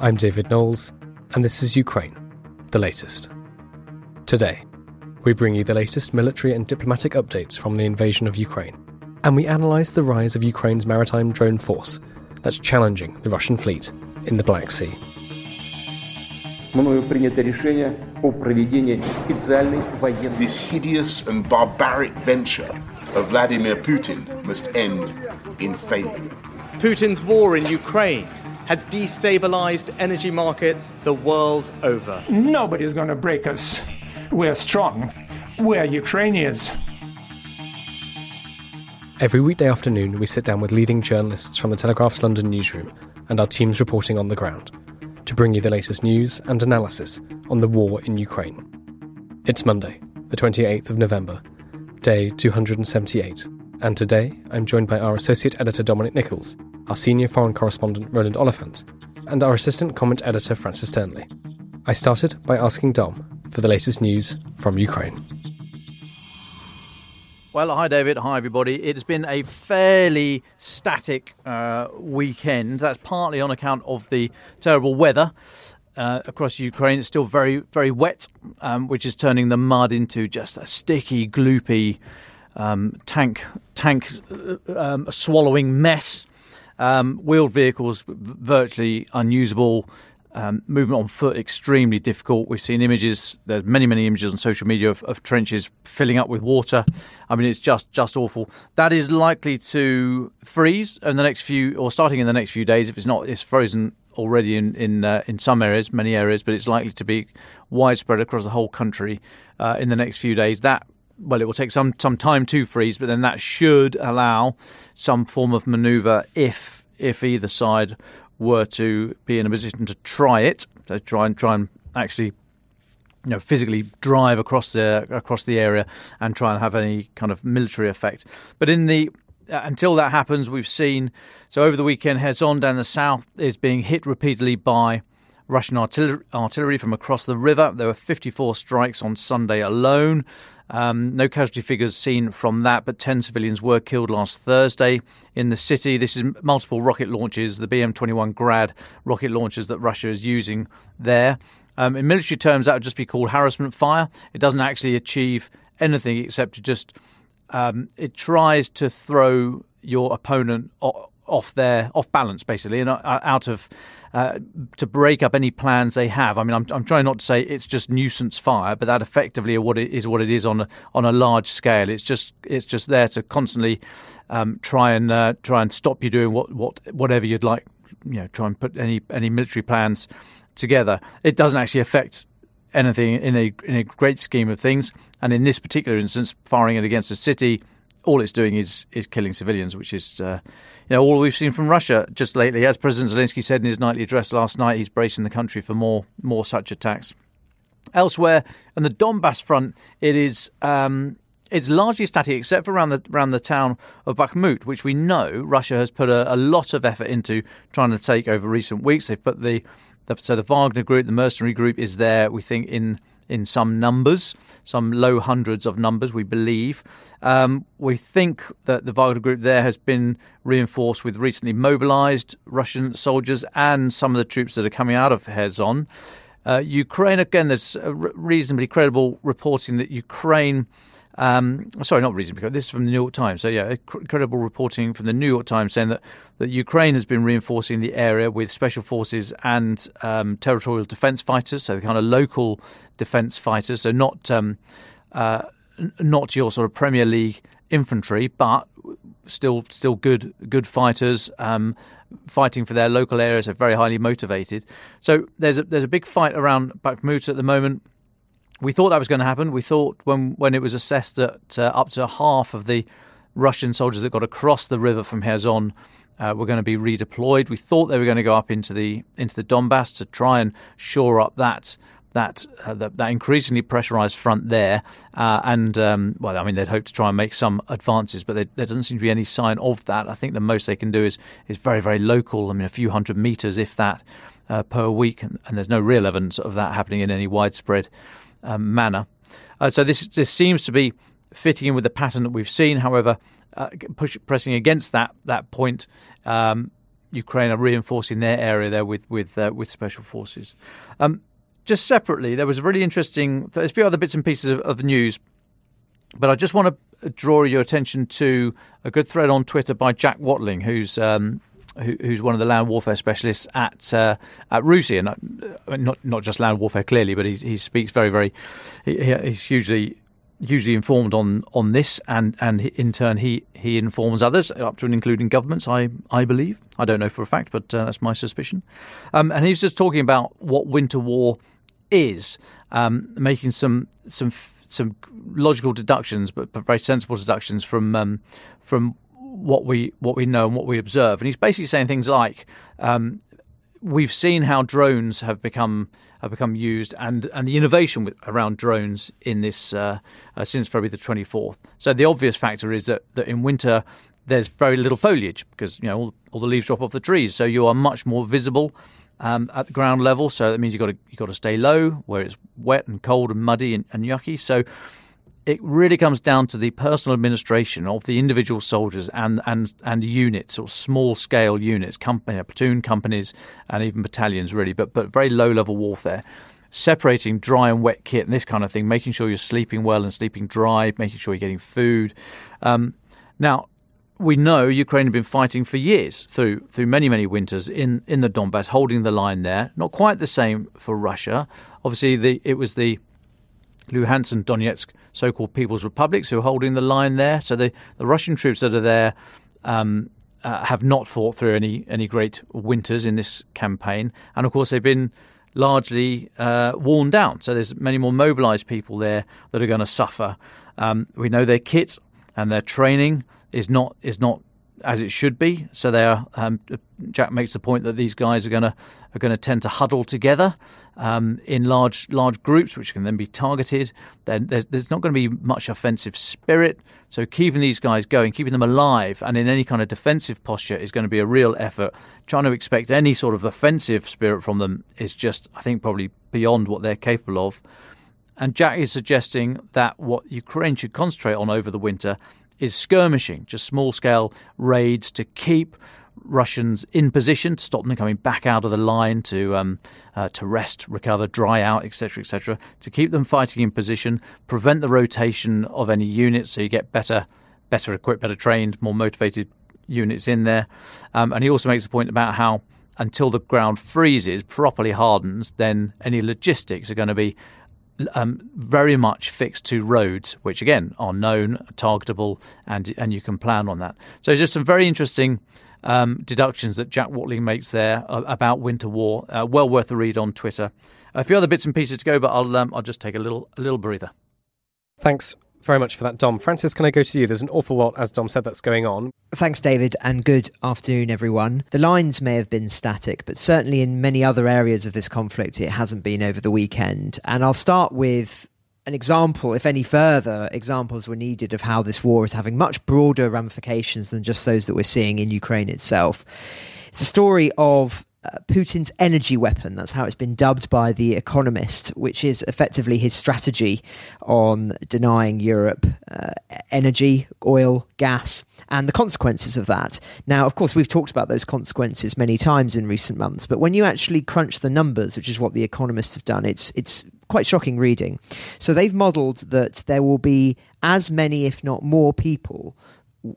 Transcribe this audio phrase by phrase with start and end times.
[0.00, 0.92] I'm David Knowles,
[1.34, 2.16] and this is Ukraine,
[2.70, 3.28] the latest.
[4.26, 4.64] Today,
[5.24, 8.78] we bring you the latest military and diplomatic updates from the invasion of Ukraine,
[9.24, 11.98] and we analyse the rise of Ukraine's maritime drone force
[12.42, 13.92] that's challenging the Russian fleet
[14.26, 14.94] in the Black Sea.
[20.38, 22.70] This hideous and barbaric venture
[23.16, 25.12] of Vladimir Putin must end
[25.58, 26.30] in failure.
[26.78, 28.28] Putin's war in Ukraine
[28.68, 32.22] has destabilized energy markets the world over.
[32.28, 33.80] Nobody's going to break us.
[34.30, 35.10] We're strong.
[35.58, 36.70] We're Ukrainians.
[39.20, 42.92] Every weekday afternoon, we sit down with leading journalists from the Telegraph's London newsroom
[43.30, 44.70] and our teams reporting on the ground
[45.24, 48.62] to bring you the latest news and analysis on the war in Ukraine.
[49.46, 51.40] It's Monday, the 28th of November,
[52.02, 53.48] day 278,
[53.80, 56.54] and today I'm joined by our associate editor Dominic Nicholls,
[56.88, 58.84] our senior foreign correspondent Roland Oliphant,
[59.26, 61.30] and our assistant comment editor Francis Dearnley.
[61.86, 65.24] I started by asking Dom for the latest news from Ukraine.
[67.52, 68.18] Well, hi, David.
[68.18, 68.82] Hi, everybody.
[68.82, 72.80] It has been a fairly static uh, weekend.
[72.80, 75.32] That's partly on account of the terrible weather.
[75.96, 78.28] Uh, across Ukraine, it's still very, very wet,
[78.60, 81.98] um, which is turning the mud into just a sticky, gloopy
[82.54, 83.44] um, tank,
[83.74, 86.26] tank uh, um, swallowing mess.
[86.78, 89.88] Um, wheeled vehicles virtually unusable.
[90.32, 92.48] Um, movement on foot extremely difficult.
[92.48, 93.38] We've seen images.
[93.46, 96.84] There's many, many images on social media of, of, trenches filling up with water.
[97.28, 98.50] I mean, it's just just awful.
[98.74, 102.66] That is likely to freeze in the next few, or starting in the next few
[102.66, 102.88] days.
[102.90, 106.52] If it's not, it's frozen already in in uh, in some areas, many areas, but
[106.52, 107.26] it's likely to be
[107.70, 109.20] widespread across the whole country
[109.58, 110.60] uh, in the next few days.
[110.60, 110.86] That
[111.20, 114.56] well, it will take some some time to freeze, but then that should allow
[114.94, 117.96] some form of manoeuvre if if either side
[118.38, 122.32] were to be in a position to try it, so try and try and actually
[123.24, 125.86] you know physically drive across the across the area
[126.20, 128.24] and try and have any kind of military effect.
[128.58, 129.10] But in the
[129.50, 131.10] uh, until that happens, we've seen
[131.48, 135.02] so over the weekend, Kherson down the south is being hit repeatedly by
[135.48, 137.72] Russian artillery, artillery from across the river.
[137.74, 140.24] There were 54 strikes on Sunday alone.
[140.70, 145.00] Um, no casualty figures seen from that, but 10 civilians were killed last Thursday
[145.34, 145.96] in the city.
[145.96, 148.74] This is multiple rocket launches, the BM 21 Grad
[149.04, 150.66] rocket launchers that Russia is using
[150.98, 151.38] there.
[151.76, 154.08] Um, in military terms, that would just be called harassment fire.
[154.34, 155.48] It doesn't actually achieve
[155.80, 156.96] anything except to just
[157.50, 160.70] um, it tries to throw your opponent
[161.28, 163.68] off their off balance, basically, and uh, out of
[164.14, 164.38] uh,
[164.76, 166.38] to break up any plans they have.
[166.38, 169.56] I mean, I'm, I'm trying not to say it's just nuisance fire, but that effectively
[169.58, 171.88] what it is what it is on a, on a large scale.
[171.88, 173.80] It's just it's just there to constantly
[174.30, 177.66] um, try and uh, try and stop you doing what, what whatever you'd like.
[178.04, 180.08] You know, try and put any any military plans
[180.54, 181.00] together.
[181.22, 182.26] It doesn't actually affect
[182.74, 184.92] anything in a in a great scheme of things.
[185.20, 187.62] And in this particular instance, firing it against a city,
[188.08, 190.40] all it's doing is is killing civilians, which is uh,
[190.88, 192.66] you know all we've seen from Russia just lately.
[192.66, 195.74] As President Zelensky said in his nightly address last night, he's bracing the country for
[195.74, 197.14] more more such attacks.
[197.94, 198.44] Elsewhere,
[198.76, 200.50] on the Donbass front, it is.
[200.62, 201.16] Um,
[201.50, 205.30] it's largely static, except for around the around the town of Bakhmut, which we know
[205.30, 209.06] Russia has put a, a lot of effort into trying to take over recent weeks.
[209.06, 209.62] They've put the,
[210.06, 212.30] the so the Wagner group, the mercenary group, is there.
[212.30, 214.34] We think in in some numbers,
[214.64, 216.82] some low hundreds of numbers, we believe.
[217.22, 222.94] Um, we think that the Wagner group there has been reinforced with recently mobilized Russian
[222.94, 225.86] soldiers and some of the troops that are coming out of Kherson.
[226.46, 230.66] Uh, Ukraine, again, there's reasonably credible reporting that Ukraine
[231.18, 233.42] um, sorry, not reason because this is from the New York Times.
[233.42, 236.00] So yeah, credible reporting from the New York Times saying that
[236.38, 241.64] that Ukraine has been reinforcing the area with special forces and um, territorial defence fighters,
[241.64, 242.60] so the kind of local
[242.98, 243.82] defence fighters.
[243.82, 244.58] So not um,
[245.10, 245.42] uh,
[245.98, 248.68] not your sort of Premier League infantry, but
[249.26, 251.32] still still good good fighters.
[251.40, 251.74] Um,
[252.28, 254.64] fighting for their local areas, are very highly motivated.
[255.00, 257.82] So there's a, there's a big fight around Bakhmut at the moment
[258.60, 259.52] we thought that was going to happen.
[259.52, 262.84] We thought when when it was assessed that uh, up to half of the
[263.34, 265.72] Russian soldiers that got across the river from Kherson
[266.18, 267.48] uh, were going to be redeployed.
[267.48, 270.40] We thought they were going to go up into the into the Donbass to try
[270.40, 271.76] and shore up that
[272.14, 274.82] that uh, that, that, increasingly pressurized front there.
[275.14, 278.34] Uh, and um, well, I mean, they'd hope to try and make some advances, but
[278.34, 280.08] there doesn't seem to be any sign of that.
[280.08, 282.50] I think the most they can do is is very very local.
[282.50, 284.02] I mean, a few hundred meters, if that,
[284.48, 287.88] uh, per week, and, and, there's no real evidence of that happening in any widespread
[288.42, 289.06] um, manner.
[289.60, 290.92] Uh, so this this seems to be
[291.32, 292.78] fitting in with the pattern that we've seen.
[292.78, 293.18] However,
[293.56, 295.86] uh, push, pressing against that that point,
[296.24, 296.70] um,
[297.10, 300.56] Ukraine are reinforcing their area there with with uh, with special forces.
[301.00, 301.22] Um,
[301.64, 303.46] just separately, there was a really interesting.
[303.52, 305.18] There's a few other bits and pieces of, of the news,
[306.16, 308.54] but I just want to draw your attention to
[308.84, 311.40] a good thread on Twitter by Jack Watling, who's um,
[311.80, 314.16] who, who's one of the land warfare specialists at uh,
[314.50, 318.10] at RUSI, and uh, not not just land warfare clearly, but he he speaks very
[318.10, 318.32] very
[318.84, 319.96] he, he's hugely
[320.46, 324.86] hugely informed on on this, and and in turn he he informs others up to
[324.86, 325.66] and including governments.
[325.68, 328.62] I I believe I don't know for a fact, but uh, that's my suspicion.
[329.12, 331.38] Um, and he's just talking about what winter war
[331.90, 332.38] is,
[332.72, 334.32] um, making some some
[334.68, 334.94] some
[335.34, 338.20] logical deductions, but, but very sensible deductions from um,
[338.60, 338.94] from
[339.42, 341.20] what we what we know and what we observe.
[341.20, 342.46] And he's basically saying things like,
[342.78, 343.20] um,
[343.80, 345.88] "We've seen how drones have become
[346.20, 349.98] have become used, and and the innovation with, around drones in this uh,
[350.36, 351.58] uh, since February the twenty fourth.
[351.78, 353.84] So the obvious factor is that that in winter."
[354.26, 357.34] There's very little foliage because you know all, all the leaves drop off the trees,
[357.34, 358.74] so you are much more visible
[359.20, 360.28] um, at the ground level.
[360.30, 363.02] So that means you got to you got to stay low where it's wet and
[363.02, 364.38] cold and muddy and, and yucky.
[364.38, 364.64] So
[365.48, 370.04] it really comes down to the personal administration of the individual soldiers and and and
[370.04, 373.32] units or small scale units, company, platoon companies,
[373.70, 376.22] and even battalions, really, but but very low level warfare.
[376.70, 380.02] Separating dry and wet kit and this kind of thing, making sure you're sleeping well
[380.02, 382.12] and sleeping dry, making sure you're getting food.
[382.60, 382.92] Um,
[383.38, 383.68] now,
[384.18, 388.20] we know Ukraine have been fighting for years through through many many winters in in
[388.20, 389.72] the Donbass, holding the line there.
[389.76, 391.48] Not quite the same for Russia.
[391.86, 392.98] Obviously, the it was the
[393.88, 397.40] Luhansk and Donetsk so-called People's Republics who are holding the line there.
[397.40, 399.14] So the, the Russian troops that are there
[399.64, 400.10] um,
[400.44, 404.70] uh, have not fought through any any great winters in this campaign, and of course
[404.70, 405.10] they've been
[405.54, 407.40] largely uh, worn down.
[407.40, 410.36] So there's many more mobilised people there that are going to suffer.
[410.76, 411.98] Um, we know their kit
[412.36, 414.40] and their training is not is not
[414.84, 415.68] as it should be.
[415.72, 416.26] So they are.
[416.34, 416.60] Um,
[417.10, 418.74] Jack makes the point that these guys are going to
[419.14, 420.56] are going to tend to huddle together
[420.96, 423.92] um, in large large groups, which can then be targeted.
[424.24, 426.80] Then there's, there's, not going to be much offensive spirit.
[427.08, 430.76] So keeping these guys going, keeping them alive, and in any kind of defensive posture
[430.76, 431.94] is going to be a real effort.
[432.26, 436.10] Trying to expect any sort of offensive spirit from them is just, I think, probably
[436.32, 437.62] beyond what they're capable of.
[438.36, 442.16] And Jack is suggesting that what Ukraine should concentrate on over the winter
[442.58, 445.76] is skirmishing, just small scale raids to keep
[446.24, 449.78] Russians in position to stop them coming back out of the line to um,
[450.16, 452.58] uh, to rest, recover, dry out, etc., etc.
[452.80, 456.92] To keep them fighting in position, prevent the rotation of any units, so you get
[456.92, 457.26] better,
[457.70, 459.48] better equipped, better trained, more motivated
[459.86, 460.66] units in there.
[461.14, 462.62] Um, and he also makes a point about how
[462.98, 467.36] until the ground freezes, properly hardens, then any logistics are going to be
[468.14, 473.38] um, very much fixed to roads, which again are known, targetable, and and you can
[473.38, 473.96] plan on that.
[474.20, 475.40] So just some very interesting
[475.84, 479.24] um, deductions that Jack Watling makes there uh, about winter war.
[479.28, 480.70] Uh, well worth a read on Twitter.
[481.14, 483.20] A few other bits and pieces to go, but I'll um, I'll just take a
[483.20, 484.10] little a little breather.
[485.00, 486.38] Thanks very much for that, Dom.
[486.38, 487.26] Francis, can I go to you?
[487.26, 489.10] There's an awful lot, as Dom said, that's going on.
[489.32, 491.64] Thanks, David, and good afternoon, everyone.
[491.70, 495.60] The lines may have been static, but certainly in many other areas of this conflict,
[495.60, 497.18] it hasn't been over the weekend.
[497.24, 498.48] And I'll start with
[498.86, 502.84] an example, if any further examples were needed, of how this war is having much
[502.86, 506.24] broader ramifications than just those that we're seeing in Ukraine itself.
[506.88, 508.06] It's a story of
[508.48, 509.74] Putin's energy weapon.
[509.74, 513.82] That's how it's been dubbed by The Economist, which is effectively his strategy
[514.22, 516.30] on denying Europe uh,
[516.70, 520.00] energy, oil, gas, and the consequences of that.
[520.26, 523.74] Now, of course, we've talked about those consequences many times in recent months, but when
[523.74, 527.46] you actually crunch the numbers, which is what The Economist have done, it's it's quite
[527.46, 528.18] shocking reading.
[528.58, 532.76] So they've modelled that there will be as many, if not more, people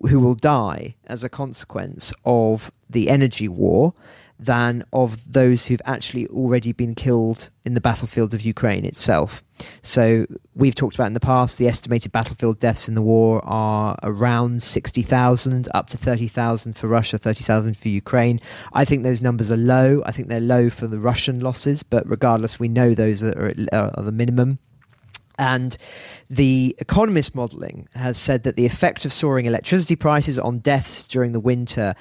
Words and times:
who 0.10 0.20
will 0.20 0.36
die 0.36 0.96
as 1.08 1.24
a 1.24 1.30
consequence 1.30 2.14
of 2.24 2.72
the 2.90 3.10
energy 3.10 3.48
war 3.48 3.94
than 4.42 4.84
of 4.92 5.32
those 5.32 5.68
who've 5.68 5.82
actually 5.86 6.28
already 6.28 6.72
been 6.74 6.96
killed 6.96 7.50
in 7.64 7.76
the 7.76 7.82
battlefield 7.82 8.34
of 8.34 8.42
Ukraine 8.42 8.84
itself. 8.84 9.44
So, 9.84 10.26
we've 10.56 10.74
talked 10.74 10.96
about 10.96 11.08
in 11.08 11.14
the 11.14 11.20
past 11.20 11.60
the 11.60 11.68
estimated 11.68 12.12
battlefield 12.12 12.58
deaths 12.58 12.88
in 12.88 12.96
the 12.96 13.02
war 13.04 13.40
are 13.46 13.96
around 14.02 14.64
60,000, 14.64 15.70
up 15.76 15.90
to 15.90 15.98
30,000 15.98 16.76
for 16.76 16.88
Russia, 16.88 17.20
30,000 17.20 17.78
for 17.78 17.90
Ukraine. 17.90 18.40
I 18.74 18.84
think 18.84 19.04
those 19.04 19.22
numbers 19.22 19.52
are 19.52 19.58
low. 19.58 20.02
I 20.06 20.12
think 20.12 20.28
they're 20.28 20.40
low 20.40 20.72
for 20.72 20.88
the 20.88 20.98
Russian 21.00 21.40
losses, 21.40 21.84
but 21.84 22.10
regardless, 22.10 22.60
we 22.60 22.68
know 22.68 22.96
those 22.96 23.22
are, 23.22 23.54
uh, 23.72 23.92
are 23.94 24.04
the 24.04 24.12
minimum. 24.12 24.58
And 25.38 25.78
the 26.30 26.76
Economist 26.80 27.34
modelling 27.34 27.88
has 27.96 28.18
said 28.18 28.44
that 28.44 28.56
the 28.56 28.66
effect 28.66 29.06
of 29.06 29.14
soaring 29.14 29.46
electricity 29.46 29.96
prices 29.96 30.38
on 30.38 30.60
deaths 30.60 31.08
during 31.08 31.32
the 31.32 31.40
winter 31.40 31.96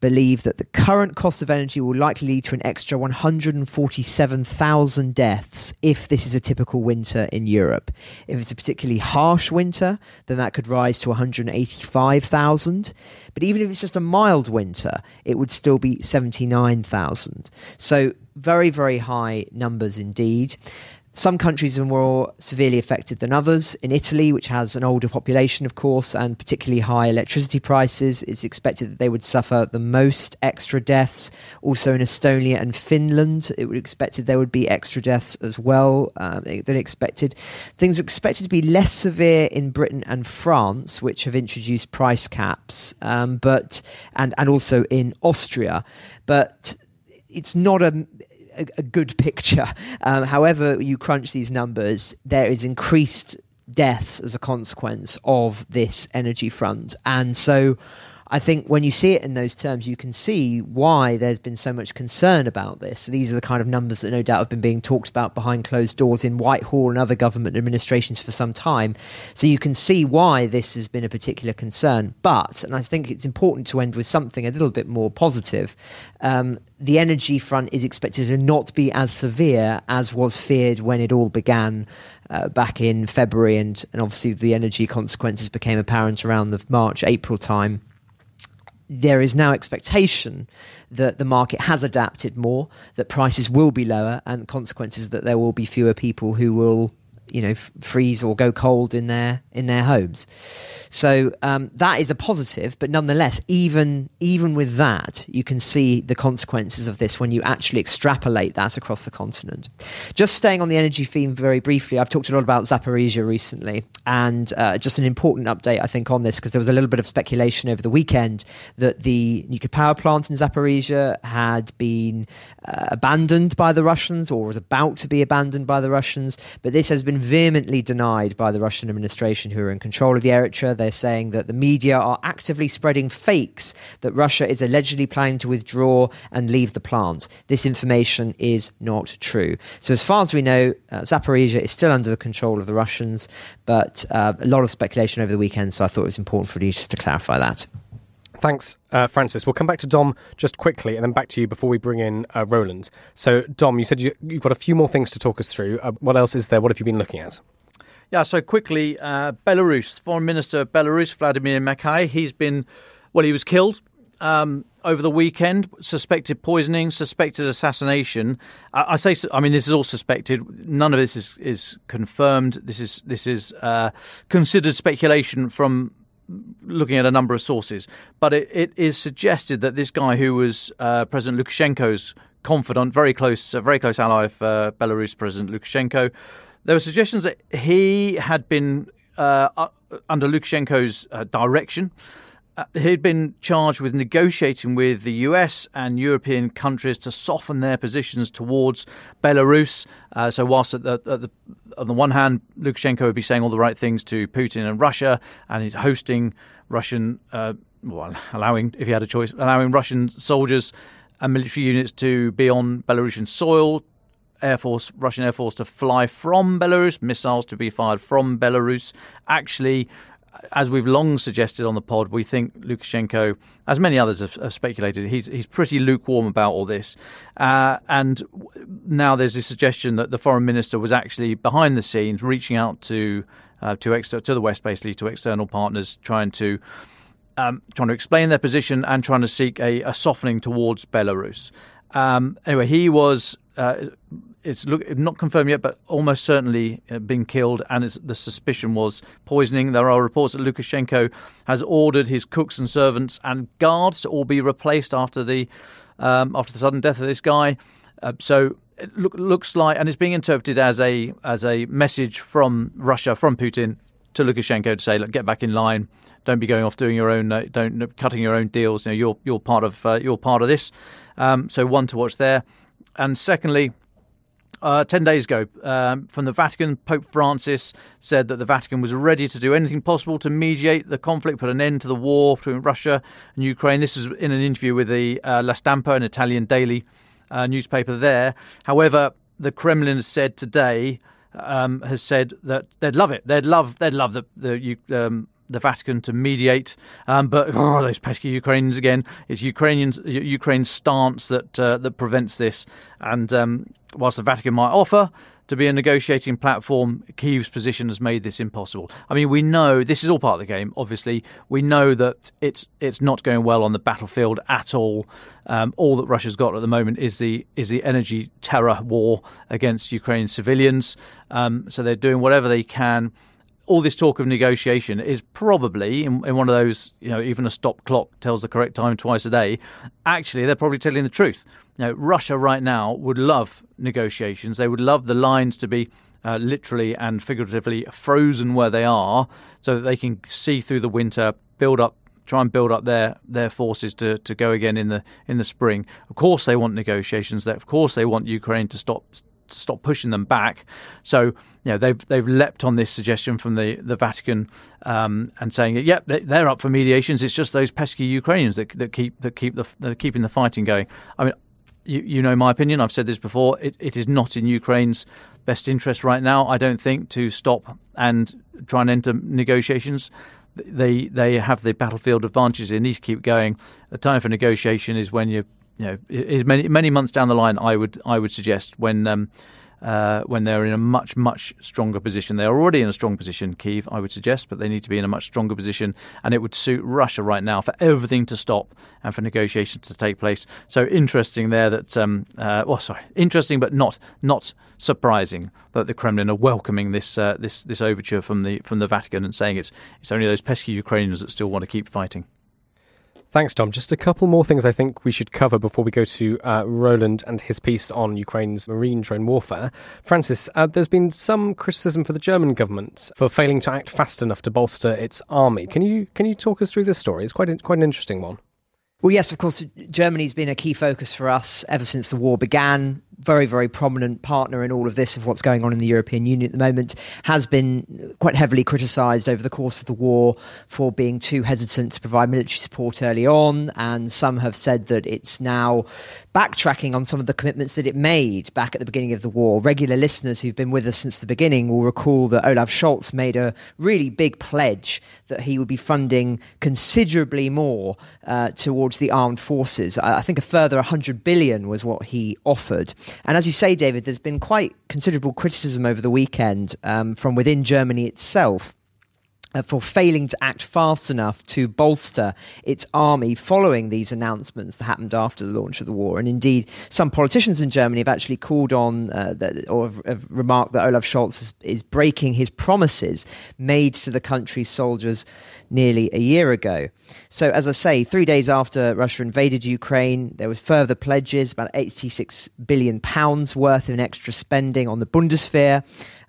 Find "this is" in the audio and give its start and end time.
6.08-6.34, 169.52-169.72, 170.98-171.36, 172.62-173.02, 173.06-173.52, 283.80-284.06, 309.82-310.08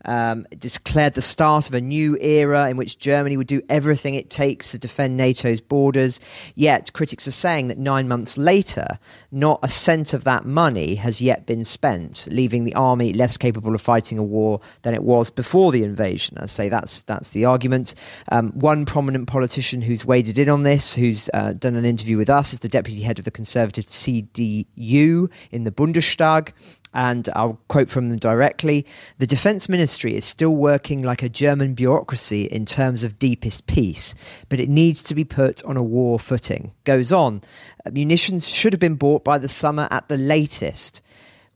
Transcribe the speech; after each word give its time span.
um, 0.05 0.45
declared 0.57 1.13
the 1.13 1.21
start 1.21 1.67
of 1.67 1.73
a 1.73 1.81
new 1.81 2.17
era 2.19 2.69
in 2.69 2.77
which 2.77 2.97
Germany 2.97 3.37
would 3.37 3.47
do 3.47 3.61
everything 3.69 4.15
it 4.15 4.29
takes 4.29 4.71
to 4.71 4.77
defend 4.77 5.17
NATO's 5.17 5.61
borders. 5.61 6.19
Yet, 6.55 6.93
critics 6.93 7.27
are 7.27 7.31
saying 7.31 7.67
that 7.67 7.77
nine 7.77 8.07
months 8.07 8.37
later, 8.37 8.99
not 9.31 9.59
a 9.63 9.69
cent 9.69 10.13
of 10.13 10.23
that 10.23 10.45
money 10.45 10.95
has 10.95 11.21
yet 11.21 11.45
been 11.45 11.63
spent, 11.63 12.27
leaving 12.31 12.63
the 12.63 12.75
army 12.75 13.13
less 13.13 13.37
capable 13.37 13.75
of 13.75 13.81
fighting 13.81 14.17
a 14.17 14.23
war 14.23 14.61
than 14.81 14.93
it 14.93 15.03
was 15.03 15.29
before 15.29 15.71
the 15.71 15.83
invasion. 15.83 16.37
I 16.39 16.45
say 16.45 16.69
that's 16.69 17.01
that's 17.03 17.29
the 17.29 17.45
argument. 17.45 17.95
Um, 18.31 18.51
one 18.51 18.85
prominent 18.85 19.27
politician 19.27 19.81
who's 19.81 20.05
waded 20.05 20.39
in 20.39 20.49
on 20.49 20.63
this, 20.63 20.95
who's 20.95 21.29
uh, 21.33 21.53
done 21.53 21.75
an 21.75 21.85
interview 21.85 22.17
with 22.17 22.29
us, 22.29 22.53
is 22.53 22.59
the 22.59 22.69
deputy 22.69 23.01
head 23.01 23.19
of 23.19 23.25
the 23.25 23.31
Conservative 23.31 23.85
CDU 23.85 25.31
in 25.51 25.63
the 25.63 25.71
Bundestag. 25.71 26.53
And 26.93 27.29
I'll 27.33 27.59
quote 27.67 27.89
from 27.89 28.09
them 28.09 28.19
directly 28.19 28.85
The 29.17 29.27
Defense 29.27 29.69
Ministry 29.69 30.15
is 30.15 30.25
still 30.25 30.55
working 30.55 31.01
like 31.01 31.23
a 31.23 31.29
German 31.29 31.73
bureaucracy 31.73 32.43
in 32.43 32.65
terms 32.65 33.03
of 33.03 33.19
deepest 33.19 33.65
peace, 33.65 34.13
but 34.49 34.59
it 34.59 34.69
needs 34.69 35.01
to 35.03 35.15
be 35.15 35.23
put 35.23 35.63
on 35.63 35.77
a 35.77 35.83
war 35.83 36.19
footing. 36.19 36.73
Goes 36.83 37.11
on 37.11 37.41
Munitions 37.89 38.49
should 38.49 38.73
have 38.73 38.79
been 38.79 38.95
bought 38.95 39.23
by 39.23 39.37
the 39.37 39.47
summer 39.47 39.87
at 39.89 40.07
the 40.07 40.17
latest. 40.17 41.01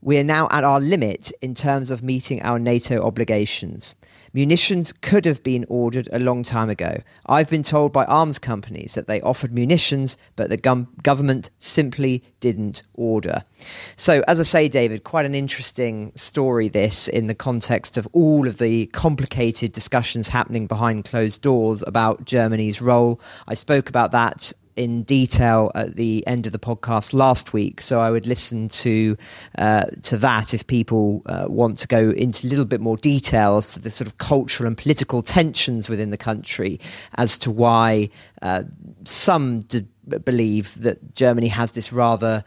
We 0.00 0.18
are 0.18 0.24
now 0.24 0.48
at 0.50 0.64
our 0.64 0.80
limit 0.80 1.32
in 1.42 1.54
terms 1.54 1.90
of 1.90 2.02
meeting 2.02 2.42
our 2.42 2.58
NATO 2.58 3.02
obligations. 3.02 3.94
Munitions 4.36 4.92
could 4.92 5.24
have 5.24 5.42
been 5.42 5.64
ordered 5.66 6.10
a 6.12 6.18
long 6.18 6.42
time 6.42 6.68
ago. 6.68 7.00
I've 7.24 7.48
been 7.48 7.62
told 7.62 7.90
by 7.90 8.04
arms 8.04 8.38
companies 8.38 8.92
that 8.92 9.06
they 9.06 9.22
offered 9.22 9.50
munitions, 9.50 10.18
but 10.36 10.50
the 10.50 10.58
gum- 10.58 10.88
government 11.02 11.50
simply 11.56 12.22
didn't 12.38 12.82
order. 12.92 13.44
So, 13.96 14.22
as 14.28 14.38
I 14.38 14.42
say, 14.42 14.68
David, 14.68 15.04
quite 15.04 15.24
an 15.24 15.34
interesting 15.34 16.12
story 16.16 16.68
this 16.68 17.08
in 17.08 17.28
the 17.28 17.34
context 17.34 17.96
of 17.96 18.06
all 18.12 18.46
of 18.46 18.58
the 18.58 18.88
complicated 18.88 19.72
discussions 19.72 20.28
happening 20.28 20.66
behind 20.66 21.06
closed 21.06 21.40
doors 21.40 21.82
about 21.86 22.26
Germany's 22.26 22.82
role. 22.82 23.18
I 23.48 23.54
spoke 23.54 23.88
about 23.88 24.12
that 24.12 24.52
in 24.76 25.02
detail 25.02 25.72
at 25.74 25.96
the 25.96 26.26
end 26.26 26.46
of 26.46 26.52
the 26.52 26.58
podcast 26.58 27.12
last 27.12 27.52
week, 27.52 27.80
so 27.80 28.00
I 28.00 28.10
would 28.10 28.26
listen 28.26 28.68
to 28.68 29.16
uh, 29.58 29.86
to 30.02 30.16
that 30.18 30.54
if 30.54 30.66
people 30.66 31.22
uh, 31.26 31.46
want 31.48 31.78
to 31.78 31.88
go 31.88 32.10
into 32.10 32.46
a 32.46 32.48
little 32.48 32.64
bit 32.64 32.80
more 32.80 32.96
detail 32.96 33.62
to 33.62 33.80
the 33.80 33.90
sort 33.90 34.06
of 34.06 34.18
cultural 34.18 34.66
and 34.66 34.76
political 34.76 35.22
tensions 35.22 35.88
within 35.88 36.10
the 36.10 36.16
country 36.16 36.78
as 37.16 37.38
to 37.38 37.50
why 37.50 38.10
uh, 38.42 38.64
some 39.04 39.60
d- 39.60 39.86
believe 40.24 40.80
that 40.80 41.14
Germany 41.14 41.48
has 41.48 41.72
this 41.72 41.92
rather 41.92 42.44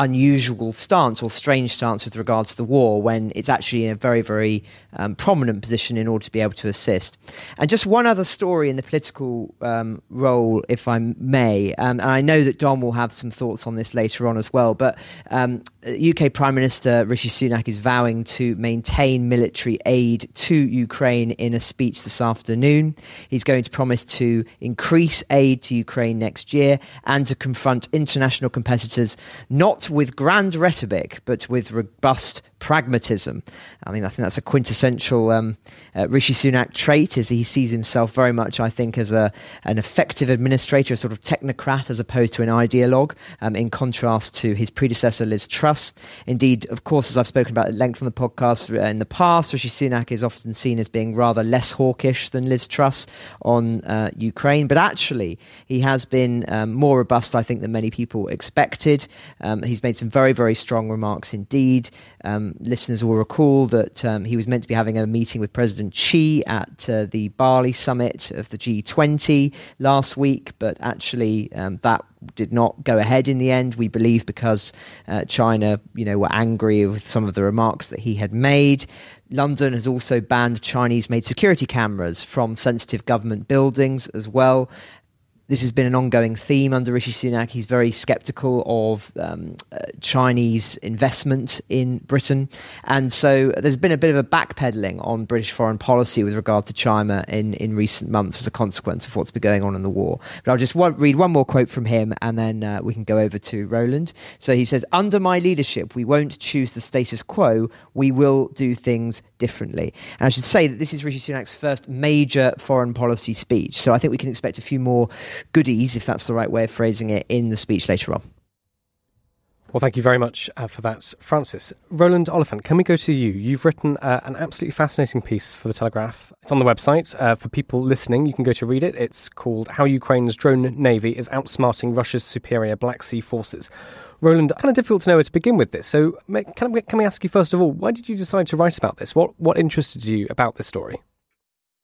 unusual 0.00 0.72
stance 0.72 1.22
or 1.22 1.30
strange 1.30 1.72
stance 1.72 2.06
with 2.06 2.16
regard 2.16 2.46
to 2.46 2.56
the 2.56 2.64
war 2.64 3.02
when 3.02 3.30
it's 3.34 3.50
actually 3.50 3.84
in 3.84 3.92
a 3.92 3.94
very, 3.94 4.22
very 4.22 4.64
um, 4.94 5.14
prominent 5.14 5.60
position 5.60 5.98
in 5.98 6.08
order 6.08 6.24
to 6.24 6.32
be 6.32 6.40
able 6.40 6.54
to 6.54 6.68
assist. 6.68 7.18
And 7.58 7.68
just 7.68 7.84
one 7.84 8.06
other 8.06 8.24
story 8.24 8.70
in 8.70 8.76
the 8.76 8.82
political 8.82 9.54
um, 9.60 10.00
role, 10.08 10.64
if 10.70 10.88
I 10.88 10.98
may, 10.98 11.74
um, 11.74 12.00
and 12.00 12.10
I 12.10 12.22
know 12.22 12.42
that 12.44 12.58
Dom 12.58 12.80
will 12.80 12.92
have 12.92 13.12
some 13.12 13.30
thoughts 13.30 13.66
on 13.66 13.76
this 13.76 13.92
later 13.92 14.26
on 14.26 14.38
as 14.38 14.50
well, 14.52 14.74
but 14.74 14.98
UK 15.30 16.22
um, 16.22 16.30
Prime 16.32 16.54
Minister 16.54 17.04
Rishi 17.04 17.28
Sunak 17.28 17.68
is 17.68 17.76
vowing 17.76 18.24
to 18.24 18.56
maintain 18.56 19.28
military 19.28 19.78
aid 19.84 20.30
to 20.34 20.54
Ukraine 20.54 21.32
in 21.32 21.52
a 21.52 21.60
speech 21.60 22.04
this 22.04 22.22
afternoon. 22.22 22.96
He's 23.28 23.44
going 23.44 23.64
to 23.64 23.70
promise 23.70 24.06
to 24.06 24.44
increase 24.60 25.22
aid 25.28 25.60
to 25.64 25.74
Ukraine 25.74 26.18
next 26.18 26.54
year 26.54 26.80
and 27.04 27.26
to 27.26 27.34
confront 27.34 27.88
international 27.92 28.48
competitors 28.48 29.18
not 29.50 29.89
with 29.90 30.16
grand 30.16 30.54
rhetoric, 30.54 31.20
but 31.24 31.48
with 31.48 31.72
robust 31.72 32.42
pragmatism. 32.60 33.42
I 33.84 33.90
mean, 33.90 34.04
I 34.04 34.08
think 34.08 34.24
that's 34.24 34.38
a 34.38 34.42
quintessential 34.42 35.30
um, 35.30 35.56
uh, 35.96 36.06
Rishi 36.08 36.32
Sunak 36.32 36.72
trait, 36.72 37.18
as 37.18 37.28
he 37.28 37.42
sees 37.42 37.70
himself 37.70 38.12
very 38.12 38.32
much, 38.32 38.60
I 38.60 38.70
think, 38.70 38.96
as 38.96 39.10
a 39.10 39.32
an 39.64 39.78
effective 39.78 40.30
administrator, 40.30 40.94
a 40.94 40.96
sort 40.96 41.12
of 41.12 41.20
technocrat, 41.20 41.90
as 41.90 41.98
opposed 41.98 42.34
to 42.34 42.42
an 42.42 42.48
ideologue, 42.48 43.14
um, 43.40 43.56
in 43.56 43.70
contrast 43.70 44.36
to 44.36 44.54
his 44.54 44.70
predecessor, 44.70 45.26
Liz 45.26 45.48
Truss. 45.48 45.92
Indeed, 46.26 46.68
of 46.70 46.84
course, 46.84 47.10
as 47.10 47.16
I've 47.16 47.26
spoken 47.26 47.52
about 47.52 47.68
at 47.68 47.74
length 47.74 48.02
on 48.02 48.06
the 48.06 48.12
podcast 48.12 48.70
uh, 48.70 48.86
in 48.86 48.98
the 48.98 49.06
past, 49.06 49.52
Rishi 49.52 49.68
Sunak 49.68 50.12
is 50.12 50.22
often 50.22 50.54
seen 50.54 50.78
as 50.78 50.88
being 50.88 51.16
rather 51.16 51.42
less 51.42 51.72
hawkish 51.72 52.28
than 52.28 52.48
Liz 52.48 52.68
Truss 52.68 53.06
on 53.42 53.80
uh, 53.82 54.10
Ukraine, 54.16 54.68
but 54.68 54.78
actually, 54.78 55.38
he 55.66 55.80
has 55.80 56.04
been 56.04 56.44
um, 56.48 56.72
more 56.72 56.98
robust, 56.98 57.34
I 57.34 57.42
think, 57.42 57.62
than 57.62 57.72
many 57.72 57.90
people 57.90 58.28
expected. 58.28 59.08
Um, 59.40 59.62
he's 59.62 59.82
made 59.82 59.96
some 59.96 60.10
very, 60.10 60.32
very 60.32 60.54
strong 60.54 60.90
remarks 60.90 61.32
indeed. 61.32 61.90
Um, 62.24 62.49
listeners 62.58 63.04
will 63.04 63.16
recall 63.16 63.66
that 63.66 64.04
um, 64.04 64.24
he 64.24 64.36
was 64.36 64.48
meant 64.48 64.62
to 64.62 64.68
be 64.68 64.74
having 64.74 64.98
a 64.98 65.06
meeting 65.06 65.40
with 65.40 65.52
President 65.52 65.94
Xi 65.94 66.44
at 66.46 66.88
uh, 66.88 67.06
the 67.06 67.28
Bali 67.28 67.72
summit 67.72 68.30
of 68.30 68.48
the 68.48 68.58
G20 68.58 69.54
last 69.78 70.16
week, 70.16 70.52
but 70.58 70.76
actually 70.80 71.52
um, 71.52 71.78
that 71.82 72.04
did 72.34 72.52
not 72.52 72.84
go 72.84 72.98
ahead 72.98 73.28
in 73.28 73.38
the 73.38 73.50
end. 73.50 73.76
We 73.76 73.88
believe 73.88 74.26
because 74.26 74.72
uh, 75.08 75.24
China, 75.24 75.80
you 75.94 76.04
know, 76.04 76.18
were 76.18 76.32
angry 76.32 76.86
with 76.86 77.06
some 77.06 77.24
of 77.24 77.34
the 77.34 77.42
remarks 77.42 77.88
that 77.88 78.00
he 78.00 78.14
had 78.14 78.32
made. 78.32 78.86
London 79.30 79.72
has 79.72 79.86
also 79.86 80.20
banned 80.20 80.60
Chinese 80.60 81.08
made 81.08 81.24
security 81.24 81.66
cameras 81.66 82.22
from 82.22 82.56
sensitive 82.56 83.04
government 83.06 83.46
buildings 83.46 84.08
as 84.08 84.28
well. 84.28 84.68
This 85.50 85.62
has 85.62 85.72
been 85.72 85.86
an 85.86 85.96
ongoing 85.96 86.36
theme 86.36 86.72
under 86.72 86.92
Rishi 86.92 87.10
Sunak. 87.10 87.50
He's 87.50 87.64
very 87.64 87.90
sceptical 87.90 88.62
of 88.66 89.10
um, 89.18 89.56
uh, 89.72 89.78
Chinese 90.00 90.76
investment 90.76 91.60
in 91.68 91.98
Britain. 91.98 92.48
And 92.84 93.12
so 93.12 93.48
there's 93.56 93.76
been 93.76 93.90
a 93.90 93.98
bit 93.98 94.10
of 94.10 94.16
a 94.16 94.22
backpedaling 94.22 95.04
on 95.04 95.24
British 95.24 95.50
foreign 95.50 95.76
policy 95.76 96.22
with 96.22 96.36
regard 96.36 96.66
to 96.66 96.72
China 96.72 97.24
in, 97.26 97.54
in 97.54 97.74
recent 97.74 98.12
months 98.12 98.40
as 98.40 98.46
a 98.46 98.50
consequence 98.52 99.08
of 99.08 99.16
what's 99.16 99.32
been 99.32 99.40
going 99.40 99.64
on 99.64 99.74
in 99.74 99.82
the 99.82 99.90
war. 99.90 100.20
But 100.44 100.52
I'll 100.52 100.56
just 100.56 100.76
read 100.76 101.16
one 101.16 101.32
more 101.32 101.44
quote 101.44 101.68
from 101.68 101.84
him 101.84 102.14
and 102.22 102.38
then 102.38 102.62
uh, 102.62 102.78
we 102.80 102.94
can 102.94 103.02
go 103.02 103.18
over 103.18 103.36
to 103.36 103.66
Roland. 103.66 104.12
So 104.38 104.54
he 104.54 104.64
says, 104.64 104.84
Under 104.92 105.18
my 105.18 105.40
leadership, 105.40 105.96
we 105.96 106.04
won't 106.04 106.38
choose 106.38 106.74
the 106.74 106.80
status 106.80 107.24
quo, 107.24 107.68
we 107.92 108.12
will 108.12 108.46
do 108.50 108.76
things 108.76 109.20
differently. 109.40 109.92
And 110.20 110.26
I 110.26 110.28
should 110.28 110.44
say 110.44 110.68
that 110.68 110.78
this 110.78 110.92
is 110.94 111.04
Rishi 111.04 111.18
Sunak's 111.18 111.52
first 111.52 111.88
major 111.88 112.52
foreign 112.58 112.94
policy 112.94 113.32
speech. 113.32 113.74
So 113.76 113.92
I 113.92 113.98
think 113.98 114.12
we 114.12 114.18
can 114.18 114.28
expect 114.28 114.58
a 114.58 114.62
few 114.62 114.78
more 114.78 115.08
goodies, 115.50 115.96
if 115.96 116.06
that's 116.06 116.28
the 116.28 116.34
right 116.34 116.50
way 116.50 116.62
of 116.62 116.70
phrasing 116.70 117.10
it, 117.10 117.26
in 117.28 117.48
the 117.48 117.56
speech 117.56 117.88
later 117.88 118.14
on. 118.14 118.22
Well, 119.72 119.80
thank 119.80 119.96
you 119.96 120.02
very 120.02 120.18
much 120.18 120.50
uh, 120.56 120.66
for 120.66 120.82
that, 120.82 121.14
Francis. 121.20 121.72
Roland 121.90 122.28
Oliphant, 122.28 122.64
can 122.64 122.76
we 122.76 122.82
go 122.82 122.96
to 122.96 123.12
you? 123.12 123.30
You've 123.30 123.64
written 123.64 123.96
uh, 123.98 124.18
an 124.24 124.34
absolutely 124.34 124.72
fascinating 124.72 125.22
piece 125.22 125.54
for 125.54 125.68
The 125.68 125.74
Telegraph. 125.74 126.32
It's 126.42 126.50
on 126.50 126.58
the 126.58 126.64
website. 126.64 127.14
Uh, 127.20 127.36
for 127.36 127.48
people 127.48 127.80
listening, 127.80 128.26
you 128.26 128.32
can 128.32 128.42
go 128.42 128.52
to 128.52 128.66
read 128.66 128.82
it. 128.82 128.96
It's 128.96 129.28
called 129.28 129.68
How 129.68 129.84
Ukraine's 129.84 130.34
Drone 130.34 130.74
Navy 130.76 131.16
is 131.16 131.28
Outsmarting 131.28 131.96
Russia's 131.96 132.24
Superior 132.24 132.74
Black 132.74 133.04
Sea 133.04 133.20
Forces. 133.20 133.70
Roland, 134.20 134.52
kind 134.58 134.70
of 134.70 134.74
difficult 134.74 135.02
to 135.02 135.10
know 135.10 135.16
where 135.16 135.24
to 135.24 135.32
begin 135.32 135.56
with 135.56 135.72
this. 135.72 135.86
So, 135.86 136.18
can 136.56 136.72
we, 136.72 136.82
can 136.82 136.98
we 136.98 137.04
ask 137.04 137.22
you 137.24 137.30
first 137.30 137.54
of 137.54 137.60
all, 137.60 137.72
why 137.72 137.90
did 137.92 138.08
you 138.08 138.16
decide 138.16 138.46
to 138.48 138.56
write 138.56 138.78
about 138.78 138.98
this? 138.98 139.14
What, 139.14 139.38
what 139.40 139.58
interested 139.58 140.04
you 140.04 140.26
about 140.30 140.56
this 140.56 140.66
story? 140.66 141.00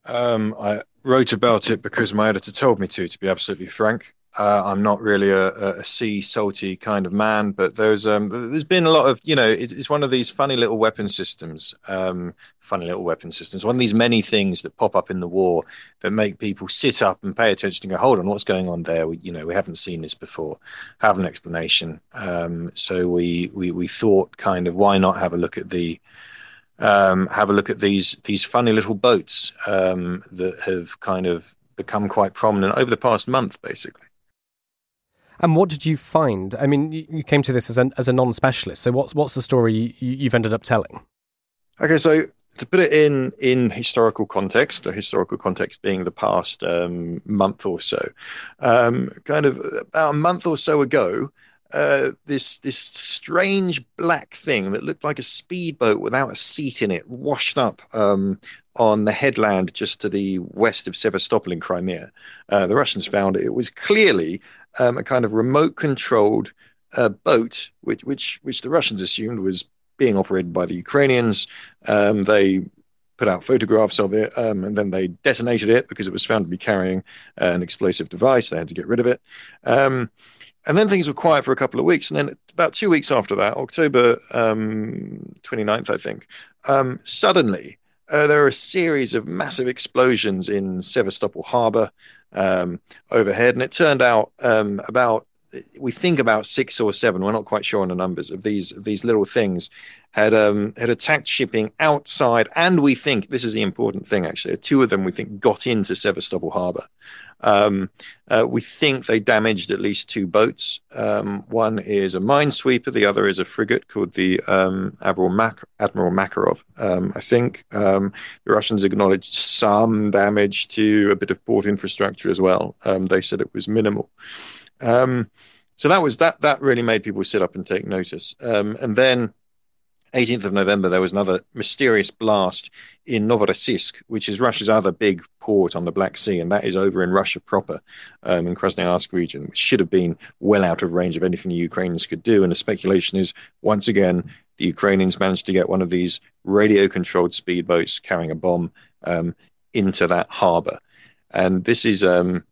Um, 0.06 0.54
I 0.60 0.82
wrote 1.04 1.32
about 1.32 1.70
it 1.70 1.82
because 1.82 2.14
my 2.14 2.28
editor 2.28 2.52
told 2.52 2.78
me 2.78 2.86
to. 2.88 3.08
To 3.08 3.18
be 3.18 3.28
absolutely 3.28 3.66
frank, 3.66 4.14
uh, 4.38 4.62
I'm 4.64 4.82
not 4.82 5.00
really 5.00 5.30
a, 5.30 5.48
a, 5.48 5.84
sea 5.84 6.20
salty 6.20 6.76
kind 6.76 7.06
of 7.06 7.12
man, 7.12 7.52
but 7.52 7.76
there's 7.76 8.06
um, 8.06 8.28
there's 8.28 8.64
been 8.64 8.84
a 8.84 8.90
lot 8.90 9.08
of 9.08 9.18
you 9.24 9.34
know 9.34 9.48
it's, 9.48 9.72
it's 9.72 9.88
one 9.88 10.02
of 10.02 10.10
these 10.10 10.28
funny 10.28 10.56
little 10.56 10.78
weapon 10.78 11.08
systems, 11.08 11.74
um, 11.88 12.34
funny 12.60 12.86
little 12.86 13.04
weapon 13.04 13.30
systems. 13.30 13.64
One 13.64 13.76
of 13.76 13.80
these 13.80 13.94
many 13.94 14.20
things 14.20 14.62
that 14.62 14.76
pop 14.76 14.94
up 14.94 15.10
in 15.10 15.20
the 15.20 15.28
war 15.28 15.64
that 16.00 16.10
make 16.10 16.38
people 16.38 16.68
sit 16.68 17.00
up 17.00 17.22
and 17.24 17.36
pay 17.36 17.50
attention 17.50 17.86
and 17.86 17.96
go, 17.96 18.00
hold 18.00 18.18
on, 18.18 18.26
what's 18.26 18.44
going 18.44 18.68
on 18.68 18.82
there? 18.82 19.06
We, 19.08 19.18
you 19.22 19.32
know, 19.32 19.46
we 19.46 19.54
haven't 19.54 19.76
seen 19.76 20.02
this 20.02 20.14
before. 20.14 20.58
Have 20.98 21.18
an 21.18 21.24
explanation. 21.24 22.00
Um, 22.12 22.70
so 22.74 23.08
we, 23.08 23.50
we 23.54 23.70
we 23.70 23.88
thought, 23.88 24.36
kind 24.36 24.68
of, 24.68 24.74
why 24.74 24.98
not 24.98 25.18
have 25.18 25.32
a 25.32 25.38
look 25.38 25.56
at 25.56 25.70
the 25.70 25.98
um, 26.78 27.26
have 27.28 27.48
a 27.48 27.54
look 27.54 27.70
at 27.70 27.80
these 27.80 28.16
these 28.24 28.44
funny 28.44 28.72
little 28.72 28.94
boats 28.94 29.52
um, 29.66 30.22
that 30.32 30.60
have 30.66 31.00
kind 31.00 31.26
of 31.26 31.54
become 31.76 32.08
quite 32.08 32.34
prominent 32.34 32.76
over 32.76 32.90
the 32.90 32.96
past 32.96 33.28
month, 33.28 33.60
basically. 33.62 34.06
And 35.40 35.56
what 35.56 35.68
did 35.68 35.84
you 35.84 35.96
find? 35.96 36.54
I 36.56 36.66
mean, 36.66 36.92
you 36.92 37.22
came 37.22 37.42
to 37.42 37.52
this 37.52 37.70
as 37.70 37.78
a 37.78 37.90
as 37.96 38.08
a 38.08 38.12
non-specialist. 38.12 38.82
So 38.82 38.92
what's 38.92 39.14
what's 39.14 39.34
the 39.34 39.42
story 39.42 39.94
you, 39.98 40.24
have 40.24 40.34
ended 40.34 40.52
up 40.52 40.62
telling? 40.62 41.00
Okay, 41.80 41.98
so 41.98 42.22
to 42.58 42.66
put 42.66 42.80
it 42.80 42.92
in 42.92 43.32
in 43.38 43.70
historical 43.70 44.26
context, 44.26 44.84
the 44.84 44.92
historical 44.92 45.38
context 45.38 45.82
being 45.82 46.04
the 46.04 46.10
past 46.10 46.62
um, 46.62 47.20
month 47.26 47.66
or 47.66 47.80
so, 47.80 48.02
um, 48.60 49.10
kind 49.24 49.46
of 49.46 49.60
about 49.88 50.10
a 50.10 50.16
month 50.16 50.46
or 50.46 50.56
so 50.56 50.80
ago, 50.80 51.30
uh, 51.72 52.12
this 52.26 52.58
this 52.58 52.78
strange 52.78 53.84
black 53.96 54.34
thing 54.34 54.72
that 54.72 54.84
looked 54.84 55.04
like 55.04 55.18
a 55.18 55.22
speedboat 55.22 56.00
without 56.00 56.30
a 56.30 56.36
seat 56.36 56.82
in 56.82 56.90
it, 56.90 57.08
washed 57.08 57.58
up 57.58 57.82
um, 57.92 58.40
on 58.76 59.04
the 59.04 59.12
headland 59.12 59.72
just 59.74 60.00
to 60.00 60.08
the 60.08 60.38
west 60.38 60.86
of 60.86 60.96
Sevastopol 60.96 61.52
in 61.52 61.60
Crimea. 61.60 62.10
Uh, 62.48 62.66
the 62.66 62.76
Russians 62.76 63.06
found 63.06 63.36
it. 63.36 63.44
It 63.44 63.54
was 63.54 63.70
clearly 63.70 64.40
um, 64.78 64.98
a 64.98 65.02
kind 65.02 65.24
of 65.24 65.34
remote 65.34 65.76
controlled 65.76 66.52
uh, 66.96 67.08
boat, 67.08 67.70
which 67.82 68.04
which 68.04 68.40
which 68.42 68.62
the 68.62 68.70
Russians 68.70 69.02
assumed 69.02 69.40
was 69.40 69.68
being 69.96 70.16
operated 70.16 70.52
by 70.52 70.66
the 70.66 70.74
Ukrainians. 70.74 71.46
Um, 71.88 72.24
they 72.24 72.66
put 73.16 73.28
out 73.28 73.44
photographs 73.44 73.98
of 73.98 74.12
it, 74.12 74.36
um, 74.36 74.64
and 74.64 74.76
then 74.76 74.90
they 74.90 75.08
detonated 75.08 75.70
it 75.70 75.88
because 75.88 76.06
it 76.06 76.12
was 76.12 76.24
found 76.24 76.44
to 76.44 76.50
be 76.50 76.58
carrying 76.58 77.02
an 77.38 77.62
explosive 77.62 78.08
device. 78.08 78.50
They 78.50 78.58
had 78.58 78.68
to 78.68 78.74
get 78.74 78.86
rid 78.86 79.00
of 79.00 79.06
it. 79.06 79.20
Um, 79.64 80.10
and 80.66 80.76
then 80.76 80.88
things 80.88 81.08
were 81.08 81.14
quiet 81.14 81.44
for 81.44 81.52
a 81.52 81.56
couple 81.56 81.78
of 81.78 81.86
weeks. 81.86 82.10
And 82.10 82.18
then 82.18 82.36
about 82.52 82.72
two 82.72 82.90
weeks 82.90 83.10
after 83.10 83.36
that, 83.36 83.56
October 83.56 84.18
um, 84.32 85.34
29th, 85.42 85.90
I 85.90 85.96
think, 85.96 86.26
um, 86.68 86.98
suddenly 87.04 87.78
uh, 88.10 88.26
there 88.26 88.42
are 88.42 88.48
a 88.48 88.52
series 88.52 89.14
of 89.14 89.26
massive 89.26 89.68
explosions 89.68 90.48
in 90.48 90.82
Sevastopol 90.82 91.42
harbor 91.42 91.90
um, 92.32 92.80
overhead. 93.10 93.54
And 93.54 93.62
it 93.62 93.72
turned 93.72 94.02
out 94.02 94.32
um, 94.42 94.80
about 94.88 95.26
we 95.80 95.92
think 95.92 96.18
about 96.18 96.44
six 96.44 96.80
or 96.80 96.92
seven. 96.92 97.22
We're 97.22 97.32
not 97.32 97.44
quite 97.44 97.64
sure 97.64 97.82
on 97.82 97.88
the 97.88 97.94
numbers 97.94 98.30
of 98.30 98.42
these 98.42 98.72
of 98.72 98.84
these 98.84 99.04
little 99.04 99.24
things 99.24 99.70
had 100.10 100.34
um, 100.34 100.74
had 100.76 100.90
attacked 100.90 101.28
shipping 101.28 101.72
outside, 101.78 102.48
and 102.56 102.80
we 102.80 102.94
think 102.94 103.28
this 103.28 103.44
is 103.44 103.52
the 103.52 103.62
important 103.62 104.06
thing. 104.06 104.26
Actually, 104.26 104.56
two 104.56 104.82
of 104.82 104.90
them 104.90 105.04
we 105.04 105.12
think 105.12 105.38
got 105.40 105.66
into 105.66 105.94
Sevastopol 105.94 106.50
harbour. 106.50 106.84
Um, 107.40 107.90
uh, 108.28 108.46
we 108.48 108.60
think 108.60 109.06
they 109.06 109.20
damaged 109.20 109.70
at 109.70 109.80
least 109.80 110.08
two 110.08 110.26
boats. 110.26 110.80
Um, 110.94 111.44
one 111.48 111.78
is 111.78 112.14
a 112.14 112.20
minesweeper, 112.20 112.92
the 112.92 113.06
other 113.06 113.26
is 113.26 113.38
a 113.38 113.44
frigate 113.44 113.88
called 113.88 114.12
the 114.12 114.40
um, 114.48 114.96
Admiral, 115.02 115.54
Admiral 115.78 116.12
Makarov. 116.12 116.64
Um, 116.78 117.12
I 117.14 117.20
think 117.20 117.64
um, 117.72 118.12
the 118.44 118.52
Russians 118.52 118.84
acknowledged 118.84 119.32
some 119.34 120.10
damage 120.10 120.68
to 120.68 121.10
a 121.10 121.16
bit 121.16 121.30
of 121.30 121.44
port 121.44 121.66
infrastructure 121.66 122.30
as 122.30 122.40
well. 122.40 122.76
Um, 122.84 123.06
they 123.06 123.20
said 123.20 123.40
it 123.40 123.52
was 123.54 123.68
minimal. 123.68 124.10
so 125.76 125.88
that 125.88 126.02
was 126.02 126.16
that. 126.18 126.40
That 126.40 126.60
really 126.62 126.82
made 126.82 127.02
people 127.02 127.22
sit 127.22 127.42
up 127.42 127.54
and 127.54 127.66
take 127.66 127.86
notice. 127.86 128.34
and 128.80 128.96
then 128.96 129.32
18th 130.16 130.44
of 130.44 130.52
November, 130.54 130.88
there 130.88 131.00
was 131.00 131.12
another 131.12 131.40
mysterious 131.52 132.10
blast 132.10 132.70
in 133.04 133.28
Novorossiysk, 133.28 134.02
which 134.06 134.30
is 134.30 134.40
Russia's 134.40 134.70
other 134.70 134.90
big 134.90 135.22
port 135.40 135.76
on 135.76 135.84
the 135.84 135.92
Black 135.92 136.16
Sea, 136.16 136.40
and 136.40 136.50
that 136.50 136.64
is 136.64 136.74
over 136.74 137.02
in 137.02 137.10
Russia 137.10 137.38
proper, 137.38 137.80
um, 138.22 138.46
in 138.46 138.54
Krasnoyarsk 138.54 139.12
region, 139.12 139.42
which 139.44 139.58
should 139.58 139.78
have 139.78 139.90
been 139.90 140.16
well 140.40 140.64
out 140.64 140.82
of 140.82 140.94
range 140.94 141.18
of 141.18 141.22
anything 141.22 141.50
the 141.50 141.56
Ukrainians 141.56 142.06
could 142.06 142.22
do. 142.22 142.42
And 142.42 142.50
the 142.50 142.56
speculation 142.56 143.18
is, 143.18 143.34
once 143.60 143.88
again, 143.88 144.24
the 144.56 144.64
Ukrainians 144.64 145.20
managed 145.20 145.44
to 145.46 145.52
get 145.52 145.68
one 145.68 145.82
of 145.82 145.90
these 145.90 146.20
radio-controlled 146.44 147.32
speedboats 147.32 148.02
carrying 148.02 148.30
a 148.30 148.34
bomb 148.34 148.72
um, 149.04 149.36
into 149.74 150.06
that 150.06 150.30
harbour. 150.30 150.78
And 151.32 151.64
this 151.64 151.84
is 151.84 152.02
um, 152.02 152.42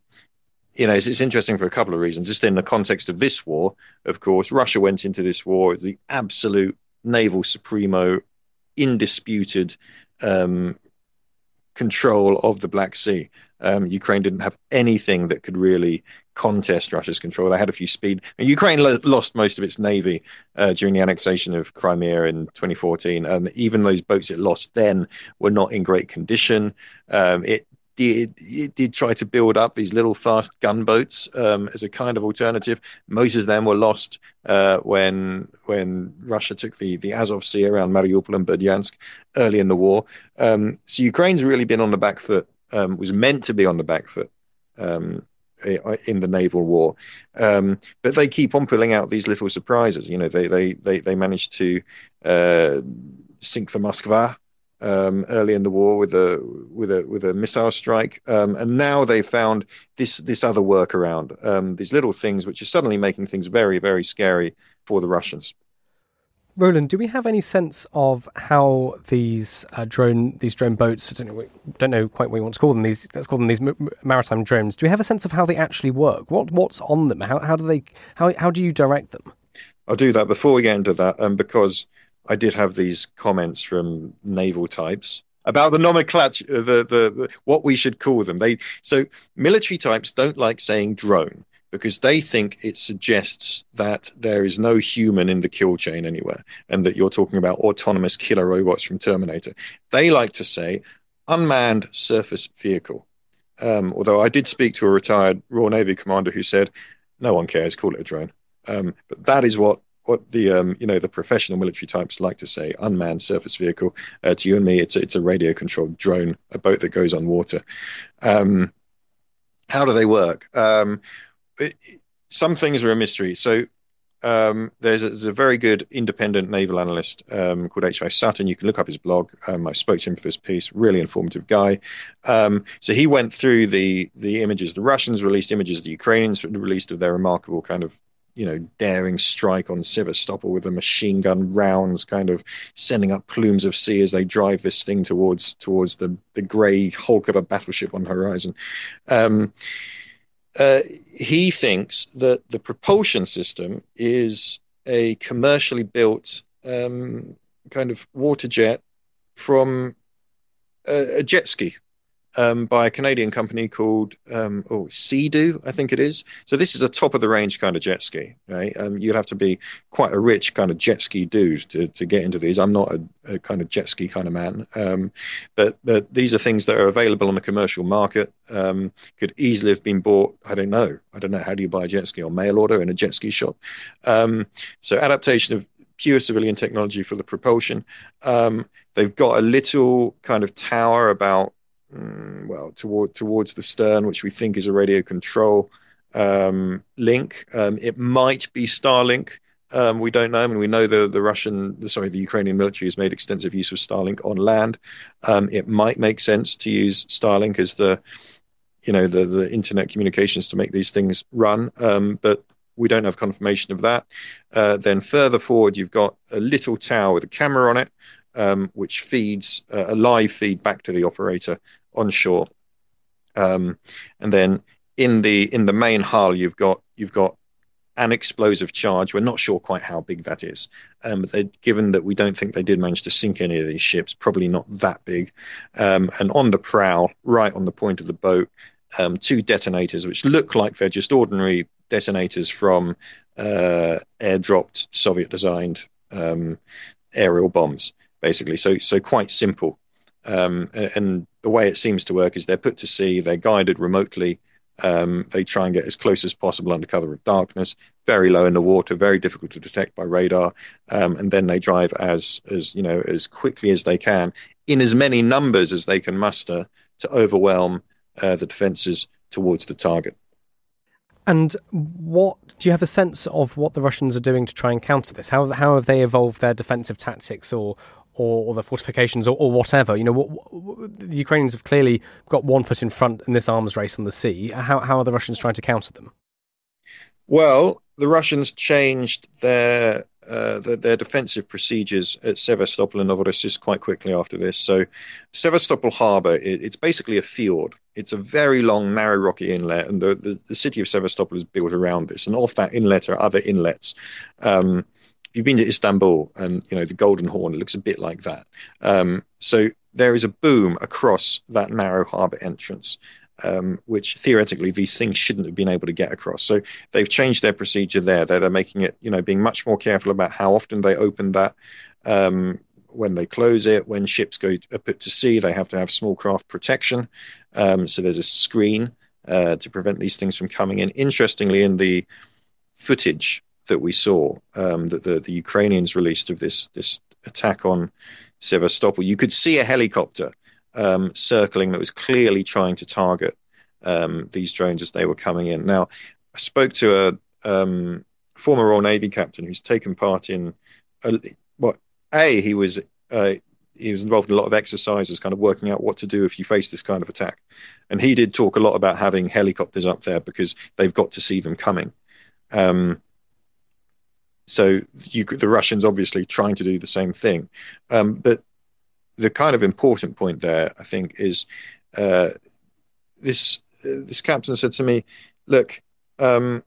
you 0.75 0.87
know, 0.87 0.93
it's, 0.93 1.07
it's, 1.07 1.21
interesting 1.21 1.57
for 1.57 1.67
a 1.67 1.71
couple 1.71 1.95
of 1.95 2.01
reasons. 2.01 2.27
Just 2.27 2.45
in 2.45 2.57
the 2.57 2.63
context 2.63 3.09
of 3.09 3.21
this 3.21 3.47
war, 3.47 3.75
of 4.05 4.21
course, 4.21 4.53
Russia 4.53 4.81
went 4.81 5.05
into 5.05 5.23
this 5.23 5.47
war 5.47 5.73
as 5.73 5.83
the 5.83 5.97
absolute 6.09 6.77
naval 7.05 7.45
supremo, 7.45 8.21
indisputed 8.77 9.77
um, 10.23 10.77
control 11.75 12.39
of 12.39 12.61
the 12.61 12.69
Black 12.69 12.97
Sea. 12.97 13.31
Um, 13.61 13.87
Ukraine 13.87 14.23
didn't 14.23 14.41
have 14.41 14.59
anything 14.71 15.29
that 15.29 15.43
could 15.43 15.57
really 15.57 16.03
contest 16.35 16.93
Russia's 16.93 17.19
control. 17.19 17.49
They 17.49 17.59
had 17.59 17.69
a 17.69 17.73
few 17.73 17.87
speed. 17.87 18.23
Ukraine 18.39 18.81
lo- 18.81 18.99
lost 19.05 19.35
most 19.35 19.59
of 19.59 19.65
its 19.65 19.79
navy 19.79 20.23
uh, 20.57 20.73
during 20.73 20.95
the 20.95 21.01
annexation 21.01 21.55
of 21.55 21.73
Crimea 21.75 22.25
in 22.25 22.47
2014. 22.55 23.25
Um, 23.25 23.49
even 23.55 23.83
those 23.83 24.01
boats 24.01 24.31
it 24.31 24.39
lost 24.39 24.75
then 24.75 25.07
were 25.39 25.51
not 25.51 25.73
in 25.73 25.83
great 25.83 26.09
condition. 26.09 26.75
Um, 27.09 27.45
it 27.45 27.67
did 27.97 28.35
did 28.75 28.93
try 28.93 29.15
to 29.15 29.27
build 29.27 29.57
up 29.57 29.75
these 29.75 29.93
little 29.93 30.15
fast 30.15 30.59
gunboats 30.61 31.29
um, 31.37 31.69
as 31.75 31.83
a 31.83 31.89
kind 31.89 32.17
of 32.17 32.25
alternative. 32.25 32.81
Most 33.09 33.35
of 33.35 33.47
them 33.47 33.65
were 33.65 33.77
lost 33.77 34.19
uh, 34.47 34.79
when 34.79 35.49
when 35.67 36.15
Russia 36.21 36.55
took 36.55 36.77
the 36.77 36.97
the 36.97 37.13
Azov 37.13 37.45
Sea 37.45 37.67
around 37.67 37.93
Mariupol 37.93 38.35
and 38.35 38.47
Berdyansk 38.47 38.95
early 39.37 39.59
in 39.59 39.69
the 39.69 39.77
war. 39.77 40.05
Um, 40.39 40.79
so 40.87 41.03
Ukraine's 41.03 41.45
really 41.45 41.65
been 41.65 41.81
on 41.81 41.91
the 41.91 41.99
back 41.99 42.19
foot. 42.21 42.49
Um, 42.73 42.97
was 42.97 43.13
meant 43.13 43.45
to 43.45 43.55
be 43.55 43.67
on 43.67 43.77
the 43.77 43.85
back 43.85 44.09
foot 44.09 44.31
um, 44.79 45.25
in 46.07 46.21
the 46.21 46.29
naval 46.29 46.67
war, 46.67 46.97
um, 47.39 47.79
but 48.03 48.17
they 48.17 48.27
keep 48.27 48.55
on 48.55 48.67
pulling 48.67 48.93
out 48.93 49.11
these 49.11 49.29
little 49.29 49.49
surprises. 49.49 50.09
You 50.09 50.19
know, 50.19 50.29
they 50.29 50.49
they 50.49 50.73
they 50.73 51.01
they 51.01 51.15
managed 51.15 51.53
to 51.59 51.81
uh, 52.25 52.81
sink 53.41 53.71
the 53.71 53.79
Moskva 53.79 54.37
um, 54.81 55.25
early 55.29 55.55
in 55.55 55.63
the 55.63 55.71
war 55.71 55.97
with 55.97 56.15
a 56.15 56.41
with 56.71 56.91
a 56.91 57.07
with 57.09 57.25
a 57.25 57.35
missile 57.35 57.71
strike, 57.71 58.21
um, 58.29 58.57
and 58.57 58.77
now 58.77 59.05
they 59.05 59.23
found 59.23 59.65
this 59.97 60.19
this 60.19 60.45
other 60.45 60.61
workaround, 60.61 61.45
um, 61.47 61.77
these 61.77 61.93
little 61.93 62.13
things 62.13 62.47
which 62.47 62.61
are 62.61 62.67
suddenly 62.67 62.97
making 62.97 63.27
things 63.27 63.47
very 63.47 63.79
very 63.79 64.05
scary 64.05 64.55
for 64.85 65.01
the 65.01 65.09
Russians. 65.09 65.55
Roland, 66.57 66.89
do 66.89 66.97
we 66.97 67.09
have 67.09 67.27
any 67.27 67.41
sense 67.41 67.85
of 67.95 68.29
how 68.37 68.95
these 69.09 69.67
uh, 69.73 69.85
drone 69.89 70.37
these 70.39 70.55
drone 70.55 70.77
boats? 70.77 71.11
I 71.11 71.15
don't 71.15 71.35
know, 71.35 71.47
don't 71.79 71.91
know 71.91 72.09
quite 72.09 72.31
what 72.31 72.37
you 72.37 72.43
want 72.43 72.55
to 72.55 72.61
call 72.61 72.73
them. 72.73 72.85
These 72.85 73.09
let's 73.15 73.27
call 73.27 73.39
them 73.39 73.49
these 73.49 73.61
maritime 74.05 74.45
drones. 74.45 74.77
Do 74.77 74.87
we 74.87 74.91
have 74.91 75.01
a 75.01 75.05
sense 75.05 75.25
of 75.25 75.33
how 75.33 75.47
they 75.47 75.57
actually 75.57 75.91
work? 75.91 76.31
What 76.31 76.53
what's 76.53 76.81
on 76.83 77.09
them? 77.09 77.21
How 77.23 77.41
how 77.41 77.57
do 77.57 77.67
they 77.67 77.83
how 78.15 78.33
how 78.39 78.53
do 78.53 78.63
you 78.63 78.73
direct 78.73 79.11
them? 79.11 79.33
I'll 79.89 79.97
do 79.97 80.13
that 80.13 80.29
before 80.29 80.53
we 80.53 80.63
get 80.63 80.77
into 80.77 80.95
that, 80.95 81.19
um, 81.19 81.37
because 81.37 81.87
I 82.29 82.37
did 82.37 82.55
have 82.55 82.75
these 82.75 83.07
comments 83.07 83.63
from 83.63 84.15
naval 84.23 84.67
types 84.67 85.23
about 85.45 85.73
the 85.73 85.79
nomenclature, 85.79 86.45
the, 86.47 86.85
the, 86.85 87.13
the 87.15 87.29
what 87.45 87.65
we 87.65 87.77
should 87.77 87.99
call 87.99 88.25
them. 88.25 88.39
They 88.39 88.59
so 88.83 89.05
military 89.37 89.79
types 89.79 90.13
don't 90.13 90.39
like 90.39 90.61
saying 90.61 90.95
drone 90.95 91.45
because 91.71 91.99
they 91.99 92.21
think 92.21 92.65
it 92.65 92.77
suggests 92.77 93.65
that 93.75 94.11
there 94.17 94.45
is 94.45 94.59
no 94.59 94.77
human 94.77 95.29
in 95.29 95.41
the 95.41 95.49
kill 95.49 95.77
chain 95.77 96.07
anywhere, 96.07 96.43
and 96.69 96.87
that 96.87 96.97
you're 96.97 97.11
talking 97.11 97.37
about 97.37 97.59
autonomous 97.59 98.17
killer 98.17 98.47
robots 98.47 98.85
from 98.85 98.99
Terminator. 98.99 99.53
They 99.91 100.11
like 100.11 100.33
to 100.35 100.45
say 100.45 100.83
unmanned 101.27 101.89
surface 101.91 102.49
vehicle. 102.59 103.07
Um, 103.61 103.93
although 103.93 104.21
I 104.21 104.29
did 104.29 104.47
speak 104.47 104.75
to 104.75 104.87
a 104.87 104.91
retired 104.91 105.43
Royal 105.51 105.71
Navy 105.71 105.95
commander 105.95 106.31
who 106.31 106.43
said, 106.43 106.71
"No 107.21 107.35
one 107.35 107.47
cares, 107.47 107.77
call 107.77 107.95
it 107.95 108.01
a 108.01 108.05
drone." 108.05 108.33
Um, 108.67 108.95
but 109.09 109.25
that 109.27 109.45
is 109.45 109.59
what 109.59 109.81
what 110.05 110.31
the 110.31 110.51
um, 110.51 110.77
you 110.81 110.87
know 110.87 110.99
the 110.99 111.09
professional 111.09 111.59
military 111.59 111.87
types 111.87 112.21
like 112.21 112.39
to 112.39 112.47
say 112.47 112.73
unmanned 112.81 113.23
surface 113.23 113.57
vehicle 113.57 113.95
uh, 114.23 114.35
to 114.35 114.49
you 114.49 114.57
and 114.57 114.65
me 114.65 114.81
it's 114.81 114.97
a, 114.97 115.01
it's 115.01 115.17
a 115.17 115.21
radio 115.21 115.53
controlled 115.53 115.97
drone 115.97 116.37
a 116.53 116.59
boat 116.59 116.81
that 116.81 116.91
goes 116.91 117.15
on 117.15 117.27
water 117.27 117.63
um, 118.23 118.73
how 119.69 119.85
do 119.85 119.93
they 119.93 120.07
work 120.07 120.55
um, 120.57 121.01
it, 121.59 121.75
some 122.29 122.57
things 122.57 122.85
are 122.85 122.93
a 122.93 122.97
mystery 122.97 123.35
so 123.35 123.65
um, 124.25 124.73
there's, 124.81 125.03
a, 125.03 125.09
there's, 125.11 125.27
a, 125.27 125.33
very 125.35 125.59
good 125.59 125.87
independent 125.91 126.49
naval 126.49 126.81
analyst 126.81 127.23
um, 127.31 127.69
called 127.69 127.85
H.I. 127.85 128.09
Sutton. 128.09 128.47
You 128.47 128.57
can 128.57 128.67
look 128.67 128.79
up 128.79 128.87
his 128.87 128.97
blog. 128.97 129.31
Um, 129.47 129.67
I 129.67 129.73
spoke 129.73 129.99
to 129.99 130.11
him 130.11 130.17
for 130.17 130.23
this 130.23 130.39
piece. 130.39 130.73
Really 130.73 131.01
informative 131.01 131.47
guy. 131.47 131.79
Um, 132.27 132.65
so 132.81 132.95
he 132.95 133.07
went 133.07 133.35
through 133.35 133.67
the 133.67 134.11
the 134.15 134.43
images. 134.43 134.73
The 134.73 134.81
Russians 134.81 135.23
released 135.23 135.53
images. 135.53 135.83
The 135.83 135.91
Ukrainians 135.91 136.43
released 136.43 136.91
of 136.91 137.01
their 137.01 137.13
remarkable 137.13 137.61
kind 137.61 137.85
of 137.85 137.99
you 138.35 138.45
know, 138.45 138.59
daring 138.79 139.19
strike 139.19 139.71
on 139.71 139.85
Sevastopol 139.85 140.51
with 140.51 140.65
the 140.65 140.71
machine 140.71 141.21
gun 141.21 141.53
rounds, 141.53 142.05
kind 142.05 142.31
of 142.31 142.43
sending 142.75 143.13
up 143.13 143.27
plumes 143.27 143.65
of 143.65 143.77
sea 143.77 144.01
as 144.01 144.11
they 144.11 144.25
drive 144.25 144.63
this 144.63 144.83
thing 144.83 145.05
towards 145.05 145.55
towards 145.55 145.97
the 145.97 146.17
the 146.35 146.43
grey 146.43 146.91
hulk 146.91 147.29
of 147.29 147.37
a 147.37 147.43
battleship 147.43 147.95
on 147.95 148.05
the 148.05 148.11
horizon. 148.11 148.55
Um, 149.09 149.53
uh, 150.59 150.81
he 151.13 151.51
thinks 151.51 152.07
that 152.15 152.43
the 152.51 152.61
propulsion 152.61 153.27
system 153.27 153.83
is 153.97 154.61
a 154.87 155.17
commercially 155.17 155.83
built 155.83 156.43
um, 156.65 157.37
kind 157.71 157.91
of 157.91 158.07
water 158.15 158.49
jet 158.49 158.81
from 159.35 159.97
a, 160.87 161.19
a 161.19 161.23
jet 161.23 161.49
ski 161.49 161.77
um, 162.37 162.67
by 162.67 162.87
a 162.87 162.91
Canadian 162.91 163.31
company 163.31 163.69
called 163.69 164.15
um, 164.33 164.65
oh 164.71 164.87
Sea-Doo, 164.89 165.61
I 165.67 165.73
think 165.73 165.93
it 165.93 166.01
is. 166.01 166.25
So 166.47 166.57
this 166.57 166.75
is 166.75 166.83
a 166.83 166.89
top 166.89 167.15
of 167.15 167.21
the 167.21 167.29
range 167.29 167.61
kind 167.61 167.77
of 167.77 167.83
jet 167.83 168.03
ski. 168.03 168.35
Right? 168.49 168.77
Um, 168.77 168.99
you'd 168.99 169.15
have 169.15 169.27
to 169.27 169.35
be 169.35 169.59
quite 169.91 170.13
a 170.13 170.19
rich 170.19 170.55
kind 170.55 170.71
of 170.71 170.79
jet 170.79 171.01
ski 171.01 171.25
dude 171.25 171.69
to, 171.71 171.89
to 171.89 172.07
get 172.07 172.25
into 172.25 172.39
these. 172.39 172.59
I'm 172.59 172.73
not 172.73 172.93
a, 172.93 173.03
a 173.35 173.39
kind 173.39 173.61
of 173.61 173.69
jet 173.69 173.89
ski 173.89 174.09
kind 174.09 174.27
of 174.27 174.33
man, 174.33 174.67
um, 174.75 175.13
but 175.55 175.79
but 175.85 176.13
these 176.13 176.35
are 176.35 176.39
things 176.39 176.67
that 176.67 176.79
are 176.79 176.89
available 176.89 177.29
on 177.29 177.35
the 177.35 177.41
commercial 177.41 177.85
market. 177.85 178.33
Um, 178.51 178.93
could 179.19 179.33
easily 179.37 179.71
have 179.71 179.83
been 179.83 180.01
bought. 180.01 180.37
I 180.45 180.55
don't 180.55 180.71
know. 180.71 180.99
I 181.13 181.19
don't 181.19 181.31
know. 181.31 181.39
How 181.39 181.55
do 181.55 181.63
you 181.63 181.69
buy 181.69 181.85
a 181.85 181.89
jet 181.89 182.09
ski 182.09 182.23
on 182.23 182.35
mail 182.35 182.59
order 182.59 182.83
in 182.83 182.89
a 182.89 182.95
jet 182.95 183.15
ski 183.15 183.31
shop? 183.31 183.57
Um, 184.05 184.47
so 184.81 184.99
adaptation 184.99 185.57
of 185.57 185.67
pure 185.97 186.21
civilian 186.21 186.55
technology 186.55 187.03
for 187.03 187.15
the 187.15 187.25
propulsion. 187.25 187.85
Um, 188.23 188.69
they've 188.95 189.15
got 189.15 189.39
a 189.39 189.43
little 189.43 190.15
kind 190.23 190.45
of 190.45 190.55
tower 190.55 191.11
about 191.11 191.53
Mm, 191.95 192.49
well, 192.49 192.73
toward, 192.73 193.15
towards 193.15 193.55
the 193.55 193.63
stern, 193.63 194.07
which 194.07 194.25
we 194.25 194.31
think 194.31 194.57
is 194.57 194.67
a 194.67 194.73
radio 194.73 195.01
control 195.03 195.71
um, 196.15 196.83
link. 196.97 197.47
Um, 197.55 197.79
it 197.81 197.99
might 197.99 198.53
be 198.53 198.67
Starlink. 198.67 199.31
Um, 199.73 200.01
we 200.01 200.11
don't 200.11 200.31
know. 200.31 200.43
I 200.43 200.47
mean, 200.47 200.59
we 200.59 200.67
know 200.67 200.87
the 200.87 201.09
the 201.09 201.23
Russian, 201.23 201.89
sorry, 201.89 202.09
the 202.09 202.19
Ukrainian 202.19 202.57
military 202.57 202.87
has 202.87 202.99
made 202.99 203.13
extensive 203.13 203.55
use 203.55 203.73
of 203.73 203.79
Starlink 203.79 204.25
on 204.25 204.37
land. 204.37 204.79
Um, 205.25 205.49
it 205.51 205.67
might 205.67 205.99
make 205.99 206.21
sense 206.21 206.57
to 206.57 206.71
use 206.71 207.05
Starlink 207.05 207.59
as 207.59 207.75
the, 207.75 208.01
you 208.85 208.93
know, 208.93 209.07
the 209.07 209.25
the 209.25 209.53
internet 209.53 209.89
communications 209.89 210.49
to 210.49 210.57
make 210.57 210.71
these 210.71 210.91
things 210.93 211.25
run. 211.33 211.73
Um, 211.81 212.19
but 212.23 212.45
we 212.77 212.89
don't 212.89 213.05
have 213.05 213.17
confirmation 213.17 213.73
of 213.73 213.81
that. 213.83 214.07
Uh, 214.53 214.77
then 214.77 215.01
further 215.01 215.39
forward, 215.39 215.77
you've 215.77 215.91
got 215.91 216.17
a 216.31 216.41
little 216.41 216.77
tower 216.77 217.15
with 217.15 217.25
a 217.25 217.29
camera 217.29 217.71
on 217.71 217.77
it, 217.77 217.91
um, 218.35 218.71
which 218.75 219.01
feeds 219.01 219.63
uh, 219.73 219.87
a 219.89 219.95
live 219.95 220.31
feed 220.31 220.63
back 220.63 220.83
to 220.83 220.93
the 220.93 221.05
operator 221.05 221.59
onshore. 221.95 222.47
Um, 223.37 223.79
and 224.21 224.33
then 224.33 224.63
in 224.97 225.23
the 225.23 225.53
in 225.53 225.67
the 225.67 225.73
main 225.73 226.01
hull, 226.01 226.37
you've 226.37 226.57
got 226.57 226.81
you've 226.97 227.13
got 227.13 227.37
an 227.97 228.13
explosive 228.13 228.73
charge. 228.73 229.15
We're 229.15 229.21
not 229.21 229.39
sure 229.39 229.61
quite 229.61 229.83
how 229.83 230.01
big 230.01 230.25
that 230.25 230.43
is. 230.43 230.69
Um, 231.05 231.27
but 231.31 231.61
given 231.61 231.93
that 231.93 232.05
we 232.05 232.15
don't 232.15 232.37
think 232.37 232.55
they 232.55 232.63
did 232.63 232.79
manage 232.79 233.03
to 233.03 233.11
sink 233.11 233.41
any 233.41 233.59
of 233.59 233.67
these 233.67 233.83
ships, 233.83 234.15
probably 234.15 234.49
not 234.49 234.67
that 234.79 235.05
big. 235.05 235.33
Um, 235.79 236.11
and 236.19 236.31
on 236.33 236.51
the 236.51 236.59
prow, 236.59 237.09
right 237.23 237.55
on 237.55 237.65
the 237.65 237.73
point 237.73 238.01
of 238.01 238.07
the 238.07 238.13
boat, 238.13 238.49
um, 238.99 239.17
two 239.17 239.43
detonators, 239.43 240.07
which 240.07 240.25
look 240.25 240.55
like 240.55 240.77
they're 240.77 240.89
just 240.89 241.13
ordinary 241.13 241.69
detonators 241.89 242.49
from 242.49 242.97
uh, 243.37 243.99
airdropped 244.21 244.89
Soviet-designed 244.91 245.85
um, 246.11 246.59
aerial 247.15 247.49
bombs, 247.49 247.93
basically. 248.21 248.57
So, 248.57 248.79
so 248.79 248.99
quite 248.99 249.31
simple. 249.31 249.79
Um, 250.27 250.71
and, 250.75 250.91
and, 250.97 251.27
the 251.43 251.51
way 251.51 251.69
it 251.69 251.77
seems 251.77 252.05
to 252.05 252.15
work 252.15 252.37
is 252.37 252.47
they're 252.47 252.57
put 252.57 252.79
to 252.79 252.87
sea, 252.87 253.21
they're 253.21 253.37
guided 253.37 253.79
remotely. 253.79 254.41
Um, 254.83 255.29
they 255.31 255.45
try 255.45 255.67
and 255.67 255.75
get 255.75 255.85
as 255.85 255.95
close 255.95 256.25
as 256.25 256.33
possible 256.33 256.73
under 256.73 256.87
cover 256.87 257.13
of 257.13 257.23
darkness, 257.25 257.77
very 258.07 258.31
low 258.31 258.47
in 258.47 258.55
the 258.55 258.63
water, 258.63 258.95
very 258.95 259.19
difficult 259.19 259.51
to 259.51 259.61
detect 259.61 259.95
by 259.95 260.05
radar, 260.05 260.55
um, 260.91 261.17
and 261.17 261.31
then 261.31 261.47
they 261.47 261.59
drive 261.59 261.93
as 262.01 262.41
as 262.51 262.75
you 262.75 262.83
know 262.83 263.03
as 263.07 263.27
quickly 263.27 263.71
as 263.71 263.83
they 263.83 263.99
can 263.99 264.33
in 264.67 264.81
as 264.81 264.95
many 264.95 265.23
numbers 265.23 265.73
as 265.73 265.87
they 265.87 266.01
can 266.01 266.17
muster 266.17 266.67
to 266.99 267.11
overwhelm 267.11 267.83
uh, 268.23 268.37
the 268.37 268.47
defences 268.47 269.07
towards 269.31 269.67
the 269.67 269.75
target. 269.75 270.17
And 271.27 271.57
what 271.71 272.37
do 272.59 272.69
you 272.69 272.71
have 272.73 272.83
a 272.83 272.87
sense 272.87 273.27
of 273.29 273.57
what 273.57 273.75
the 273.75 273.81
Russians 273.81 274.15
are 274.17 274.21
doing 274.21 274.45
to 274.45 274.55
try 274.55 274.73
and 274.73 274.83
counter 274.83 275.15
this? 275.15 275.31
How 275.31 275.47
how 275.53 275.75
have 275.75 275.87
they 275.87 276.03
evolved 276.03 276.41
their 276.41 276.55
defensive 276.55 276.99
tactics 276.99 277.53
or 277.53 277.77
or, 278.15 278.47
or 278.47 278.55
the 278.55 278.63
fortifications 278.63 279.29
or, 279.29 279.37
or, 279.39 279.51
whatever? 279.51 279.97
You 279.97 280.05
know, 280.05 280.13
what, 280.13 280.31
what, 280.53 280.99
the 280.99 281.17
Ukrainians 281.17 281.53
have 281.53 281.65
clearly 281.65 282.03
got 282.29 282.45
one 282.45 282.65
foot 282.65 282.83
in 282.83 282.91
front 282.91 283.23
in 283.27 283.33
this 283.33 283.49
arms 283.49 283.77
race 283.77 283.99
on 283.99 284.05
the 284.05 284.13
sea. 284.13 284.51
How 284.51 284.81
how 284.81 284.99
are 284.99 285.05
the 285.05 285.13
Russians 285.13 285.39
trying 285.39 285.55
to 285.55 285.63
counter 285.63 285.93
them? 285.93 286.13
Well, 287.27 287.81
the 287.97 288.09
Russians 288.09 288.53
changed 288.53 289.29
their 289.41 290.05
uh, 290.29 290.59
the, 290.61 290.77
their 290.77 290.97
defensive 290.97 291.47
procedures 291.47 292.17
at 292.23 292.39
Sevastopol 292.39 293.01
and 293.01 293.11
Novorossiysk 293.11 293.61
quite 293.61 293.83
quickly 293.83 294.15
after 294.15 294.39
this. 294.39 294.57
So, 294.57 294.87
Sevastopol 295.33 295.91
harbor, 295.91 296.37
it, 296.37 296.63
it's 296.63 296.77
basically 296.77 297.19
a 297.19 297.23
fjord. 297.23 297.75
It's 297.95 298.13
a 298.13 298.17
very 298.17 298.63
long, 298.63 298.95
narrow, 298.95 299.17
rocky 299.17 299.53
inlet, 299.53 299.87
and 299.87 300.01
the, 300.01 300.15
the, 300.15 300.39
the, 300.49 300.55
city 300.55 300.81
of 300.81 300.89
Sevastopol 300.89 301.37
is 301.37 301.45
built 301.45 301.73
around 301.73 302.09
this. 302.09 302.27
And 302.27 302.35
off 302.35 302.55
that 302.55 302.75
inlet 302.75 303.09
are 303.09 303.21
other 303.21 303.41
inlets. 303.45 303.95
Um, 304.41 304.85
if 305.35 305.39
you've 305.39 305.45
been 305.45 305.57
to 305.57 305.67
Istanbul 305.67 306.31
and 306.37 306.63
you 306.71 306.79
know 306.79 306.85
the 306.85 306.95
Golden 306.95 307.27
Horn, 307.27 307.55
it 307.55 307.59
looks 307.59 307.75
a 307.75 307.81
bit 307.81 307.99
like 307.99 308.23
that. 308.23 308.47
Um, 308.83 309.25
so 309.41 309.69
there 309.93 310.15
is 310.15 310.23
a 310.23 310.29
boom 310.29 310.79
across 310.81 311.41
that 311.49 311.71
narrow 311.71 312.05
harbor 312.05 312.39
entrance, 312.41 312.99
um, 313.43 313.81
which 313.87 314.19
theoretically 314.19 314.71
these 314.71 314.97
things 314.97 315.19
shouldn't 315.19 315.47
have 315.47 315.57
been 315.57 315.69
able 315.69 315.89
to 315.89 315.93
get 315.93 316.13
across. 316.13 316.45
So 316.45 316.61
they've 316.93 317.09
changed 317.09 317.43
their 317.43 317.53
procedure 317.53 318.01
there. 318.01 318.25
They're, 318.25 318.39
they're 318.39 318.49
making 318.49 318.83
it, 318.83 318.97
you 319.01 319.11
know, 319.11 319.23
being 319.23 319.41
much 319.43 319.67
more 319.67 319.77
careful 319.77 320.13
about 320.13 320.31
how 320.31 320.55
often 320.55 320.83
they 320.83 320.95
open 320.95 321.33
that. 321.33 321.57
Um, 322.07 322.61
when 322.87 323.17
they 323.17 323.27
close 323.27 323.67
it, 323.67 323.89
when 323.89 324.07
ships 324.07 324.39
go 324.39 324.57
put 324.85 325.01
to 325.01 325.11
sea, 325.11 325.41
they 325.41 325.53
have 325.53 325.67
to 325.69 325.79
have 325.81 325.91
small 325.91 326.15
craft 326.15 326.47
protection. 326.47 327.09
Um, 327.57 327.89
so 327.89 328.03
there's 328.03 328.19
a 328.19 328.23
screen 328.23 328.93
uh, 329.27 329.57
to 329.57 329.69
prevent 329.69 329.99
these 329.99 330.17
things 330.17 330.37
from 330.37 330.49
coming 330.49 330.79
in. 330.79 330.91
Interestingly, 330.91 331.65
in 331.65 331.77
the 331.77 332.07
footage 332.77 333.43
that 333.67 333.81
we 333.81 333.93
saw 333.93 334.37
um, 334.55 334.89
that 334.89 335.05
the, 335.05 335.21
the 335.21 335.33
Ukrainians 335.33 335.97
released 335.97 336.31
of 336.31 336.39
this 336.39 336.69
this 336.69 337.01
attack 337.27 337.65
on 337.65 337.91
Sevastopol, 338.41 339.05
you 339.05 339.17
could 339.17 339.33
see 339.33 339.59
a 339.59 339.65
helicopter 339.65 340.33
um, 340.75 341.15
circling 341.15 341.73
that 341.73 341.79
was 341.79 341.91
clearly 341.91 342.43
trying 342.43 342.77
to 342.77 342.87
target 342.87 343.37
um, 343.85 344.29
these 344.33 344.53
drones 344.53 344.83
as 344.83 344.91
they 344.91 345.07
were 345.07 345.15
coming 345.15 345.47
in. 345.47 345.65
Now, 345.65 345.89
I 346.35 346.39
spoke 346.39 346.73
to 346.75 347.09
a 347.09 347.49
um, 347.49 348.05
former 348.37 348.67
Royal 348.67 348.81
Navy 348.81 349.09
captain 349.09 349.47
who's 349.47 349.61
taken 349.61 349.95
part 349.95 350.31
in 350.31 350.55
a, 351.05 351.19
what 351.59 351.79
a 352.13 352.41
he 352.41 352.55
was 352.55 352.81
uh, 353.11 353.35
he 353.77 353.93
was 353.93 354.05
involved 354.05 354.29
in 354.29 354.35
a 354.35 354.39
lot 354.39 354.47
of 354.47 354.55
exercises, 354.55 355.21
kind 355.21 355.33
of 355.33 355.39
working 355.39 355.71
out 355.71 355.83
what 355.83 355.97
to 355.99 356.07
do 356.07 356.25
if 356.25 356.39
you 356.39 356.45
face 356.45 356.71
this 356.71 356.83
kind 356.83 357.03
of 357.03 357.09
attack. 357.09 357.39
And 357.91 358.01
he 358.01 358.15
did 358.15 358.33
talk 358.33 358.57
a 358.57 358.61
lot 358.61 358.75
about 358.75 358.99
having 358.99 359.29
helicopters 359.29 359.85
up 359.85 360.03
there 360.03 360.21
because 360.21 360.55
they've 360.77 360.95
got 360.95 361.13
to 361.13 361.21
see 361.21 361.41
them 361.41 361.57
coming. 361.57 361.93
Um, 362.53 363.03
so 364.47 364.81
you, 365.05 365.25
the 365.25 365.49
Russians 365.49 365.85
obviously 365.85 366.25
trying 366.27 366.55
to 366.57 366.65
do 366.65 366.79
the 366.79 366.87
same 366.87 367.13
thing, 367.13 367.49
um, 367.91 368.15
but 368.15 368.43
the 369.17 369.31
kind 369.31 369.55
of 369.55 369.63
important 369.63 370.17
point 370.17 370.41
there, 370.41 370.71
I 370.79 370.85
think, 370.85 371.15
is 371.19 371.47
uh, 371.97 372.31
this. 373.21 373.61
Uh, 373.85 374.01
this 374.07 374.23
captain 374.23 374.57
said 374.57 374.73
to 374.73 374.83
me, 374.83 375.05
"Look, 375.47 375.83
um, 376.19 376.65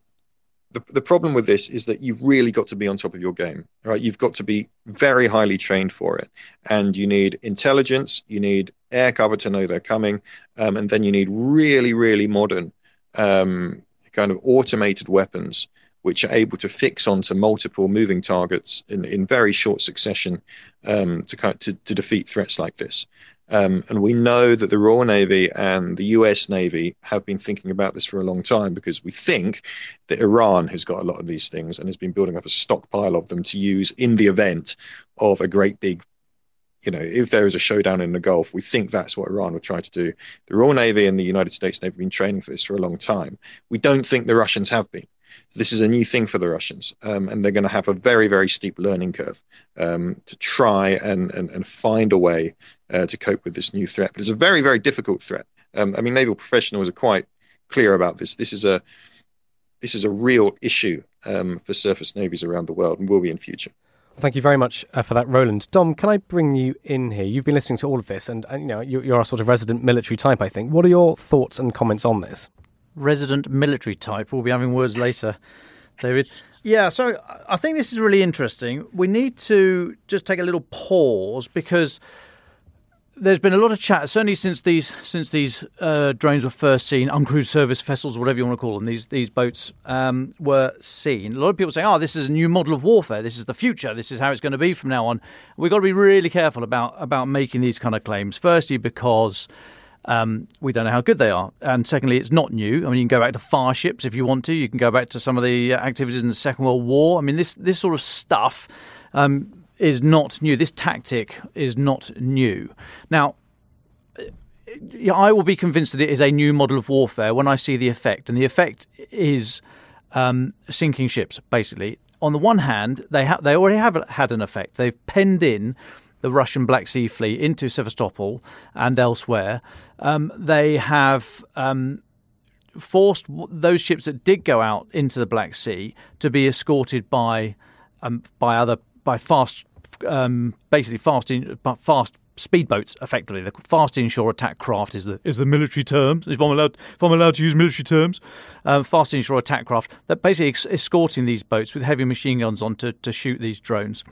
the 0.72 0.84
the 0.90 1.02
problem 1.02 1.34
with 1.34 1.46
this 1.46 1.70
is 1.70 1.86
that 1.86 2.02
you've 2.02 2.22
really 2.22 2.52
got 2.52 2.68
to 2.68 2.76
be 2.76 2.88
on 2.88 2.98
top 2.98 3.16
of 3.16 3.22
your 3.22 3.34
game. 3.34 3.68
Right? 3.84 4.02
You've 4.02 4.18
got 4.18 4.34
to 4.36 4.44
be 4.44 4.70
very 4.86 5.28
highly 5.28 5.58
trained 5.58 5.92
for 5.92 6.18
it, 6.18 6.30
and 6.70 6.96
you 6.96 7.08
need 7.08 7.40
intelligence. 7.44 8.22
You 8.28 8.40
need 8.40 8.72
air 8.92 9.12
cover 9.12 9.36
to 9.38 9.50
know 9.50 9.68
they're 9.68 9.80
coming, 9.80 10.22
um, 10.58 10.78
and 10.78 10.90
then 10.90 11.04
you 11.04 11.12
need 11.12 11.28
really, 11.30 11.94
really 11.94 12.28
modern, 12.28 12.72
um, 13.16 13.82
kind 14.14 14.32
of 14.32 14.40
automated 14.44 15.10
weapons." 15.10 15.68
Which 16.08 16.24
are 16.24 16.32
able 16.32 16.58
to 16.58 16.70
fix 16.70 17.06
onto 17.06 17.34
multiple 17.34 17.90
moving 17.90 18.22
targets 18.22 18.82
in, 18.88 19.04
in 19.04 19.26
very 19.26 19.52
short 19.52 19.82
succession 19.82 20.42
um, 20.86 21.22
to, 21.24 21.36
to, 21.36 21.74
to 21.74 21.94
defeat 21.94 22.30
threats 22.30 22.58
like 22.58 22.78
this. 22.78 23.06
Um, 23.50 23.84
and 23.90 24.02
we 24.02 24.14
know 24.14 24.56
that 24.56 24.70
the 24.70 24.78
Royal 24.78 25.04
Navy 25.04 25.52
and 25.52 25.98
the 25.98 26.06
US 26.06 26.48
Navy 26.48 26.96
have 27.02 27.26
been 27.26 27.38
thinking 27.38 27.72
about 27.72 27.94
this 27.94 28.06
for 28.06 28.22
a 28.22 28.24
long 28.24 28.42
time 28.42 28.74
because 28.74 29.04
we 29.04 29.12
think 29.12 29.64
that 30.08 30.22
Iran 30.22 30.70
has 30.70 30.86
got 30.86 31.02
a 31.02 31.06
lot 31.06 31.20
of 31.20 31.28
these 31.28 31.50
things 31.50 31.78
and 31.78 31.90
has 31.90 31.98
been 31.98 32.14
building 32.14 32.38
up 32.38 32.46
a 32.46 32.50
stockpile 32.50 33.18
of 33.18 33.28
them 33.28 33.44
to 33.44 33.58
use 33.58 33.92
in 33.92 34.16
the 34.16 34.28
event 34.28 34.78
of 35.18 35.42
a 35.42 35.48
great 35.50 35.78
big, 35.82 36.04
you 36.84 36.92
know, 36.94 37.02
if 37.02 37.32
there 37.32 37.46
is 37.46 37.56
a 37.56 37.60
showdown 37.60 38.00
in 38.00 38.14
the 38.14 38.22
Gulf, 38.22 38.54
we 38.54 38.62
think 38.62 38.92
that's 38.92 39.18
what 39.18 39.30
Iran 39.30 39.52
would 39.52 39.64
try 39.64 39.82
to 39.82 39.92
do. 39.92 40.14
The 40.46 40.56
Royal 40.56 40.72
Navy 40.72 41.06
and 41.06 41.20
the 41.20 41.26
United 41.26 41.52
States 41.52 41.82
Navy 41.82 41.92
have 41.92 41.98
been 41.98 42.10
training 42.10 42.44
for 42.44 42.52
this 42.52 42.64
for 42.64 42.78
a 42.78 42.82
long 42.82 42.98
time. 42.98 43.38
We 43.70 43.78
don't 43.78 44.06
think 44.06 44.26
the 44.26 44.38
Russians 44.38 44.70
have 44.70 44.90
been. 44.90 45.06
This 45.56 45.72
is 45.72 45.82
a 45.82 45.88
new 45.88 46.06
thing 46.06 46.28
for 46.28 46.38
the 46.38 46.50
Russians, 46.50 46.94
um, 47.04 47.30
and 47.30 47.42
they're 47.42 47.52
going 47.52 47.64
to 47.64 47.70
have 47.70 47.88
a 47.88 47.94
very, 47.94 48.28
very 48.28 48.50
steep 48.50 48.78
learning 48.78 49.14
curve 49.14 49.42
um, 49.78 50.22
to 50.26 50.36
try 50.38 50.90
and, 50.90 51.34
and, 51.34 51.50
and 51.50 51.66
find 51.66 52.12
a 52.12 52.18
way 52.18 52.54
uh, 52.92 53.06
to 53.08 53.18
cope 53.18 53.44
with 53.44 53.56
this 53.56 53.74
new 53.74 53.88
threat. 53.88 54.12
But 54.14 54.22
it's 54.22 54.30
a 54.30 54.36
very, 54.36 54.62
very 54.62 54.80
difficult 54.80 55.22
threat. 55.22 55.46
Um, 55.74 55.96
I 55.98 56.02
mean, 56.02 56.14
naval 56.14 56.36
professionals 56.36 56.90
are 56.90 56.94
quite 56.94 57.26
clear 57.70 57.94
about 57.94 58.18
this. 58.18 58.36
This 58.36 58.54
is 58.54 58.66
a 58.66 58.82
this 59.82 59.94
is 59.94 60.04
a 60.04 60.10
real 60.10 60.58
issue 60.62 61.04
um, 61.26 61.60
for 61.64 61.74
surface 61.74 62.16
navies 62.16 62.44
around 62.44 62.66
the 62.68 62.74
world, 62.74 63.00
and 63.00 63.08
will 63.10 63.22
be 63.22 63.30
in 63.30 63.38
future. 63.38 63.72
Thank 64.20 64.36
you 64.36 64.42
very 64.42 64.58
much 64.58 64.84
uh, 64.96 65.04
for 65.04 65.14
that, 65.14 65.28
Roland. 65.28 65.68
Dom, 65.70 65.94
can 65.94 66.10
I 66.10 66.18
bring 66.18 66.56
you 66.56 66.74
in 66.84 67.12
here? 67.12 67.24
You've 67.24 67.46
been 67.46 67.54
listening 67.54 67.78
to 67.78 67.88
all 67.88 68.00
of 68.00 68.08
this, 68.08 68.28
and, 68.30 68.46
and 68.50 68.64
you 68.64 68.68
know 68.68 68.82
you're, 68.82 69.04
you're 69.04 69.22
a 69.22 69.26
sort 69.26 69.40
of 69.40 69.48
resident 69.48 69.84
military 69.84 70.18
type, 70.18 70.42
I 70.42 70.50
think. 70.50 70.72
What 70.72 70.86
are 70.86 70.90
your 70.90 71.16
thoughts 71.16 71.60
and 71.60 71.72
comments 71.74 72.04
on 72.04 72.22
this? 72.22 72.50
Resident 72.98 73.50
military 73.50 73.96
type. 73.96 74.34
We'll 74.34 74.42
be 74.42 74.52
having 74.52 74.74
words 74.74 74.98
later, 74.98 75.38
David. 76.00 76.30
Yeah, 76.64 76.90
so 76.90 77.18
I 77.48 77.56
think 77.56 77.78
this 77.78 77.94
is 77.94 78.00
really 78.00 78.22
interesting. 78.22 78.86
We 78.92 79.08
need 79.08 79.38
to 79.38 79.96
just 80.08 80.26
take 80.26 80.40
a 80.40 80.44
little 80.44 80.66
pause 80.70 81.48
because 81.48 82.00
there's 83.16 83.40
been 83.40 83.54
a 83.54 83.58
lot 83.58 83.72
of 83.72 83.80
chat, 83.80 84.10
certainly 84.10 84.36
since 84.36 84.62
these 84.62 84.96
since 85.02 85.30
these 85.30 85.64
uh, 85.80 86.14
drones 86.14 86.44
were 86.44 86.50
first 86.50 86.88
seen, 86.88 87.10
uncrewed 87.10 87.48
surface 87.48 87.82
vessels, 87.82 88.18
whatever 88.18 88.38
you 88.38 88.46
want 88.46 88.58
to 88.58 88.62
call 88.62 88.76
them, 88.76 88.86
these 88.86 89.08
these 89.08 89.30
boats 89.30 89.72
um, 89.86 90.34
were 90.40 90.74
seen. 90.82 91.36
A 91.36 91.40
lot 91.40 91.50
of 91.50 91.58
people 91.58 91.72
say, 91.72 91.84
"Oh, 91.84 91.98
this 91.98 92.16
is 92.16 92.28
a 92.28 92.32
new 92.32 92.50
model 92.50 92.74
of 92.74 92.84
warfare. 92.84 93.22
This 93.22 93.38
is 93.38 93.46
the 93.46 93.54
future. 93.54 93.94
This 93.94 94.12
is 94.12 94.20
how 94.20 94.32
it's 94.32 94.42
going 94.42 94.52
to 94.52 94.58
be 94.58 94.74
from 94.74 94.90
now 94.90 95.06
on." 95.06 95.22
We've 95.56 95.70
got 95.70 95.78
to 95.78 95.84
be 95.84 95.94
really 95.94 96.30
careful 96.30 96.64
about 96.64 96.96
about 96.98 97.28
making 97.28 97.62
these 97.62 97.80
kind 97.80 97.96
of 97.96 98.04
claims. 98.04 98.38
Firstly, 98.38 98.78
because 98.78 99.48
um, 100.08 100.48
we 100.62 100.72
don't 100.74 100.86
know 100.86 100.92
how 100.92 101.02
good 101.02 101.18
they 101.18 101.30
are. 101.30 101.52
And 101.62 101.86
secondly, 101.86 102.18
it's 102.18 102.32
not 102.32 102.52
new. 102.52 102.88
I 102.88 102.90
mean, 102.90 103.00
you 103.00 103.02
can 103.02 103.08
go 103.10 103.20
back 103.20 103.34
to 103.34 103.40
fire 103.40 103.74
ships 103.74 104.06
if 104.06 104.16
you 104.16 104.26
want 104.26 104.46
to. 104.46 104.54
You 104.54 104.70
can 104.70 104.78
go 104.78 104.90
back 104.90 105.10
to 105.10 105.20
some 105.20 105.38
of 105.38 105.44
the 105.44 105.74
activities 105.74 106.22
in 106.22 106.30
the 106.30 106.34
Second 106.34 106.66
World 106.66 106.86
War. 106.86 107.20
I 107.20 107.22
mean, 107.22 107.36
this 107.36 107.54
this 107.56 107.80
sort 107.80 107.94
of 107.94 108.02
stuff 108.02 108.68
um, 109.14 109.66
is 109.78 110.02
not 110.02 110.42
new. 110.42 110.56
This 110.56 110.72
tactic 110.72 111.38
is 111.54 111.78
not 111.78 112.10
new. 112.20 112.74
Now. 113.10 113.36
I 115.12 115.32
will 115.32 115.44
be 115.44 115.56
convinced 115.56 115.94
that 115.94 116.02
it 116.02 116.10
is 116.10 116.20
a 116.20 116.30
new 116.30 116.52
model 116.52 116.78
of 116.78 116.90
warfare 116.90 117.34
when 117.34 117.48
I 117.48 117.56
see 117.56 117.78
the 117.78 117.88
effect, 117.88 118.28
and 118.28 118.38
the 118.38 118.44
effect 118.44 118.86
is 119.12 119.62
um, 120.12 120.54
sinking 120.70 121.08
ships. 121.08 121.40
Basically, 121.50 121.98
on 122.22 122.34
the 122.34 122.38
one 122.38 122.60
hand, 122.60 123.06
they 123.10 123.26
ha- 123.26 123.40
they 123.42 123.56
already 123.56 123.78
have 123.78 123.98
had 124.10 124.32
an 124.32 124.42
effect. 124.42 124.76
They've 124.76 125.06
penned 125.08 125.42
in 125.42 125.76
the 126.22 126.32
Russian 126.32 126.66
Black 126.66 126.88
Sea 126.88 127.08
Fleet 127.08 127.40
into 127.40 127.70
Sevastopol 127.70 128.44
and 128.74 128.98
elsewhere, 128.98 129.62
um, 130.00 130.32
they 130.36 130.78
have 130.78 131.44
um, 131.56 132.02
forced 132.80 133.26
those 133.50 133.82
ships 133.82 134.06
that 134.06 134.24
did 134.24 134.44
go 134.44 134.62
out 134.62 134.88
into 134.92 135.20
the 135.20 135.26
Black 135.26 135.56
Sea 135.56 135.94
to 136.20 136.30
be 136.30 136.48
escorted 136.48 137.10
by 137.10 137.56
um, 138.02 138.24
by 138.40 138.58
other 138.58 138.78
by 139.04 139.18
fast, 139.18 139.66
um, 140.06 140.54
basically 140.70 140.98
fast 140.98 141.32
in, 141.32 141.58
fast 141.80 142.18
speedboats. 142.36 142.96
Effectively, 143.02 143.42
the 143.42 143.52
fast 143.68 143.98
inshore 143.98 144.30
attack 144.30 144.58
craft 144.60 144.96
is 144.96 145.06
the 145.06 145.20
is 145.24 145.38
the 145.38 145.46
military 145.46 145.84
term. 145.84 146.22
If 146.28 146.40
I'm 146.40 146.52
allowed, 146.52 146.78
if 146.94 147.02
I'm 147.02 147.12
allowed 147.12 147.36
to 147.36 147.44
use 147.44 147.56
military 147.56 147.84
terms, 147.84 148.22
um, 148.66 148.84
fast 148.84 149.14
inshore 149.14 149.40
attack 149.40 149.66
craft 149.66 149.92
that 150.08 150.22
basically 150.22 150.50
escorting 150.72 151.26
these 151.26 151.44
boats 151.44 151.74
with 151.74 151.84
heavy 151.84 152.06
machine 152.06 152.40
guns 152.40 152.62
on 152.62 152.76
to, 152.76 152.94
to 152.94 153.12
shoot 153.12 153.40
these 153.40 153.60
drones. 153.60 154.04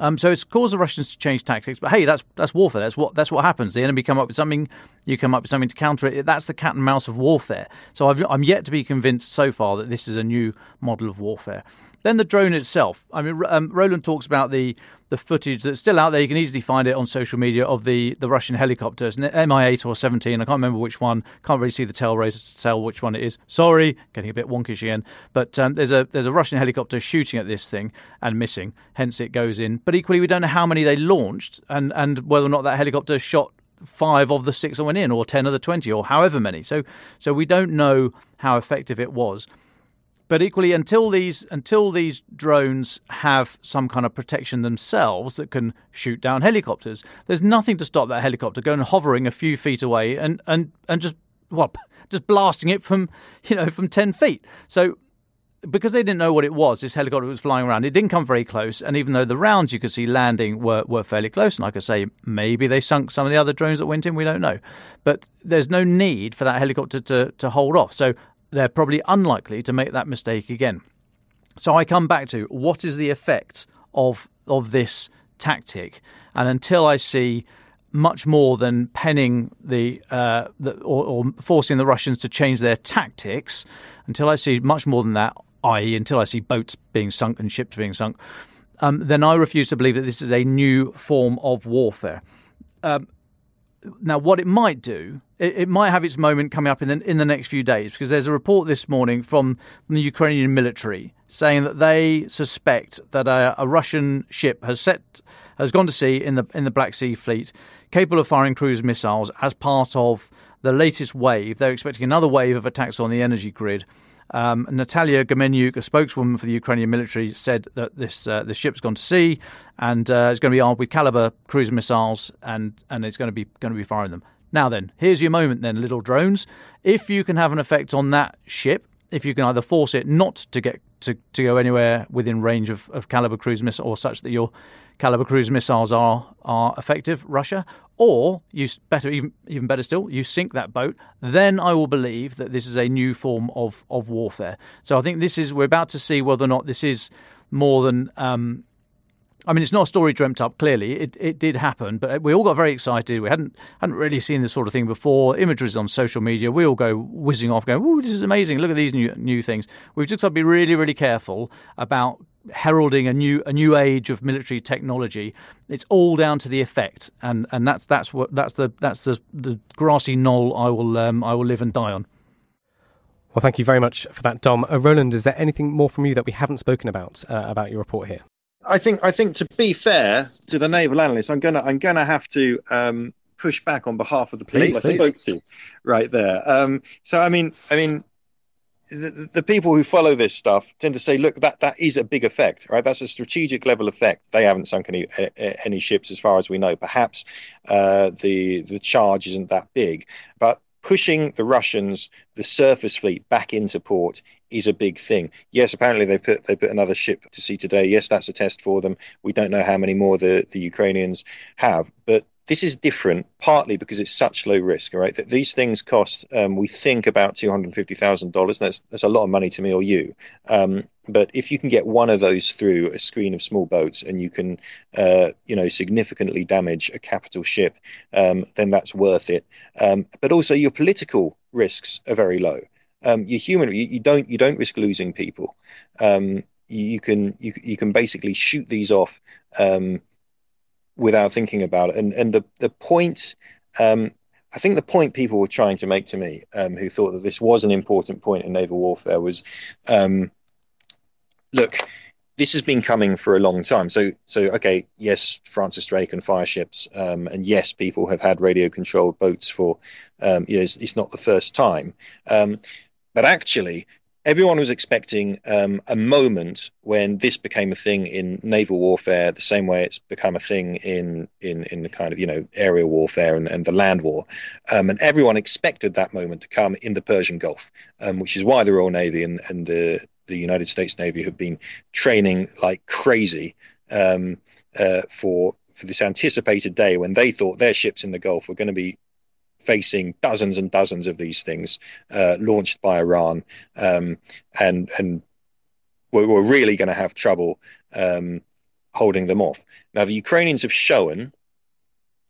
Um, 0.00 0.16
so 0.16 0.30
it's 0.30 0.44
caused 0.44 0.72
the 0.72 0.78
Russians 0.78 1.08
to 1.08 1.18
change 1.18 1.44
tactics. 1.44 1.78
But 1.78 1.90
hey, 1.90 2.04
that's 2.04 2.24
that's 2.36 2.54
warfare. 2.54 2.80
That's 2.80 2.96
what 2.96 3.14
that's 3.14 3.30
what 3.30 3.44
happens. 3.44 3.74
The 3.74 3.82
enemy 3.82 4.02
come 4.02 4.18
up 4.18 4.28
with 4.28 4.36
something 4.36 4.68
you 5.04 5.18
come 5.18 5.34
up 5.34 5.42
with 5.42 5.50
something 5.50 5.68
to 5.68 5.74
counter 5.74 6.06
it. 6.06 6.24
That's 6.24 6.46
the 6.46 6.54
cat 6.54 6.74
and 6.74 6.84
mouse 6.84 7.08
of 7.08 7.16
warfare. 7.16 7.66
So 7.92 8.06
i 8.06 8.34
am 8.34 8.42
yet 8.42 8.64
to 8.64 8.70
be 8.70 8.84
convinced 8.84 9.32
so 9.32 9.52
far 9.52 9.76
that 9.76 9.90
this 9.90 10.08
is 10.08 10.16
a 10.16 10.24
new 10.24 10.54
model 10.80 11.08
of 11.08 11.20
warfare. 11.20 11.62
Then 12.02 12.16
the 12.16 12.24
drone 12.24 12.52
itself. 12.52 13.06
I 13.12 13.22
mean, 13.22 13.42
um, 13.48 13.70
Roland 13.72 14.04
talks 14.04 14.26
about 14.26 14.50
the 14.50 14.76
the 15.12 15.18
footage 15.18 15.62
that's 15.62 15.78
still 15.78 15.98
out 15.98 16.08
there. 16.08 16.22
You 16.22 16.26
can 16.26 16.38
easily 16.38 16.62
find 16.62 16.88
it 16.88 16.96
on 16.96 17.06
social 17.06 17.38
media 17.38 17.66
of 17.66 17.84
the, 17.84 18.16
the 18.18 18.30
Russian 18.30 18.56
helicopters, 18.56 19.18
Mi-8 19.18 19.84
or 19.84 19.94
17. 19.94 20.40
I 20.40 20.44
can't 20.46 20.48
remember 20.48 20.78
which 20.78 21.02
one. 21.02 21.22
Can't 21.44 21.60
really 21.60 21.70
see 21.70 21.84
the 21.84 21.92
tail 21.92 22.16
race 22.16 22.54
to 22.54 22.62
tell 22.62 22.82
which 22.82 23.02
one 23.02 23.14
it 23.14 23.22
is. 23.22 23.36
Sorry, 23.46 23.94
getting 24.14 24.30
a 24.30 24.32
bit 24.34 24.48
wonkish 24.48 24.80
again. 24.80 25.04
But 25.34 25.58
um, 25.58 25.74
there's 25.74 25.92
a 25.92 26.04
there's 26.10 26.24
a 26.24 26.32
Russian 26.32 26.56
helicopter 26.56 26.98
shooting 26.98 27.38
at 27.38 27.46
this 27.46 27.68
thing 27.68 27.92
and 28.22 28.38
missing. 28.38 28.72
Hence 28.94 29.20
it 29.20 29.32
goes 29.32 29.58
in. 29.58 29.82
But 29.84 29.94
equally, 29.94 30.18
we 30.18 30.26
don't 30.26 30.40
know 30.40 30.48
how 30.48 30.64
many 30.64 30.82
they 30.82 30.96
launched 30.96 31.60
and 31.68 31.92
and 31.94 32.20
whether 32.20 32.46
or 32.46 32.48
not 32.48 32.62
that 32.62 32.78
helicopter 32.78 33.18
shot 33.18 33.52
five 33.84 34.32
of 34.32 34.46
the 34.46 34.52
six 34.54 34.78
that 34.78 34.84
went 34.84 34.96
in, 34.96 35.10
or 35.10 35.26
ten 35.26 35.44
of 35.44 35.52
the 35.52 35.58
twenty, 35.58 35.92
or 35.92 36.06
however 36.06 36.40
many. 36.40 36.62
So 36.62 36.84
so 37.18 37.34
we 37.34 37.44
don't 37.44 37.72
know 37.72 38.14
how 38.38 38.56
effective 38.56 38.98
it 38.98 39.12
was. 39.12 39.46
But 40.32 40.40
equally, 40.40 40.72
until 40.72 41.10
these 41.10 41.44
until 41.50 41.90
these 41.90 42.22
drones 42.34 43.02
have 43.10 43.58
some 43.60 43.86
kind 43.86 44.06
of 44.06 44.14
protection 44.14 44.62
themselves 44.62 45.34
that 45.34 45.50
can 45.50 45.74
shoot 45.90 46.22
down 46.22 46.40
helicopters, 46.40 47.04
there's 47.26 47.42
nothing 47.42 47.76
to 47.76 47.84
stop 47.84 48.08
that 48.08 48.22
helicopter 48.22 48.62
going 48.62 48.78
hovering 48.80 49.26
a 49.26 49.30
few 49.30 49.58
feet 49.58 49.82
away 49.82 50.16
and 50.16 50.40
and 50.46 50.72
and 50.88 51.02
just 51.02 51.16
what 51.50 51.76
just 52.08 52.26
blasting 52.26 52.70
it 52.70 52.82
from 52.82 53.10
you 53.44 53.56
know 53.56 53.68
from 53.68 53.88
ten 53.88 54.14
feet. 54.14 54.42
So 54.68 54.96
because 55.70 55.92
they 55.92 56.02
didn't 56.02 56.18
know 56.18 56.32
what 56.32 56.44
it 56.44 56.52
was, 56.52 56.80
this 56.80 56.94
helicopter 56.94 57.26
was 57.26 57.38
flying 57.38 57.66
around. 57.66 57.84
It 57.84 57.92
didn't 57.92 58.10
come 58.10 58.26
very 58.26 58.44
close, 58.44 58.82
and 58.82 58.96
even 58.96 59.12
though 59.12 59.24
the 59.24 59.36
rounds 59.36 59.72
you 59.72 59.78
could 59.78 59.92
see 59.92 60.06
landing 60.06 60.60
were, 60.60 60.82
were 60.88 61.04
fairly 61.04 61.30
close, 61.30 61.56
and 61.56 61.62
like 61.62 61.76
I 61.76 61.80
say, 61.80 62.06
maybe 62.24 62.66
they 62.66 62.80
sunk 62.80 63.10
some 63.10 63.26
of 63.26 63.30
the 63.30 63.36
other 63.36 63.52
drones 63.52 63.78
that 63.78 63.86
went 63.86 64.04
in, 64.04 64.14
we 64.14 64.24
don't 64.24 64.40
know. 64.40 64.58
But 65.04 65.28
there's 65.44 65.70
no 65.70 65.84
need 65.84 66.34
for 66.34 66.44
that 66.44 66.58
helicopter 66.58 67.00
to, 67.00 67.32
to 67.38 67.50
hold 67.50 67.76
off. 67.76 67.92
So 67.92 68.14
they're 68.52 68.68
probably 68.68 69.02
unlikely 69.08 69.62
to 69.62 69.72
make 69.72 69.92
that 69.92 70.06
mistake 70.06 70.50
again. 70.50 70.80
So 71.56 71.74
I 71.74 71.84
come 71.84 72.06
back 72.06 72.28
to 72.28 72.44
what 72.44 72.84
is 72.84 72.96
the 72.96 73.10
effect 73.10 73.66
of 73.94 74.28
of 74.46 74.70
this 74.70 75.08
tactic, 75.38 76.00
and 76.34 76.48
until 76.48 76.86
I 76.86 76.96
see 76.96 77.44
much 77.92 78.26
more 78.26 78.56
than 78.56 78.86
penning 78.88 79.54
the, 79.62 80.02
uh, 80.10 80.48
the 80.58 80.72
or, 80.80 81.04
or, 81.04 81.24
forcing 81.40 81.76
the 81.76 81.84
Russians 81.84 82.18
to 82.18 82.28
change 82.28 82.60
their 82.60 82.76
tactics, 82.76 83.66
until 84.06 84.28
I 84.28 84.36
see 84.36 84.60
much 84.60 84.86
more 84.86 85.02
than 85.02 85.12
that, 85.12 85.36
i.e., 85.62 85.94
until 85.94 86.18
I 86.18 86.24
see 86.24 86.40
boats 86.40 86.74
being 86.92 87.10
sunk 87.10 87.38
and 87.38 87.52
ships 87.52 87.76
being 87.76 87.92
sunk, 87.92 88.16
um, 88.80 89.00
then 89.06 89.22
I 89.22 89.34
refuse 89.34 89.68
to 89.68 89.76
believe 89.76 89.94
that 89.94 90.02
this 90.02 90.22
is 90.22 90.32
a 90.32 90.42
new 90.42 90.92
form 90.92 91.38
of 91.42 91.66
warfare. 91.66 92.22
Um, 92.82 93.08
now, 94.00 94.18
what 94.18 94.38
it 94.38 94.46
might 94.46 94.80
do, 94.80 95.20
it, 95.38 95.54
it, 95.56 95.68
might 95.68 95.90
have 95.90 96.04
its 96.04 96.16
moment 96.16 96.52
coming 96.52 96.70
up 96.70 96.82
in 96.82 96.88
the 96.88 97.00
in 97.08 97.16
the 97.16 97.24
next 97.24 97.48
few 97.48 97.62
days 97.62 97.92
because 97.92 98.10
there's 98.10 98.26
a 98.26 98.32
report 98.32 98.68
this 98.68 98.88
morning 98.88 99.22
from, 99.22 99.58
the 99.88 100.00
Ukrainian 100.00 100.54
military 100.54 101.14
saying 101.26 101.64
that 101.64 101.78
they 101.78 102.26
suspect 102.28 103.00
that 103.10 103.26
a, 103.26 103.54
a, 103.58 103.66
Russian 103.66 104.24
ship 104.30 104.64
has 104.64 104.80
set 104.80 105.20
has 105.58 105.72
gone 105.72 105.86
to 105.86 105.92
sea 105.92 106.16
in 106.16 106.36
the 106.36 106.44
in 106.54 106.64
the 106.64 106.70
Black 106.70 106.94
Sea 106.94 107.14
Fleet, 107.14 107.52
capable 107.90 108.18
of 108.18 108.28
firing 108.28 108.54
cruise 108.54 108.84
missiles 108.84 109.30
as 109.40 109.52
part 109.54 109.96
of 109.96 110.30
the 110.62 110.72
latest 110.72 111.14
wave. 111.14 111.58
They're 111.58 111.72
expecting 111.72 112.04
another 112.04 112.28
wave 112.28 112.56
of 112.56 112.66
attacks 112.66 113.00
on 113.00 113.10
the 113.10 113.22
energy 113.22 113.50
grid. 113.50 113.84
Um, 114.30 114.66
Natalia 114.70 115.24
Gumenyuk, 115.24 115.76
a 115.76 115.82
spokeswoman 115.82 116.38
for 116.38 116.46
the 116.46 116.52
Ukrainian 116.52 116.90
military, 116.90 117.32
said 117.32 117.66
that 117.74 117.96
this 117.96 118.26
uh, 118.26 118.42
the 118.42 118.54
ship's 118.54 118.80
gone 118.80 118.94
to 118.94 119.02
sea 119.02 119.38
and 119.78 120.10
uh, 120.10 120.30
it's 120.30 120.40
going 120.40 120.50
to 120.50 120.56
be 120.56 120.60
armed 120.60 120.78
with 120.78 120.88
Kalibr 120.88 121.32
cruise 121.48 121.70
missiles 121.70 122.30
and 122.42 122.82
and 122.90 123.04
it's 123.04 123.16
going 123.16 123.28
to 123.28 123.32
be 123.32 123.46
going 123.60 123.72
to 123.72 123.78
be 123.78 123.84
firing 123.84 124.10
them. 124.10 124.22
Now 124.52 124.68
then, 124.68 124.92
here's 124.96 125.22
your 125.22 125.30
moment 125.30 125.62
then, 125.62 125.80
little 125.80 126.00
drones. 126.00 126.46
If 126.82 127.08
you 127.08 127.24
can 127.24 127.36
have 127.36 127.52
an 127.52 127.58
effect 127.58 127.94
on 127.94 128.10
that 128.10 128.38
ship, 128.46 128.86
if 129.10 129.24
you 129.24 129.34
can 129.34 129.44
either 129.44 129.62
force 129.62 129.94
it 129.94 130.06
not 130.06 130.36
to 130.52 130.60
get 130.60 130.80
to, 131.00 131.16
to 131.32 131.42
go 131.42 131.56
anywhere 131.56 132.06
within 132.10 132.40
range 132.42 132.70
of, 132.70 132.88
of 132.90 133.08
Kalibr 133.08 133.38
cruise 133.38 133.62
missiles 133.62 133.86
or 133.86 133.96
such 133.96 134.22
that 134.22 134.30
your 134.30 134.50
Kalibr 135.02 135.26
cruise 135.26 135.50
missiles 135.50 135.92
are 135.92 136.32
are 136.42 136.74
effective, 136.78 137.24
Russia, 137.26 137.66
or 137.96 138.40
you 138.52 138.68
better 138.88 139.10
even 139.10 139.32
even 139.48 139.66
better 139.66 139.82
still, 139.82 140.08
you 140.08 140.22
sink 140.22 140.52
that 140.52 140.72
boat. 140.72 140.94
Then 141.20 141.58
I 141.58 141.74
will 141.74 141.88
believe 141.88 142.36
that 142.36 142.52
this 142.52 142.68
is 142.68 142.76
a 142.76 142.88
new 142.88 143.12
form 143.12 143.50
of 143.56 143.84
of 143.90 144.10
warfare. 144.10 144.56
So 144.84 144.96
I 144.96 145.00
think 145.00 145.18
this 145.18 145.38
is 145.38 145.52
we're 145.52 145.64
about 145.64 145.88
to 145.88 145.98
see 145.98 146.22
whether 146.22 146.44
or 146.44 146.48
not 146.48 146.66
this 146.66 146.84
is 146.84 147.10
more 147.50 147.82
than 147.82 148.12
um, 148.16 148.62
I 149.44 149.52
mean, 149.52 149.64
it's 149.64 149.72
not 149.72 149.82
a 149.82 149.86
story 149.86 150.12
dreamt 150.12 150.40
up. 150.40 150.56
Clearly, 150.58 151.00
it, 151.00 151.16
it 151.18 151.40
did 151.40 151.56
happen, 151.56 151.98
but 151.98 152.22
we 152.22 152.32
all 152.32 152.44
got 152.44 152.54
very 152.54 152.70
excited. 152.70 153.20
We 153.20 153.28
hadn't 153.28 153.56
hadn't 153.80 153.96
really 153.96 154.20
seen 154.20 154.42
this 154.42 154.52
sort 154.52 154.68
of 154.68 154.72
thing 154.72 154.86
before. 154.86 155.36
Images 155.36 155.76
on 155.76 155.88
social 155.88 156.22
media, 156.22 156.52
we 156.52 156.64
all 156.64 156.76
go 156.76 156.98
whizzing 157.10 157.50
off, 157.50 157.66
going, 157.66 157.82
"Oh, 157.84 158.00
this 158.00 158.12
is 158.12 158.22
amazing! 158.22 158.58
Look 158.58 158.70
at 158.70 158.76
these 158.76 158.94
new 158.94 159.12
new 159.16 159.42
things." 159.42 159.66
We've 159.96 160.06
just 160.06 160.22
got 160.22 160.28
to 160.28 160.32
be 160.32 160.44
really, 160.44 160.76
really 160.76 160.94
careful 160.94 161.50
about 161.76 162.24
heralding 162.52 163.06
a 163.06 163.12
new 163.12 163.42
a 163.46 163.52
new 163.52 163.76
age 163.76 164.10
of 164.10 164.22
military 164.22 164.60
technology. 164.60 165.34
It's 165.68 165.84
all 165.88 166.16
down 166.16 166.38
to 166.40 166.48
the 166.48 166.60
effect, 166.60 167.10
and 167.22 167.46
and 167.52 167.66
that's 167.66 167.86
that's 167.86 168.12
what 168.12 168.34
that's 168.34 168.54
the 168.54 168.72
that's 168.80 169.04
the, 169.04 169.20
the 169.32 169.58
grassy 169.76 170.16
knoll 170.16 170.56
I 170.56 170.68
will 170.68 170.98
um, 170.98 171.22
I 171.24 171.34
will 171.34 171.46
live 171.46 171.62
and 171.62 171.72
die 171.72 171.92
on. 171.92 172.06
Well, 173.34 173.40
thank 173.40 173.58
you 173.58 173.64
very 173.64 173.80
much 173.80 174.06
for 174.12 174.22
that, 174.22 174.42
Dom. 174.42 174.66
Uh, 174.70 174.78
Roland, 174.78 175.14
is 175.14 175.24
there 175.24 175.38
anything 175.38 175.72
more 175.72 175.88
from 175.88 176.04
you 176.04 176.14
that 176.14 176.26
we 176.26 176.32
haven't 176.32 176.58
spoken 176.58 176.88
about 176.88 177.24
uh, 177.28 177.44
about 177.46 177.70
your 177.70 177.78
report 177.78 178.08
here? 178.08 178.20
I 178.66 178.78
think 178.78 179.02
I 179.02 179.10
think 179.10 179.36
to 179.36 179.46
be 179.56 179.72
fair 179.72 180.30
to 180.46 180.58
the 180.58 180.68
naval 180.68 181.00
analysts, 181.00 181.30
I'm 181.30 181.40
gonna 181.40 181.62
I'm 181.62 181.78
gonna 181.78 182.04
have 182.04 182.28
to 182.28 182.58
um, 182.70 183.14
push 183.38 183.64
back 183.64 183.86
on 183.86 183.96
behalf 183.96 184.32
of 184.32 184.38
the 184.38 184.44
people 184.44 184.60
please, 184.60 184.76
I 184.76 184.80
please. 184.80 184.98
spoke 184.98 185.16
to 185.18 185.40
right 185.84 186.10
there. 186.10 186.42
Um, 186.48 186.82
so 187.02 187.20
I 187.20 187.28
mean 187.28 187.52
I 187.70 187.76
mean 187.76 188.04
the, 188.90 189.28
the, 189.32 189.42
people 189.42 189.74
who 189.74 189.84
follow 189.84 190.14
this 190.14 190.34
stuff 190.34 190.66
tend 190.78 190.94
to 190.94 191.00
say, 191.00 191.16
look, 191.16 191.36
that 191.36 191.60
that 191.60 191.78
is 191.78 191.96
a 191.96 192.04
big 192.04 192.24
effect, 192.24 192.66
right? 192.68 192.82
That's 192.82 193.00
a 193.00 193.06
strategic 193.06 193.64
level 193.64 193.88
effect. 193.88 194.22
They 194.32 194.44
haven't 194.44 194.66
sunk 194.66 194.88
any 194.88 195.06
any 195.64 195.78
ships 195.78 196.10
as 196.10 196.18
far 196.18 196.38
as 196.38 196.50
we 196.50 196.58
know. 196.58 196.76
Perhaps 196.76 197.24
uh, 197.68 198.10
the 198.20 198.62
the 198.62 198.78
charge 198.78 199.26
isn't 199.26 199.50
that 199.50 199.68
big, 199.72 200.06
but 200.38 200.60
pushing 200.82 201.30
the 201.32 201.44
Russians, 201.44 202.10
the 202.34 202.42
surface 202.42 202.96
fleet, 202.96 203.28
back 203.28 203.54
into 203.54 203.80
port 203.80 204.20
is 204.50 204.66
a 204.66 204.72
big 204.72 204.98
thing. 204.98 205.30
Yes, 205.52 205.72
apparently 205.72 206.04
they 206.04 206.18
put 206.18 206.44
they 206.44 206.56
put 206.56 206.70
another 206.70 206.94
ship 206.94 207.22
to 207.30 207.40
sea 207.40 207.56
today. 207.56 207.86
Yes, 207.86 208.08
that's 208.08 208.28
a 208.28 208.32
test 208.32 208.60
for 208.60 208.80
them. 208.80 208.96
We 209.22 209.32
don't 209.32 209.50
know 209.50 209.62
how 209.62 209.78
many 209.78 209.94
more 209.94 210.18
the, 210.18 210.44
the 210.50 210.60
Ukrainians 210.60 211.24
have, 211.56 211.90
but 212.04 212.26
this 212.52 212.62
is 212.62 212.76
different 212.76 213.26
partly 213.38 213.78
because 213.78 213.98
it's 213.98 214.12
such 214.12 214.46
low 214.46 214.58
risk, 214.58 214.92
right? 214.92 215.14
That 215.14 215.30
these 215.30 215.54
things 215.54 215.80
cost, 215.80 216.26
um, 216.36 216.54
we 216.54 216.68
think 216.68 217.06
about 217.06 217.34
two 217.34 217.50
hundred 217.50 217.72
fifty 217.72 217.94
thousand 217.94 218.34
dollars. 218.34 218.58
That's 218.58 218.80
that's 218.90 219.04
a 219.04 219.08
lot 219.08 219.24
of 219.24 219.30
money 219.30 219.48
to 219.48 219.62
me 219.62 219.72
or 219.72 219.82
you. 219.82 220.14
Um, 220.50 220.84
but 221.08 221.30
if 221.32 221.50
you 221.50 221.58
can 221.58 221.70
get 221.70 221.86
one 221.86 222.10
of 222.10 222.20
those 222.20 222.52
through 222.52 222.88
a 222.88 222.98
screen 222.98 223.32
of 223.32 223.42
small 223.42 223.64
boats 223.64 224.02
and 224.02 224.20
you 224.20 224.28
can, 224.28 224.58
uh, 224.98 225.30
you 225.46 225.56
know, 225.56 225.68
significantly 225.68 226.44
damage 226.44 226.90
a 226.92 226.98
capital 226.98 227.42
ship, 227.42 227.74
um, 228.12 228.44
then 228.56 228.68
that's 228.68 228.94
worth 228.94 229.30
it. 229.30 229.46
Um, 229.80 230.04
but 230.20 230.30
also 230.30 230.52
your 230.52 230.72
political 230.72 231.38
risks 231.54 232.00
are 232.06 232.14
very 232.14 232.38
low 232.38 232.60
um, 233.04 233.24
you're 233.24 233.40
human. 233.40 233.72
You, 233.74 233.84
you, 233.84 233.98
don't 233.98 234.28
you 234.28 234.36
don't 234.36 234.58
risk 234.58 234.76
losing 234.76 235.14
people. 235.14 235.56
Um, 236.00 236.42
you, 236.68 236.84
you, 236.84 237.00
can 237.00 237.34
you 237.38 237.54
you 237.64 237.78
can 237.78 237.92
basically 237.92 238.34
shoot 238.34 238.68
these 238.68 238.90
off 238.90 239.20
um, 239.58 240.02
without 240.96 241.32
thinking 241.32 241.62
about 241.62 241.90
it. 241.90 241.96
And 241.96 242.12
and 242.12 242.32
the 242.32 242.44
the 242.58 242.70
point. 242.70 243.34
Um, 243.78 244.12
I 244.54 244.58
think 244.58 244.74
the 244.74 244.82
point 244.82 245.14
people 245.14 245.40
were 245.40 245.48
trying 245.48 245.78
to 245.78 245.86
make 245.86 246.04
to 246.08 246.18
me, 246.18 246.42
um, 246.54 246.76
who 246.76 246.90
thought 246.90 247.12
that 247.12 247.22
this 247.22 247.40
was 247.40 247.64
an 247.64 247.70
important 247.70 248.20
point 248.20 248.44
in 248.44 248.52
naval 248.52 248.78
warfare, 248.78 249.18
was, 249.18 249.42
um, 249.88 250.30
look, 251.54 251.78
this 252.36 252.52
has 252.52 252.62
been 252.62 252.82
coming 252.82 253.16
for 253.16 253.36
a 253.36 253.40
long 253.40 253.62
time. 253.62 253.88
So, 253.88 254.10
so 254.26 254.42
okay, 254.54 254.86
yes, 254.96 255.40
Francis 255.44 255.86
Drake 255.86 256.12
and 256.12 256.24
fire 256.24 256.46
ships, 256.46 256.88
um, 256.94 257.26
and 257.28 257.46
yes, 257.46 257.72
people 257.72 258.06
have 258.08 258.20
had 258.20 258.40
radio 258.40 258.68
controlled 258.68 259.18
boats 259.18 259.48
for, 259.48 259.78
um, 260.20 260.44
you 260.48 260.56
know, 260.56 260.62
it's, 260.62 260.76
it's, 260.78 260.96
not 260.96 261.10
the 261.10 261.18
first 261.18 261.54
time. 261.54 261.94
Um, 262.28 262.58
but 263.14 263.24
actually, 263.24 263.86
everyone 264.24 264.58
was 264.58 264.70
expecting 264.70 265.38
um, 265.46 265.80
a 265.88 265.96
moment 265.96 266.70
when 266.82 267.18
this 267.18 267.36
became 267.36 267.72
a 267.72 267.76
thing 267.76 268.06
in 268.06 268.38
naval 268.42 268.78
warfare, 268.78 269.32
the 269.32 269.40
same 269.40 269.66
way 269.66 269.82
it's 269.82 269.98
become 269.98 270.36
a 270.36 270.40
thing 270.40 270.76
in 270.76 271.28
in 271.40 271.64
in 271.64 271.82
the 271.82 271.88
kind 271.88 272.12
of 272.12 272.18
you 272.18 272.26
know 272.26 272.46
aerial 272.54 272.88
warfare 272.88 273.36
and, 273.36 273.48
and 273.48 273.64
the 273.64 273.72
land 273.72 274.02
war, 274.02 274.24
um, 274.72 274.90
and 274.90 275.00
everyone 275.00 275.36
expected 275.36 275.94
that 275.94 276.14
moment 276.14 276.40
to 276.42 276.48
come 276.48 276.76
in 276.82 276.94
the 276.94 277.02
Persian 277.02 277.38
Gulf, 277.38 277.70
um, 278.00 278.18
which 278.18 278.36
is 278.36 278.44
why 278.44 278.64
the 278.64 278.72
Royal 278.72 278.90
Navy 278.90 279.22
and, 279.22 279.40
and 279.48 279.66
the 279.66 280.00
the 280.26 280.36
United 280.36 280.68
States 280.68 280.98
Navy 280.98 281.22
have 281.24 281.36
been 281.36 281.58
training 281.92 282.48
like 282.62 282.84
crazy 282.86 283.54
um, 283.90 284.38
uh, 284.78 285.02
for 285.10 285.54
for 285.74 285.86
this 285.86 286.02
anticipated 286.02 286.74
day 286.74 286.96
when 286.96 287.14
they 287.14 287.32
thought 287.32 287.58
their 287.58 287.74
ships 287.74 288.04
in 288.04 288.12
the 288.12 288.18
Gulf 288.18 288.46
were 288.46 288.54
going 288.54 288.68
to 288.68 288.72
be 288.72 288.96
facing 289.64 290.14
dozens 290.20 290.58
and 290.58 290.70
dozens 290.70 291.06
of 291.06 291.16
these 291.16 291.42
things 291.42 291.78
uh, 292.10 292.36
launched 292.40 292.80
by 292.82 292.98
Iran, 292.98 293.44
um, 293.76 294.18
and 294.58 294.90
and 294.98 295.22
we're, 296.12 296.28
we're 296.28 296.42
really 296.42 296.76
going 296.76 296.88
to 296.88 296.94
have 296.94 297.14
trouble 297.14 297.58
um, 297.94 298.42
holding 298.94 299.26
them 299.26 299.40
off. 299.40 299.64
Now, 299.94 300.04
the 300.04 300.14
Ukrainians 300.14 300.62
have 300.62 300.72
shown 300.72 301.32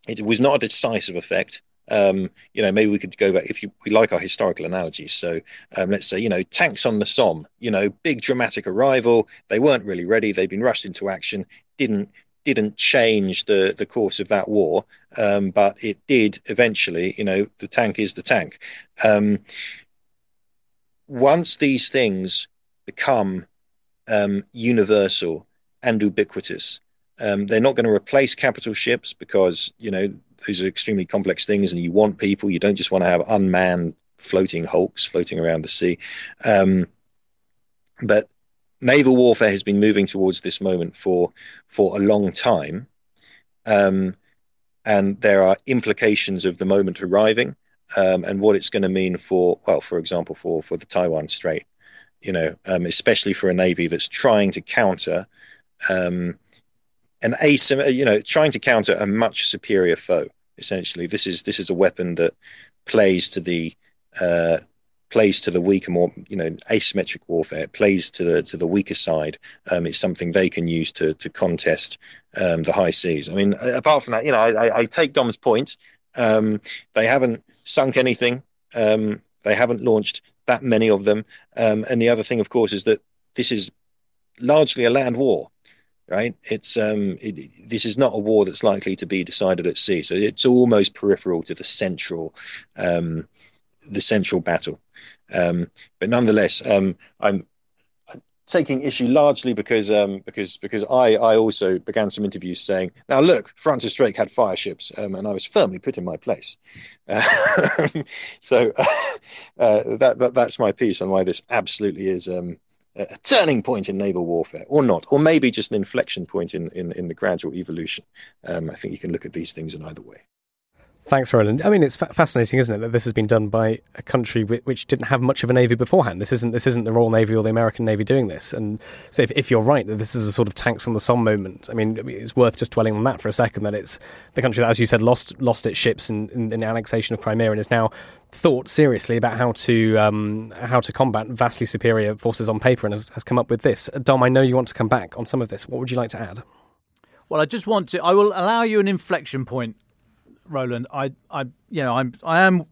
it 0.08 0.20
was 0.22 0.40
not 0.40 0.56
a 0.56 0.58
decisive 0.58 1.16
effect. 1.16 1.62
Um, 1.90 2.30
you 2.54 2.62
know, 2.62 2.72
maybe 2.72 2.90
we 2.90 2.98
could 2.98 3.16
go 3.18 3.32
back 3.32 3.44
if 3.46 3.62
you, 3.62 3.70
we 3.84 3.90
like 3.90 4.12
our 4.12 4.18
historical 4.18 4.64
analogies. 4.64 5.12
So 5.12 5.40
um, 5.76 5.90
let's 5.90 6.06
say, 6.06 6.18
you 6.18 6.28
know, 6.28 6.42
tanks 6.42 6.86
on 6.86 6.98
the 6.98 7.06
Somme, 7.06 7.46
you 7.58 7.70
know, 7.70 7.90
big 8.02 8.20
dramatic 8.20 8.66
arrival. 8.66 9.28
They 9.48 9.58
weren't 9.58 9.84
really 9.84 10.04
ready. 10.04 10.32
They'd 10.32 10.50
been 10.50 10.62
rushed 10.62 10.84
into 10.84 11.08
action. 11.08 11.44
Didn't 11.78 12.10
didn't 12.44 12.76
change 12.76 13.44
the 13.44 13.74
the 13.76 13.86
course 13.86 14.20
of 14.20 14.28
that 14.28 14.48
war, 14.48 14.84
um, 15.18 15.50
but 15.50 15.82
it 15.82 15.98
did 16.06 16.40
eventually. 16.46 17.14
You 17.16 17.24
know, 17.24 17.46
the 17.58 17.68
tank 17.68 17.98
is 17.98 18.14
the 18.14 18.22
tank. 18.22 18.58
Um, 19.04 19.38
once 21.08 21.56
these 21.56 21.88
things 21.88 22.48
become 22.86 23.46
um, 24.08 24.44
universal 24.52 25.46
and 25.82 26.00
ubiquitous, 26.02 26.80
um, 27.20 27.46
they're 27.46 27.60
not 27.60 27.76
going 27.76 27.86
to 27.86 27.92
replace 27.92 28.34
capital 28.34 28.74
ships 28.74 29.12
because 29.12 29.72
you 29.78 29.90
know 29.90 30.08
those 30.46 30.62
are 30.62 30.66
extremely 30.66 31.04
complex 31.04 31.46
things, 31.46 31.72
and 31.72 31.80
you 31.80 31.92
want 31.92 32.18
people. 32.18 32.50
You 32.50 32.58
don't 32.58 32.76
just 32.76 32.90
want 32.90 33.04
to 33.04 33.10
have 33.10 33.22
unmanned 33.28 33.94
floating 34.18 34.64
hulks 34.64 35.04
floating 35.04 35.38
around 35.40 35.62
the 35.62 35.68
sea. 35.68 35.98
Um, 36.44 36.86
but 38.02 38.24
naval 38.82 39.16
warfare 39.16 39.50
has 39.50 39.62
been 39.62 39.80
moving 39.80 40.06
towards 40.06 40.42
this 40.42 40.60
moment 40.60 40.96
for 40.96 41.32
for 41.68 41.96
a 41.96 42.00
long 42.00 42.32
time, 42.32 42.86
um, 43.66 44.14
and 44.84 45.20
there 45.20 45.42
are 45.42 45.56
implications 45.66 46.44
of 46.44 46.58
the 46.58 46.66
moment 46.66 47.02
arriving 47.02 47.56
um, 47.96 48.24
and 48.24 48.40
what 48.40 48.56
it's 48.56 48.68
going 48.68 48.82
to 48.82 48.88
mean 48.88 49.16
for 49.16 49.58
well, 49.66 49.80
for 49.80 49.98
example, 49.98 50.34
for 50.34 50.62
for 50.62 50.76
the 50.76 50.86
Taiwan 50.86 51.28
Strait. 51.28 51.64
You 52.20 52.32
know, 52.32 52.54
um, 52.66 52.86
especially 52.86 53.32
for 53.32 53.50
a 53.50 53.54
navy 53.54 53.88
that's 53.88 54.08
trying 54.08 54.52
to 54.52 54.60
counter 54.60 55.26
um, 55.88 56.38
an 57.22 57.34
asym- 57.42 57.92
you 57.92 58.04
know, 58.04 58.20
trying 58.20 58.52
to 58.52 58.58
counter 58.58 58.94
a 58.94 59.06
much 59.06 59.46
superior 59.46 59.96
foe. 59.96 60.26
Essentially, 60.58 61.06
this 61.06 61.26
is 61.26 61.42
this 61.42 61.58
is 61.58 61.70
a 61.70 61.74
weapon 61.74 62.14
that 62.16 62.34
plays 62.84 63.30
to 63.30 63.40
the 63.40 63.72
uh, 64.20 64.58
plays 65.12 65.42
to 65.42 65.50
the 65.50 65.60
weaker, 65.60 65.92
more 65.92 66.10
you 66.28 66.36
know, 66.36 66.50
asymmetric 66.70 67.20
warfare. 67.28 67.68
Plays 67.68 68.10
to 68.12 68.24
the 68.24 68.42
to 68.44 68.56
the 68.56 68.66
weaker 68.66 68.94
side. 68.94 69.38
Um, 69.70 69.86
it's 69.86 69.98
something 69.98 70.32
they 70.32 70.48
can 70.48 70.66
use 70.66 70.90
to 70.92 71.14
to 71.14 71.30
contest 71.30 71.98
um, 72.36 72.64
the 72.64 72.72
high 72.72 72.90
seas. 72.90 73.28
I 73.28 73.34
mean, 73.34 73.54
apart 73.54 74.02
from 74.02 74.12
that, 74.12 74.24
you 74.24 74.32
know, 74.32 74.38
I, 74.38 74.80
I 74.80 74.84
take 74.86 75.12
Dom's 75.12 75.36
point. 75.36 75.76
Um, 76.16 76.60
they 76.94 77.06
haven't 77.06 77.44
sunk 77.64 77.96
anything. 77.96 78.42
Um, 78.74 79.20
they 79.42 79.54
haven't 79.54 79.82
launched 79.82 80.22
that 80.46 80.62
many 80.62 80.90
of 80.90 81.04
them. 81.04 81.24
Um, 81.56 81.84
and 81.88 82.00
the 82.02 82.08
other 82.08 82.22
thing, 82.22 82.40
of 82.40 82.48
course, 82.48 82.72
is 82.72 82.84
that 82.84 82.98
this 83.34 83.52
is 83.52 83.70
largely 84.40 84.84
a 84.84 84.90
land 84.90 85.16
war 85.16 85.50
right? 86.08 86.34
It's 86.44 86.76
um, 86.76 87.16
it, 87.22 87.50
this 87.68 87.86
is 87.86 87.96
not 87.96 88.14
a 88.14 88.18
war 88.18 88.44
that's 88.44 88.62
likely 88.64 88.96
to 88.96 89.06
be 89.06 89.24
decided 89.24 89.66
at 89.66 89.78
sea, 89.78 90.02
so 90.02 90.14
it's 90.14 90.44
almost 90.44 90.94
peripheral 90.94 91.42
to 91.44 91.54
the 91.54 91.64
central, 91.64 92.34
um, 92.76 93.26
the 93.90 94.00
central 94.00 94.40
battle. 94.40 94.78
Um, 95.32 95.70
but 95.98 96.08
nonetheless, 96.08 96.62
um, 96.66 96.96
I'm, 97.20 97.46
taking 98.46 98.82
issue 98.82 99.06
largely 99.06 99.54
because 99.54 99.90
um, 99.90 100.18
because 100.20 100.56
because 100.56 100.84
I 100.84 101.14
I 101.14 101.36
also 101.36 101.78
began 101.78 102.10
some 102.10 102.24
interviews 102.24 102.60
saying, 102.60 102.92
now 103.08 103.20
look, 103.20 103.52
Francis 103.56 103.94
Drake 103.94 104.16
had 104.16 104.30
fire 104.30 104.56
ships, 104.56 104.92
um, 104.98 105.14
and 105.14 105.26
I 105.26 105.32
was 105.32 105.44
firmly 105.44 105.78
put 105.78 105.98
in 105.98 106.04
my 106.04 106.16
place. 106.16 106.56
Uh, 107.08 107.88
so 108.40 108.72
uh, 109.58 109.96
that, 109.96 110.18
that 110.18 110.34
that's 110.34 110.58
my 110.58 110.72
piece 110.72 111.00
on 111.00 111.10
why 111.10 111.24
this 111.24 111.42
absolutely 111.50 112.08
is 112.08 112.28
um, 112.28 112.56
a 112.96 113.06
turning 113.22 113.62
point 113.62 113.88
in 113.88 113.96
naval 113.96 114.26
warfare, 114.26 114.64
or 114.68 114.82
not, 114.82 115.06
or 115.10 115.18
maybe 115.18 115.50
just 115.50 115.70
an 115.70 115.76
inflection 115.76 116.26
point 116.26 116.54
in 116.54 116.68
in, 116.70 116.92
in 116.92 117.08
the 117.08 117.14
gradual 117.14 117.54
evolution. 117.54 118.04
Um, 118.44 118.70
I 118.70 118.74
think 118.74 118.92
you 118.92 118.98
can 118.98 119.12
look 119.12 119.26
at 119.26 119.32
these 119.32 119.52
things 119.52 119.74
in 119.74 119.82
either 119.82 120.02
way. 120.02 120.18
Thanks, 121.04 121.32
Roland. 121.34 121.62
I 121.62 121.70
mean, 121.70 121.82
it's 121.82 121.96
fa- 121.96 122.14
fascinating, 122.14 122.60
isn't 122.60 122.76
it, 122.76 122.78
that 122.78 122.92
this 122.92 123.02
has 123.04 123.12
been 123.12 123.26
done 123.26 123.48
by 123.48 123.80
a 123.96 124.02
country 124.02 124.44
which, 124.44 124.64
which, 124.64 124.86
didn't 124.86 125.06
have 125.06 125.20
much 125.20 125.42
of 125.42 125.50
a 125.50 125.52
navy 125.52 125.74
beforehand. 125.74 126.20
This 126.20 126.32
isn't 126.32 126.52
this 126.52 126.66
isn't 126.66 126.84
the 126.84 126.92
Royal 126.92 127.10
Navy 127.10 127.34
or 127.34 127.42
the 127.42 127.50
American 127.50 127.84
Navy 127.84 128.04
doing 128.04 128.28
this. 128.28 128.52
And 128.52 128.80
so, 129.10 129.22
if, 129.22 129.32
if 129.32 129.50
you're 129.50 129.62
right 129.62 129.84
that 129.88 129.96
this 129.96 130.14
is 130.14 130.28
a 130.28 130.32
sort 130.32 130.46
of 130.46 130.54
tanks 130.54 130.86
on 130.86 130.94
the 130.94 131.00
Somme 131.00 131.24
moment, 131.24 131.68
I 131.68 131.74
mean, 131.74 131.98
it's 132.08 132.36
worth 132.36 132.56
just 132.56 132.72
dwelling 132.72 132.94
on 132.94 133.02
that 133.04 133.20
for 133.20 133.28
a 133.28 133.32
second. 133.32 133.64
That 133.64 133.74
it's 133.74 133.98
the 134.34 134.42
country 134.42 134.62
that, 134.62 134.70
as 134.70 134.78
you 134.78 134.86
said, 134.86 135.02
lost 135.02 135.40
lost 135.40 135.66
its 135.66 135.76
ships 135.76 136.08
in, 136.08 136.28
in, 136.30 136.52
in 136.52 136.60
the 136.60 136.66
annexation 136.66 137.14
of 137.14 137.20
Crimea 137.20 137.50
and 137.50 137.58
is 137.58 137.70
now 137.70 137.90
thought 138.30 138.68
seriously 138.68 139.16
about 139.16 139.36
how 139.36 139.52
to 139.52 139.96
um, 139.98 140.54
how 140.56 140.78
to 140.78 140.92
combat 140.92 141.26
vastly 141.26 141.66
superior 141.66 142.14
forces 142.14 142.48
on 142.48 142.60
paper, 142.60 142.86
and 142.86 142.94
has, 142.94 143.08
has 143.10 143.24
come 143.24 143.40
up 143.40 143.50
with 143.50 143.62
this. 143.62 143.90
Dom, 144.04 144.22
I 144.22 144.28
know 144.28 144.40
you 144.40 144.54
want 144.54 144.68
to 144.68 144.74
come 144.74 144.88
back 144.88 145.18
on 145.18 145.26
some 145.26 145.42
of 145.42 145.48
this. 145.48 145.68
What 145.68 145.80
would 145.80 145.90
you 145.90 145.96
like 145.96 146.10
to 146.10 146.20
add? 146.20 146.44
Well, 147.28 147.40
I 147.40 147.44
just 147.44 147.66
want 147.66 147.88
to. 147.88 148.04
I 148.04 148.12
will 148.12 148.28
allow 148.28 148.62
you 148.62 148.78
an 148.78 148.86
inflection 148.86 149.44
point 149.44 149.76
Roland. 150.46 150.86
I, 150.92 151.12
I, 151.30 151.44
you 151.70 151.82
know, 151.82 151.94
I'm, 151.94 152.14
I 152.22 152.42
am. 152.42 152.64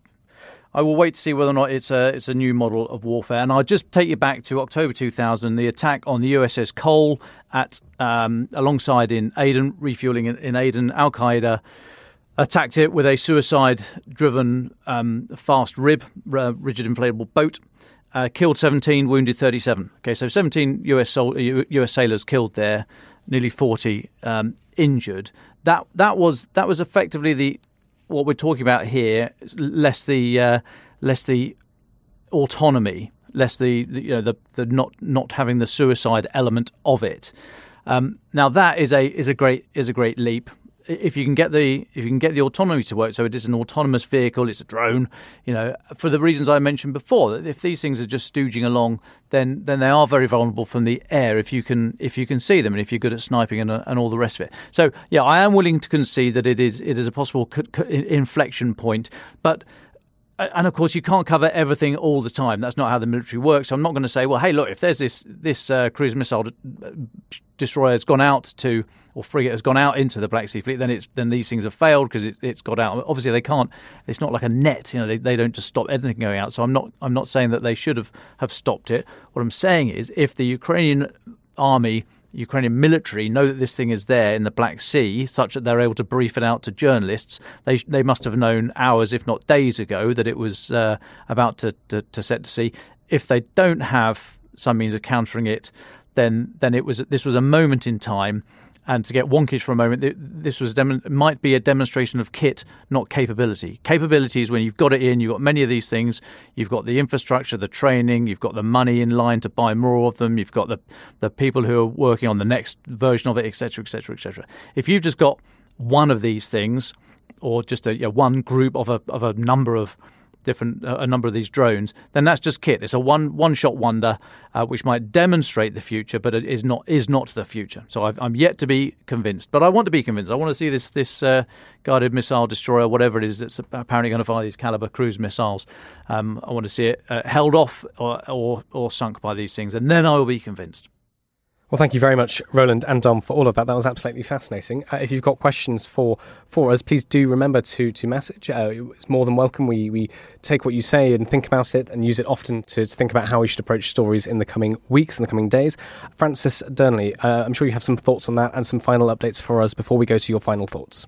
I 0.72 0.82
will 0.82 0.94
wait 0.94 1.14
to 1.14 1.20
see 1.20 1.32
whether 1.32 1.50
or 1.50 1.54
not 1.54 1.72
it's 1.72 1.90
a 1.90 2.14
it's 2.14 2.28
a 2.28 2.34
new 2.34 2.54
model 2.54 2.88
of 2.88 3.04
warfare. 3.04 3.38
And 3.40 3.50
I'll 3.50 3.64
just 3.64 3.90
take 3.90 4.08
you 4.08 4.16
back 4.16 4.44
to 4.44 4.60
October 4.60 4.92
2000, 4.92 5.56
the 5.56 5.66
attack 5.66 6.04
on 6.06 6.20
the 6.20 6.34
USS 6.34 6.72
Cole 6.72 7.20
at 7.52 7.80
um, 7.98 8.48
alongside 8.52 9.10
in 9.10 9.32
Aden, 9.36 9.74
refueling 9.78 10.26
in, 10.26 10.36
in 10.38 10.54
Aden. 10.54 10.92
Al 10.92 11.10
Qaeda 11.10 11.60
attacked 12.38 12.78
it 12.78 12.92
with 12.92 13.04
a 13.04 13.16
suicide-driven 13.16 14.74
um, 14.86 15.28
fast 15.36 15.76
rib, 15.76 16.04
uh, 16.32 16.54
rigid 16.54 16.86
inflatable 16.86 17.28
boat. 17.34 17.58
Uh, 18.12 18.28
killed 18.32 18.58
17, 18.58 19.08
wounded 19.08 19.36
37. 19.36 19.90
Okay, 19.98 20.14
so 20.14 20.26
17 20.26 20.82
US, 20.84 21.10
sol- 21.10 21.38
US 21.38 21.92
sailors 21.92 22.24
killed 22.24 22.54
there, 22.54 22.86
nearly 23.26 23.50
40 23.50 24.08
um, 24.22 24.56
injured. 24.76 25.30
That 25.64 25.86
that 25.94 26.18
was 26.18 26.46
that 26.54 26.66
was 26.66 26.80
effectively 26.80 27.34
the 27.34 27.60
what 28.06 28.26
we're 28.26 28.34
talking 28.34 28.62
about 28.62 28.86
here, 28.86 29.30
less 29.56 30.04
the 30.04 30.40
uh, 30.40 30.60
less 31.00 31.22
the 31.22 31.56
autonomy, 32.32 33.12
less 33.34 33.56
the, 33.56 33.84
the, 33.84 34.02
you 34.02 34.10
know 34.10 34.20
the 34.20 34.34
the 34.54 34.66
not 34.66 34.94
not 35.00 35.32
having 35.32 35.58
the 35.58 35.66
suicide 35.66 36.26
element 36.34 36.72
of 36.84 37.02
it. 37.02 37.32
Um, 37.86 38.18
now 38.32 38.48
that 38.48 38.78
is 38.78 38.92
a 38.92 39.06
is 39.06 39.28
a 39.28 39.34
great 39.34 39.66
is 39.74 39.88
a 39.88 39.92
great 39.92 40.18
leap 40.18 40.50
if 40.86 41.16
you 41.16 41.24
can 41.24 41.34
get 41.34 41.52
the 41.52 41.86
if 41.94 42.04
you 42.04 42.08
can 42.08 42.18
get 42.18 42.34
the 42.34 42.42
autonomy 42.42 42.82
to 42.84 42.96
work, 42.96 43.12
so 43.12 43.24
it 43.24 43.34
is 43.34 43.46
an 43.46 43.54
autonomous 43.54 44.04
vehicle, 44.04 44.48
it's 44.48 44.60
a 44.60 44.64
drone, 44.64 45.08
you 45.44 45.54
know, 45.54 45.74
for 45.96 46.10
the 46.10 46.20
reasons 46.20 46.48
I 46.48 46.58
mentioned 46.58 46.92
before, 46.92 47.30
that 47.30 47.46
if 47.46 47.62
these 47.62 47.80
things 47.80 48.00
are 48.00 48.06
just 48.06 48.32
stooging 48.32 48.64
along, 48.64 49.00
then 49.30 49.64
then 49.64 49.80
they 49.80 49.88
are 49.88 50.06
very 50.06 50.26
vulnerable 50.26 50.64
from 50.64 50.84
the 50.84 51.02
air 51.10 51.38
if 51.38 51.52
you 51.52 51.62
can 51.62 51.96
if 51.98 52.18
you 52.18 52.26
can 52.26 52.40
see 52.40 52.60
them 52.60 52.72
and 52.72 52.80
if 52.80 52.92
you're 52.92 52.98
good 52.98 53.12
at 53.12 53.20
sniping 53.20 53.60
and, 53.60 53.70
and 53.70 53.98
all 53.98 54.10
the 54.10 54.18
rest 54.18 54.40
of 54.40 54.46
it. 54.46 54.52
So 54.70 54.90
yeah, 55.10 55.22
I 55.22 55.40
am 55.40 55.54
willing 55.54 55.80
to 55.80 55.88
concede 55.88 56.34
that 56.34 56.46
it 56.46 56.60
is 56.60 56.80
it 56.80 56.98
is 56.98 57.06
a 57.06 57.12
possible 57.12 57.48
inflection 57.88 58.74
point, 58.74 59.10
but 59.42 59.64
and 60.54 60.66
of 60.66 60.74
course 60.74 60.94
you 60.94 61.02
can't 61.02 61.26
cover 61.26 61.50
everything 61.50 61.96
all 61.96 62.22
the 62.22 62.30
time. 62.30 62.60
That's 62.60 62.76
not 62.76 62.90
how 62.90 62.98
the 62.98 63.06
military 63.06 63.40
works. 63.40 63.68
So 63.68 63.74
I'm 63.74 63.82
not 63.82 63.92
going 63.92 64.02
to 64.02 64.08
say, 64.08 64.26
well, 64.26 64.38
hey, 64.38 64.52
look, 64.52 64.68
if 64.68 64.80
there's 64.80 64.98
this 64.98 65.26
this 65.28 65.70
uh, 65.70 65.90
cruise 65.90 66.16
missile 66.16 66.46
destroyer 67.58 67.92
has 67.92 68.04
gone 68.04 68.20
out 68.20 68.54
to 68.56 68.84
or 69.14 69.22
frigate 69.22 69.52
has 69.52 69.60
gone 69.62 69.76
out 69.76 69.98
into 69.98 70.20
the 70.20 70.28
Black 70.28 70.48
Sea 70.48 70.60
Fleet, 70.60 70.76
then 70.76 70.90
it's 70.90 71.08
then 71.14 71.28
these 71.28 71.48
things 71.48 71.64
have 71.64 71.74
failed 71.74 72.08
because 72.08 72.24
it, 72.24 72.36
has 72.42 72.62
got 72.62 72.78
out. 72.78 73.04
Obviously, 73.06 73.30
they 73.30 73.40
can't. 73.40 73.70
It's 74.06 74.20
not 74.20 74.32
like 74.32 74.42
a 74.42 74.48
net. 74.48 74.92
You 74.94 75.00
know, 75.00 75.06
they, 75.06 75.18
they 75.18 75.36
don't 75.36 75.54
just 75.54 75.68
stop 75.68 75.86
anything 75.90 76.18
going 76.18 76.38
out. 76.38 76.52
So 76.52 76.62
I'm 76.62 76.72
not 76.72 76.92
I'm 77.02 77.14
not 77.14 77.28
saying 77.28 77.50
that 77.50 77.62
they 77.62 77.74
should 77.74 77.96
have 77.96 78.10
have 78.38 78.52
stopped 78.52 78.90
it. 78.90 79.06
What 79.32 79.42
I'm 79.42 79.50
saying 79.50 79.90
is, 79.90 80.12
if 80.16 80.34
the 80.34 80.46
Ukrainian 80.46 81.12
army 81.58 82.04
Ukrainian 82.32 82.78
military 82.78 83.28
know 83.28 83.46
that 83.46 83.58
this 83.58 83.74
thing 83.74 83.90
is 83.90 84.04
there 84.06 84.34
in 84.34 84.44
the 84.44 84.50
Black 84.50 84.80
Sea, 84.80 85.26
such 85.26 85.54
that 85.54 85.64
they're 85.64 85.80
able 85.80 85.94
to 85.94 86.04
brief 86.04 86.36
it 86.36 86.44
out 86.44 86.62
to 86.64 86.70
journalists. 86.70 87.40
They 87.64 87.78
they 87.78 88.02
must 88.02 88.24
have 88.24 88.36
known 88.36 88.72
hours, 88.76 89.12
if 89.12 89.26
not 89.26 89.46
days 89.46 89.78
ago, 89.78 90.12
that 90.12 90.26
it 90.26 90.36
was 90.36 90.70
uh, 90.70 90.96
about 91.28 91.58
to, 91.58 91.74
to, 91.88 92.02
to 92.02 92.22
set 92.22 92.44
to 92.44 92.50
sea. 92.50 92.72
If 93.08 93.26
they 93.26 93.40
don't 93.54 93.80
have 93.80 94.38
some 94.56 94.78
means 94.78 94.94
of 94.94 95.02
countering 95.02 95.46
it, 95.46 95.72
then 96.14 96.52
then 96.60 96.74
it 96.74 96.84
was 96.84 96.98
this 96.98 97.24
was 97.24 97.34
a 97.34 97.40
moment 97.40 97.86
in 97.86 97.98
time 97.98 98.44
and 98.90 99.04
to 99.04 99.12
get 99.12 99.26
wonkish 99.26 99.62
for 99.62 99.70
a 99.70 99.76
moment, 99.76 100.02
this 100.18 100.60
was 100.60 100.74
dem- 100.74 101.00
might 101.08 101.40
be 101.40 101.54
a 101.54 101.60
demonstration 101.60 102.18
of 102.18 102.32
kit, 102.32 102.64
not 102.90 103.08
capability. 103.08 103.78
Capability 103.84 104.42
is 104.42 104.50
when 104.50 104.64
you've 104.64 104.76
got 104.76 104.92
it 104.92 105.00
in, 105.00 105.20
you've 105.20 105.30
got 105.30 105.40
many 105.40 105.62
of 105.62 105.68
these 105.68 105.88
things, 105.88 106.20
you've 106.56 106.68
got 106.68 106.86
the 106.86 106.98
infrastructure, 106.98 107.56
the 107.56 107.68
training, 107.68 108.26
you've 108.26 108.40
got 108.40 108.56
the 108.56 108.64
money 108.64 109.00
in 109.00 109.10
line 109.10 109.38
to 109.42 109.48
buy 109.48 109.74
more 109.74 110.08
of 110.08 110.16
them, 110.16 110.38
you've 110.38 110.50
got 110.50 110.66
the 110.66 110.78
the 111.20 111.30
people 111.30 111.62
who 111.62 111.78
are 111.78 111.86
working 111.86 112.28
on 112.28 112.38
the 112.38 112.44
next 112.44 112.78
version 112.88 113.30
of 113.30 113.38
it, 113.38 113.46
etc., 113.46 113.84
etc., 113.84 114.16
etc. 114.16 114.44
If 114.74 114.88
you've 114.88 115.02
just 115.02 115.18
got 115.18 115.38
one 115.76 116.10
of 116.10 116.20
these 116.20 116.48
things, 116.48 116.92
or 117.40 117.62
just 117.62 117.86
a 117.86 117.94
you 117.94 118.02
know, 118.02 118.10
one 118.10 118.42
group 118.42 118.74
of 118.74 118.88
a 118.88 119.00
of 119.08 119.22
a 119.22 119.34
number 119.34 119.76
of 119.76 119.96
different 120.42 120.84
uh, 120.84 120.96
a 120.98 121.06
number 121.06 121.28
of 121.28 121.34
these 121.34 121.48
drones, 121.48 121.94
then 122.12 122.24
that's 122.24 122.40
just 122.40 122.60
kit. 122.60 122.82
It's 122.82 122.94
a 122.94 122.98
one 122.98 123.36
one 123.36 123.54
shot 123.54 123.76
wonder, 123.76 124.18
uh, 124.54 124.66
which 124.66 124.84
might 124.84 125.12
demonstrate 125.12 125.74
the 125.74 125.80
future, 125.80 126.18
but 126.18 126.34
it 126.34 126.44
is 126.44 126.64
not 126.64 126.84
is 126.86 127.08
not 127.08 127.28
the 127.28 127.44
future. 127.44 127.84
So 127.88 128.04
i 128.04 128.12
am 128.24 128.36
yet 128.36 128.58
to 128.58 128.66
be 128.66 128.94
convinced, 129.06 129.50
but 129.50 129.62
I 129.62 129.68
want 129.68 129.86
to 129.86 129.90
be 129.90 130.02
convinced. 130.02 130.30
I 130.30 130.34
want 130.34 130.50
to 130.50 130.54
see 130.54 130.68
this 130.68 130.90
this 130.90 131.22
uh, 131.22 131.44
guided 131.82 132.12
missile 132.12 132.46
destroyer, 132.46 132.88
whatever 132.88 133.18
it 133.18 133.24
is, 133.24 133.38
that's 133.38 133.58
apparently 133.58 134.10
going 134.10 134.18
to 134.18 134.24
fire 134.24 134.44
these 134.44 134.56
Kalibr 134.56 134.90
cruise 134.92 135.18
missiles. 135.18 135.66
Um, 136.08 136.40
I 136.44 136.52
want 136.52 136.64
to 136.64 136.72
see 136.72 136.88
it 136.88 137.02
uh, 137.08 137.22
held 137.24 137.54
off 137.54 137.84
or, 137.98 138.22
or 138.30 138.64
or 138.72 138.90
sunk 138.90 139.20
by 139.20 139.34
these 139.34 139.54
things, 139.54 139.74
and 139.74 139.90
then 139.90 140.06
I 140.06 140.16
will 140.16 140.26
be 140.26 140.40
convinced. 140.40 140.88
Well, 141.70 141.78
thank 141.78 141.94
you 141.94 142.00
very 142.00 142.16
much, 142.16 142.42
Roland 142.52 142.84
and 142.88 143.00
Dom, 143.00 143.20
for 143.20 143.36
all 143.36 143.46
of 143.46 143.54
that. 143.54 143.68
That 143.68 143.76
was 143.76 143.86
absolutely 143.86 144.24
fascinating. 144.24 144.82
Uh, 144.92 144.96
if 144.96 145.12
you've 145.12 145.22
got 145.22 145.38
questions 145.38 145.86
for 145.86 146.18
for 146.48 146.72
us, 146.72 146.82
please 146.82 147.04
do 147.04 147.28
remember 147.28 147.60
to 147.60 147.92
to 147.92 148.06
message. 148.08 148.50
Uh, 148.50 148.72
it's 148.96 149.08
more 149.08 149.24
than 149.24 149.36
welcome. 149.36 149.68
We 149.68 149.88
we 149.88 150.10
take 150.42 150.64
what 150.64 150.74
you 150.74 150.82
say 150.82 151.14
and 151.14 151.30
think 151.30 151.46
about 151.46 151.76
it, 151.76 151.88
and 151.88 152.04
use 152.04 152.18
it 152.18 152.26
often 152.26 152.64
to, 152.64 152.86
to 152.86 152.96
think 152.96 153.12
about 153.12 153.28
how 153.28 153.38
we 153.40 153.46
should 153.46 153.60
approach 153.60 153.88
stories 153.88 154.26
in 154.26 154.38
the 154.38 154.44
coming 154.44 154.78
weeks 154.88 155.16
and 155.16 155.24
the 155.24 155.30
coming 155.30 155.48
days. 155.48 155.76
Francis 156.16 156.60
Dearnley, 156.70 157.14
uh, 157.24 157.44
I'm 157.46 157.52
sure 157.52 157.68
you 157.68 157.72
have 157.72 157.84
some 157.84 157.96
thoughts 157.96 158.28
on 158.28 158.34
that 158.34 158.50
and 158.52 158.66
some 158.66 158.80
final 158.80 159.06
updates 159.06 159.40
for 159.40 159.62
us 159.62 159.72
before 159.72 159.96
we 159.96 160.06
go 160.06 160.18
to 160.18 160.32
your 160.32 160.40
final 160.40 160.66
thoughts. 160.66 161.06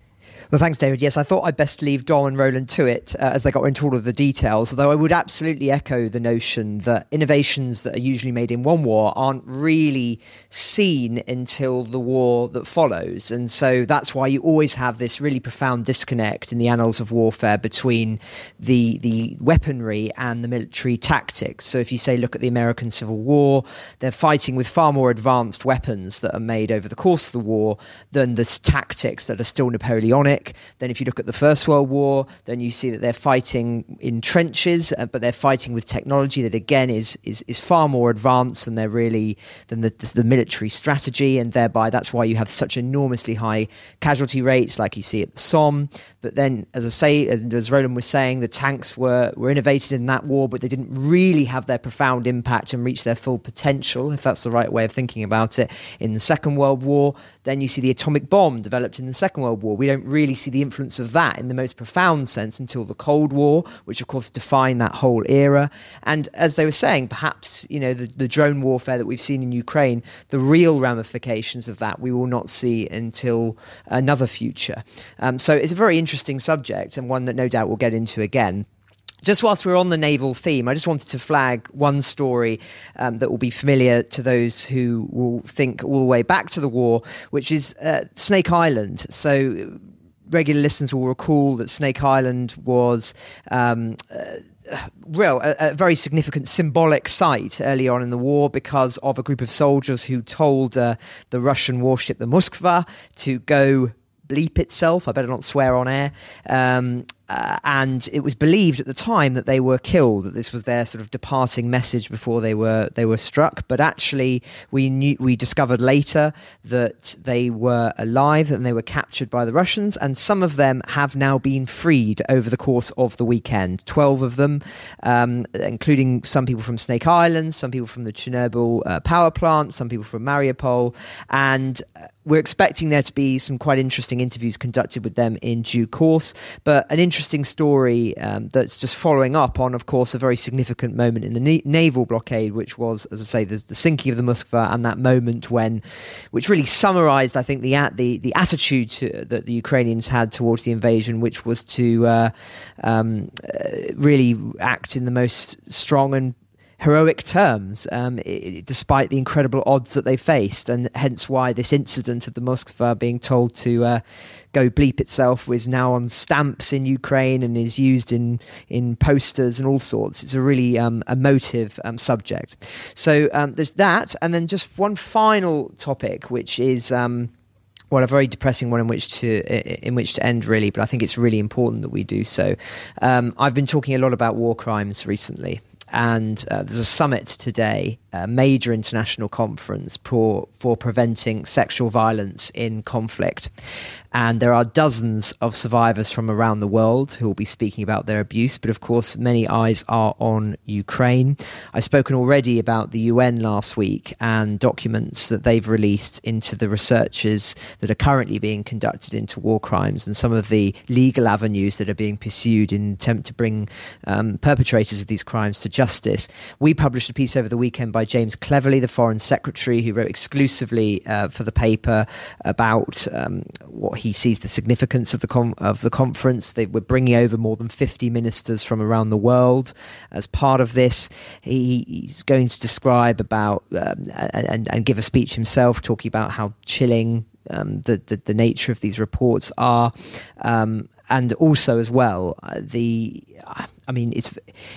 Well, 0.53 0.59
thanks, 0.59 0.77
David. 0.77 1.01
Yes, 1.01 1.17
I 1.17 1.23
thought 1.23 1.45
I'd 1.45 1.57
best 1.57 1.81
leave 1.81 2.05
Dom 2.05 2.27
and 2.27 2.37
Roland 2.37 2.69
to 2.69 2.85
it 2.85 3.15
uh, 3.19 3.23
as 3.23 3.43
they 3.43 3.51
got 3.51 3.65
into 3.65 3.87
all 3.87 3.97
of 3.97 4.05
the 4.05 4.13
details, 4.13 4.71
although 4.71 4.91
I 4.91 4.95
would 4.95 5.11
absolutely 5.11 5.71
echo 5.71 6.11
the 6.11 6.21
notion 6.21 6.81
that 6.81 7.07
innovations 7.11 7.85
that 7.85 7.97
are 7.97 8.01
usually 8.01 8.33
made 8.33 8.53
in 8.53 8.63
one 8.63 8.85
war 8.85 9.15
aren't 9.17 9.45
really 9.47 10.21
seen 10.51 11.23
until 11.27 11.85
the 11.85 11.99
war 11.99 12.51
that 12.51 12.67
follows. 12.67 13.31
And 13.31 13.51
so 13.51 13.87
that's 13.87 14.15
why 14.15 14.27
you 14.27 14.43
always 14.43 14.75
have 14.75 14.99
this 14.99 15.23
really 15.23 15.41
profound 15.41 15.87
disconnect 15.87 16.53
in 16.53 16.59
the 16.59 16.69
annals 16.69 17.01
of 17.01 17.11
warfare 17.11 17.57
between 17.57 18.21
the, 18.61 18.99
the 18.99 19.39
weaponry 19.41 20.11
and 20.19 20.45
the 20.45 20.49
military 20.49 20.99
tactics. 20.99 21.65
So 21.65 21.79
if 21.79 21.91
you 21.91 21.97
say, 21.97 22.19
look 22.19 22.35
at 22.35 22.43
the 22.43 22.49
American 22.49 22.91
Civil 22.91 23.21
War, 23.21 23.65
they're 24.01 24.13
fighting 24.13 24.55
with 24.55 24.69
far 24.69 24.93
more 24.93 25.11
advanced 25.11 25.65
weapons 25.65 26.21
that 26.21 26.35
are 26.35 26.41
made 26.41 26.71
over 26.71 26.91
the 26.91 26.95
course 26.95 27.29
of 27.29 27.33
the 27.33 27.39
war 27.39 27.79
than 28.11 28.35
the 28.35 28.45
tactics 28.45 29.25
that 29.25 29.41
are 29.41 29.45
still 29.45 29.71
Napoleonic 29.71 30.42
then, 30.79 30.91
if 30.91 31.01
you 31.01 31.05
look 31.07 31.21
at 31.21 31.27
the 31.27 31.33
First 31.33 31.69
World 31.69 31.89
War, 31.89 32.27
then 32.45 32.61
you 32.61 32.71
see 32.71 32.91
that 32.91 33.01
they're 33.01 33.13
fighting 33.13 33.99
in 34.01 34.21
trenches, 34.21 34.93
uh, 34.99 35.07
but 35.07 35.21
they're 35.21 35.33
fighting 35.33 35.73
with 35.75 35.85
technology 35.85 36.43
that 36.43 36.55
again 36.55 36.91
is 36.91 37.19
is, 37.25 37.45
is 37.49 37.61
far 37.61 37.89
more 37.89 38.11
advanced 38.11 38.65
than 38.65 38.75
they're 38.75 38.89
really 38.89 39.37
than 39.69 39.81
the, 39.81 39.91
the 40.15 40.25
military 40.25 40.69
strategy, 40.69 41.39
and 41.39 41.53
thereby 41.53 41.91
that's 41.91 42.13
why 42.13 42.25
you 42.25 42.37
have 42.37 42.49
such 42.49 42.77
enormously 42.77 43.35
high 43.35 43.69
casualty 44.01 44.43
rates, 44.43 44.79
like 44.79 44.97
you 44.97 45.03
see 45.03 45.23
at 45.23 45.33
the 45.33 45.41
Somme. 45.41 45.89
But 46.21 46.37
then, 46.37 46.67
as 46.73 46.87
I 46.87 46.89
say, 46.89 47.29
as 47.29 47.71
Roland 47.71 47.97
was 47.97 48.07
saying, 48.07 48.41
the 48.41 48.49
tanks 48.49 48.97
were 48.97 49.33
were 49.37 49.51
innovated 49.51 49.93
in 49.93 50.07
that 50.07 50.25
war, 50.25 50.49
but 50.49 50.61
they 50.61 50.69
didn't 50.69 50.89
really 50.91 51.45
have 51.45 51.67
their 51.67 51.79
profound 51.79 52.27
impact 52.27 52.73
and 52.73 52.85
reach 52.85 53.05
their 53.05 53.17
full 53.17 53.39
potential, 53.39 54.13
if 54.13 54.23
that's 54.23 54.43
the 54.43 54.51
right 54.51 54.73
way 54.73 54.85
of 54.85 54.93
thinking 54.93 55.25
about 55.25 55.59
it. 55.59 55.71
In 55.99 56.15
the 56.15 56.21
Second 56.21 56.57
World 56.57 56.83
War, 56.83 57.15
then 57.45 57.61
you 57.61 57.69
see 57.69 57.81
the 57.81 57.91
atomic 57.91 58.31
bomb 58.31 58.63
developed 58.63 58.99
in 58.99 59.07
the 59.07 59.15
Second 59.15 59.43
World 59.43 59.63
War. 59.63 59.77
We 59.77 59.87
don't 59.87 60.05
really 60.05 60.32
see 60.35 60.51
the 60.51 60.63
influence 60.63 60.99
of 60.99 61.13
that 61.13 61.39
in 61.39 61.49
the 61.49 61.55
most 61.55 61.77
profound 61.77 62.29
sense 62.29 62.61
until 62.61 62.85
the 62.85 62.95
Cold 62.95 63.33
War, 63.33 63.65
which 63.85 64.01
of 64.01 64.07
course 64.07 64.31
defined 64.31 64.81
that 64.81 64.97
whole 64.97 65.25
era. 65.29 65.71
And 66.03 66.29
as 66.35 66.57
they 66.57 66.65
were 66.65 66.71
saying, 66.73 67.09
perhaps 67.09 67.67
you 67.71 67.81
know 67.81 67.95
the, 67.95 68.07
the 68.07 68.29
drone 68.29 68.61
warfare 68.61 68.99
that 68.99 69.07
we've 69.07 69.21
seen 69.21 69.43
in 69.43 69.53
Ukraine, 69.53 70.03
the 70.29 70.39
real 70.39 70.81
ramifications 70.81 71.69
of 71.69 71.79
that 71.79 72.01
we 72.01 72.11
will 72.11 72.27
not 72.27 72.49
see 72.49 72.89
until 72.89 73.57
another 73.87 74.27
future. 74.27 74.85
Um, 75.19 75.39
so 75.39 75.55
it's 75.55 75.73
a 75.73 75.77
very 75.77 75.99
interesting 75.99 76.39
subject 76.39 76.97
and 76.97 77.09
one 77.09 77.25
that 77.27 77.37
no 77.37 77.49
doubt 77.49 77.69
we'll 77.69 77.77
get 77.77 77.95
into 77.95 78.23
again 78.23 78.67
just 79.23 79.43
whilst 79.43 79.65
we're 79.65 79.77
on 79.77 79.89
the 79.89 79.97
naval 79.97 80.35
theme, 80.35 80.69
I 80.69 80.75
just 80.75 80.87
wanted 80.87 81.09
to 81.11 81.19
flag 81.19 81.69
one 81.69 82.03
story 82.03 82.61
um, 82.97 83.19
that 83.19 83.31
will 83.31 83.39
be 83.39 83.51
familiar 83.51 84.03
to 84.03 84.23
those 84.23 84.67
who 84.67 85.09
will 85.11 85.41
think 85.43 85.85
all 85.85 86.01
the 86.01 86.07
way 86.07 86.23
back 86.23 86.51
to 86.51 86.61
the 86.61 86.69
war, 86.69 87.03
which 87.31 87.53
is 87.53 87.75
uh, 87.77 88.05
Snake 88.17 88.51
Island. 88.51 89.07
So, 89.11 89.79
regular 90.33 90.61
listeners 90.61 90.93
will 90.93 91.07
recall 91.07 91.57
that 91.57 91.71
Snake 91.71 92.03
Island 92.03 92.55
was. 92.65 93.15
Um, 93.51 93.97
uh, 94.15 94.37
a, 94.71 95.57
a, 95.59 95.75
very 95.75 95.95
significant 95.95 96.49
symbolic 96.49 97.09
site 97.09 97.61
early 97.61 97.89
on 97.89 98.01
in 98.01 98.11
the 98.11 98.19
war 98.19 98.49
because 98.49 98.97
of 98.99 99.19
a 99.19 99.23
group 99.23 99.41
of 99.41 99.51
soldiers 99.51 100.05
who 100.05 100.23
told 100.23 100.79
uh, 100.79 100.95
the 101.31 101.41
Russian 101.41 101.81
warship, 101.81 102.19
the 102.19 102.27
Moskva, 102.27 102.87
to 103.17 103.41
go 103.41 103.91
bleep 104.29 104.59
itself. 104.59 105.09
I 105.09 105.13
better 105.13 105.29
not 105.29 105.45
swear 105.45 105.77
on 105.77 105.89
air. 105.89 106.13
Um, 106.49 107.07
uh, 107.33 107.59
and 107.65 108.11
it 108.13 108.21
was 108.21 108.35
believed 108.35 108.79
at 108.79 108.85
the 108.85 108.93
time 108.93 109.33
that 109.33 109.47
they 109.47 109.59
were 109.59 109.79
killed. 109.79 110.25
That 110.25 110.35
this 110.35 110.53
was 110.53 110.65
their 110.65 110.85
sort 110.85 111.01
of 111.01 111.11
departing 111.11 111.71
message 111.71 112.11
before 112.11 112.43
they 112.43 112.53
were 112.53 112.91
they 112.95 113.07
were 113.07 113.17
struck. 113.17 113.67
But 113.69 113.81
actually, 113.81 114.43
we 114.71 114.91
knew 114.91 115.17
we 115.19 115.35
discovered 115.35 115.81
later 115.81 116.35
that 116.65 117.17
they 117.23 117.49
were 117.49 117.95
alive 117.97 118.51
and 118.51 118.67
they 118.67 118.75
were 118.75 118.83
captured 118.83 119.31
by 119.31 119.47
the 119.47 119.53
Russians. 119.53 119.97
And 119.97 120.19
some 120.19 120.43
of 120.43 120.57
them 120.57 120.83
have 120.89 121.17
now 121.17 121.39
been 121.39 121.65
freed 121.65 122.21
over 122.29 122.51
the 122.51 122.59
course 122.59 122.91
of 122.99 123.17
the 123.17 123.25
weekend. 123.25 123.87
Twelve 123.87 124.21
of 124.21 124.37
them, 124.37 124.61
um, 125.03 125.47
including 125.55 126.25
some 126.25 126.45
people 126.45 126.63
from 126.63 126.77
Snake 126.77 127.07
Island, 127.07 127.55
some 127.55 127.71
people 127.71 127.87
from 127.87 128.03
the 128.03 128.13
Chernobyl 128.13 128.83
uh, 128.85 129.01
power 129.01 129.31
plant, 129.31 129.73
some 129.73 129.89
people 129.89 130.05
from 130.05 130.23
Mariupol, 130.23 130.95
and 131.31 131.81
uh, 131.97 132.09
we're 132.25 132.41
expecting 132.41 132.89
there 132.91 133.03
to 133.03 133.15
be 133.15 133.39
some 133.39 133.59
quite 133.59 133.79
interesting 133.79 134.21
interviews 134.21 134.57
conducted 134.57 135.05
with 135.05 135.15
them 135.15 135.37
in 135.43 135.63
due 135.63 135.87
course. 135.87 136.35
But 136.65 136.91
an 136.91 136.99
interesting 136.99 137.45
story 137.45 138.17
um, 138.19 138.49
that's 138.49 138.77
just 138.77 138.97
following 138.97 139.35
up 139.35 139.59
on, 139.59 139.75
of 139.75 139.87
course, 139.87 140.15
a 140.15 140.19
very 140.19 140.37
significant 140.37 140.95
moment 140.95 141.25
in 141.25 141.35
the 141.35 141.41
na- 141.41 141.63
naval 141.65 142.07
blockade, 142.07 142.53
which 142.53 142.79
was, 142.79 143.07
as 143.07 143.21
I 143.21 143.25
say, 143.25 143.45
the, 143.45 143.57
the, 143.67 143.75
sinking 143.75 144.11
of 144.11 144.17
the 144.17 144.23
Moskva 144.23 144.73
and 144.73 144.85
that 144.85 144.99
moment 144.99 145.51
when, 145.51 145.83
which 146.31 146.49
really 146.49 146.65
summarized, 146.65 147.37
I 147.37 147.43
think, 147.43 147.63
the 147.63 147.73
the, 147.95 148.19
the 148.19 148.35
attitude 148.35 148.91
to, 148.91 149.25
that 149.25 149.47
the 149.47 149.53
Ukrainians 149.53 150.07
had 150.07 150.31
towards 150.31 150.63
the 150.63 150.73
invasion, 150.73 151.21
which 151.21 151.45
was 151.45 151.65
to 151.65 152.07
uh, 152.07 152.31
um, 152.85 153.31
uh, 153.53 153.69
really 153.95 154.37
act 154.61 154.95
in 154.95 155.05
the 155.05 155.11
most 155.11 155.57
strong 155.71 156.15
and 156.15 156.35
heroic 156.83 157.23
terms, 157.23 157.87
um, 157.93 158.19
it, 158.27 158.67
despite 158.67 159.09
the 159.09 159.17
incredible 159.17 159.63
odds 159.67 159.95
that 159.95 160.05
they 160.05 160.17
faced, 160.17 160.69
and 160.69 160.89
hence 160.97 161.29
why 161.29 161.53
this 161.53 161.73
incident 161.73 162.27
of 162.27 162.35
the 162.35 162.41
Moskva 162.41 162.99
being 162.99 163.21
told 163.21 163.55
to 163.55 163.85
uh, 163.85 164.01
go 164.53 164.69
bleep 164.69 165.01
itself 165.01 165.47
was 165.47 165.69
now 165.69 165.93
on 165.93 166.09
stamps 166.09 166.73
in 166.73 166.85
Ukraine 166.85 167.43
and 167.43 167.57
is 167.57 167.79
used 167.79 168.13
in 168.13 168.41
in 168.69 168.97
posters 168.97 169.59
and 169.61 169.69
all 169.69 169.79
sorts. 169.79 170.23
It's 170.23 170.35
a 170.35 170.43
really 170.43 170.77
um, 170.77 171.03
emotive 171.09 171.79
um, 171.85 171.99
subject. 171.99 172.57
So 172.95 173.29
um, 173.33 173.55
there's 173.55 173.73
that, 173.73 174.15
and 174.21 174.35
then 174.35 174.49
just 174.49 174.77
one 174.77 174.97
final 174.97 175.71
topic, 175.79 176.31
which 176.31 176.59
is 176.59 176.91
um, 176.91 177.31
well, 177.91 178.03
a 178.03 178.07
very 178.07 178.27
depressing 178.27 178.71
one 178.71 178.81
in 178.81 178.89
which 178.89 179.21
to 179.21 179.87
in 179.87 179.95
which 179.95 180.15
to 180.15 180.27
end, 180.27 180.47
really. 180.47 180.71
But 180.71 180.81
I 180.81 180.87
think 180.87 181.03
it's 181.03 181.19
really 181.19 181.39
important 181.39 181.83
that 181.83 181.91
we 181.91 182.03
do 182.03 182.25
so. 182.25 182.57
Um, 183.03 183.35
I've 183.39 183.55
been 183.55 183.67
talking 183.67 183.95
a 183.95 183.99
lot 183.99 184.13
about 184.13 184.35
war 184.35 184.57
crimes 184.57 185.07
recently, 185.07 185.61
and 185.93 186.45
uh, 186.51 186.63
there's 186.63 186.79
a 186.79 186.85
summit 186.85 187.27
today, 187.27 187.99
a 188.13 188.27
major 188.27 188.73
international 188.73 189.29
conference 189.29 189.99
for, 189.99 190.49
for 190.59 190.77
preventing 190.77 191.45
sexual 191.45 191.91
violence 191.91 192.51
in 192.51 192.83
conflict. 192.83 193.51
And 194.13 194.41
there 194.41 194.53
are 194.53 194.65
dozens 194.65 195.33
of 195.41 195.57
survivors 195.57 196.13
from 196.13 196.31
around 196.31 196.61
the 196.61 196.69
world 196.69 197.13
who 197.15 197.27
will 197.27 197.35
be 197.35 197.45
speaking 197.45 197.83
about 197.83 198.07
their 198.07 198.21
abuse. 198.21 198.59
But 198.59 198.71
of 198.71 198.81
course, 198.81 199.17
many 199.17 199.49
eyes 199.49 199.85
are 199.89 200.15
on 200.19 200.57
Ukraine. 200.67 201.37
I've 201.73 201.85
spoken 201.85 202.15
already 202.15 202.59
about 202.59 202.91
the 202.91 203.01
UN 203.01 203.41
last 203.41 203.77
week 203.77 204.15
and 204.21 204.59
documents 204.59 205.29
that 205.29 205.45
they've 205.45 205.67
released 205.67 206.21
into 206.25 206.57
the 206.57 206.69
researches 206.69 207.55
that 207.81 207.91
are 207.91 207.95
currently 207.95 208.39
being 208.39 208.65
conducted 208.65 209.15
into 209.15 209.41
war 209.41 209.59
crimes 209.59 210.07
and 210.07 210.17
some 210.17 210.33
of 210.33 210.49
the 210.49 210.75
legal 210.89 211.27
avenues 211.27 211.79
that 211.79 211.89
are 211.89 211.95
being 211.95 212.17
pursued 212.17 212.73
in 212.73 212.93
attempt 212.93 213.27
to 213.27 213.35
bring 213.35 213.69
um, 214.07 214.39
perpetrators 214.39 215.01
of 215.01 215.07
these 215.07 215.23
crimes 215.23 215.61
to 215.61 215.69
justice. 215.69 216.29
We 216.59 216.75
published 216.75 217.09
a 217.09 217.15
piece 217.15 217.37
over 217.37 217.49
the 217.49 217.57
weekend 217.57 217.93
by 217.93 218.05
James 218.05 218.37
Cleverly, 218.37 218.81
the 218.81 218.89
Foreign 218.89 219.19
Secretary, 219.19 219.83
who 219.83 219.93
wrote 219.93 220.09
exclusively 220.09 221.05
uh, 221.07 221.29
for 221.29 221.45
the 221.45 221.53
paper 221.53 222.07
about 222.45 223.07
um, 223.13 223.45
what 223.67 223.99
he 224.03 224.13
sees 224.13 224.41
the 224.41 224.49
significance 224.49 225.15
of 225.15 225.21
the 225.21 225.29
com- 225.29 225.55
of 225.59 225.81
the 225.81 225.91
conference. 225.91 226.53
They 226.53 226.67
were 226.67 226.81
bringing 226.81 227.15
over 227.15 227.37
more 227.37 227.57
than 227.57 227.69
50 227.69 228.11
ministers 228.11 228.65
from 228.65 228.83
around 228.83 229.11
the 229.11 229.17
world 229.17 229.73
as 230.11 230.27
part 230.27 230.61
of 230.61 230.73
this. 230.73 231.09
He, 231.41 231.85
he's 231.87 232.25
going 232.25 232.49
to 232.49 232.61
describe 232.61 233.21
about 233.21 233.63
um, 233.71 234.09
and, 234.33 234.67
and 234.69 234.85
give 234.85 234.99
a 234.99 235.03
speech 235.03 235.35
himself, 235.35 235.81
talking 235.81 236.09
about 236.09 236.33
how 236.33 236.53
chilling 236.65 237.27
um, 237.51 237.83
the, 237.83 238.03
the, 238.07 238.17
the 238.17 238.35
nature 238.35 238.73
of 238.73 238.81
these 238.81 238.99
reports 238.99 239.53
are, 239.57 239.93
um, 240.41 240.89
and 241.09 241.33
also 241.35 241.79
as 241.79 241.89
well 241.89 242.37
uh, 242.43 242.61
the 242.61 243.23
I 243.89 243.93
mean, 243.93 244.13
it's 244.15 244.33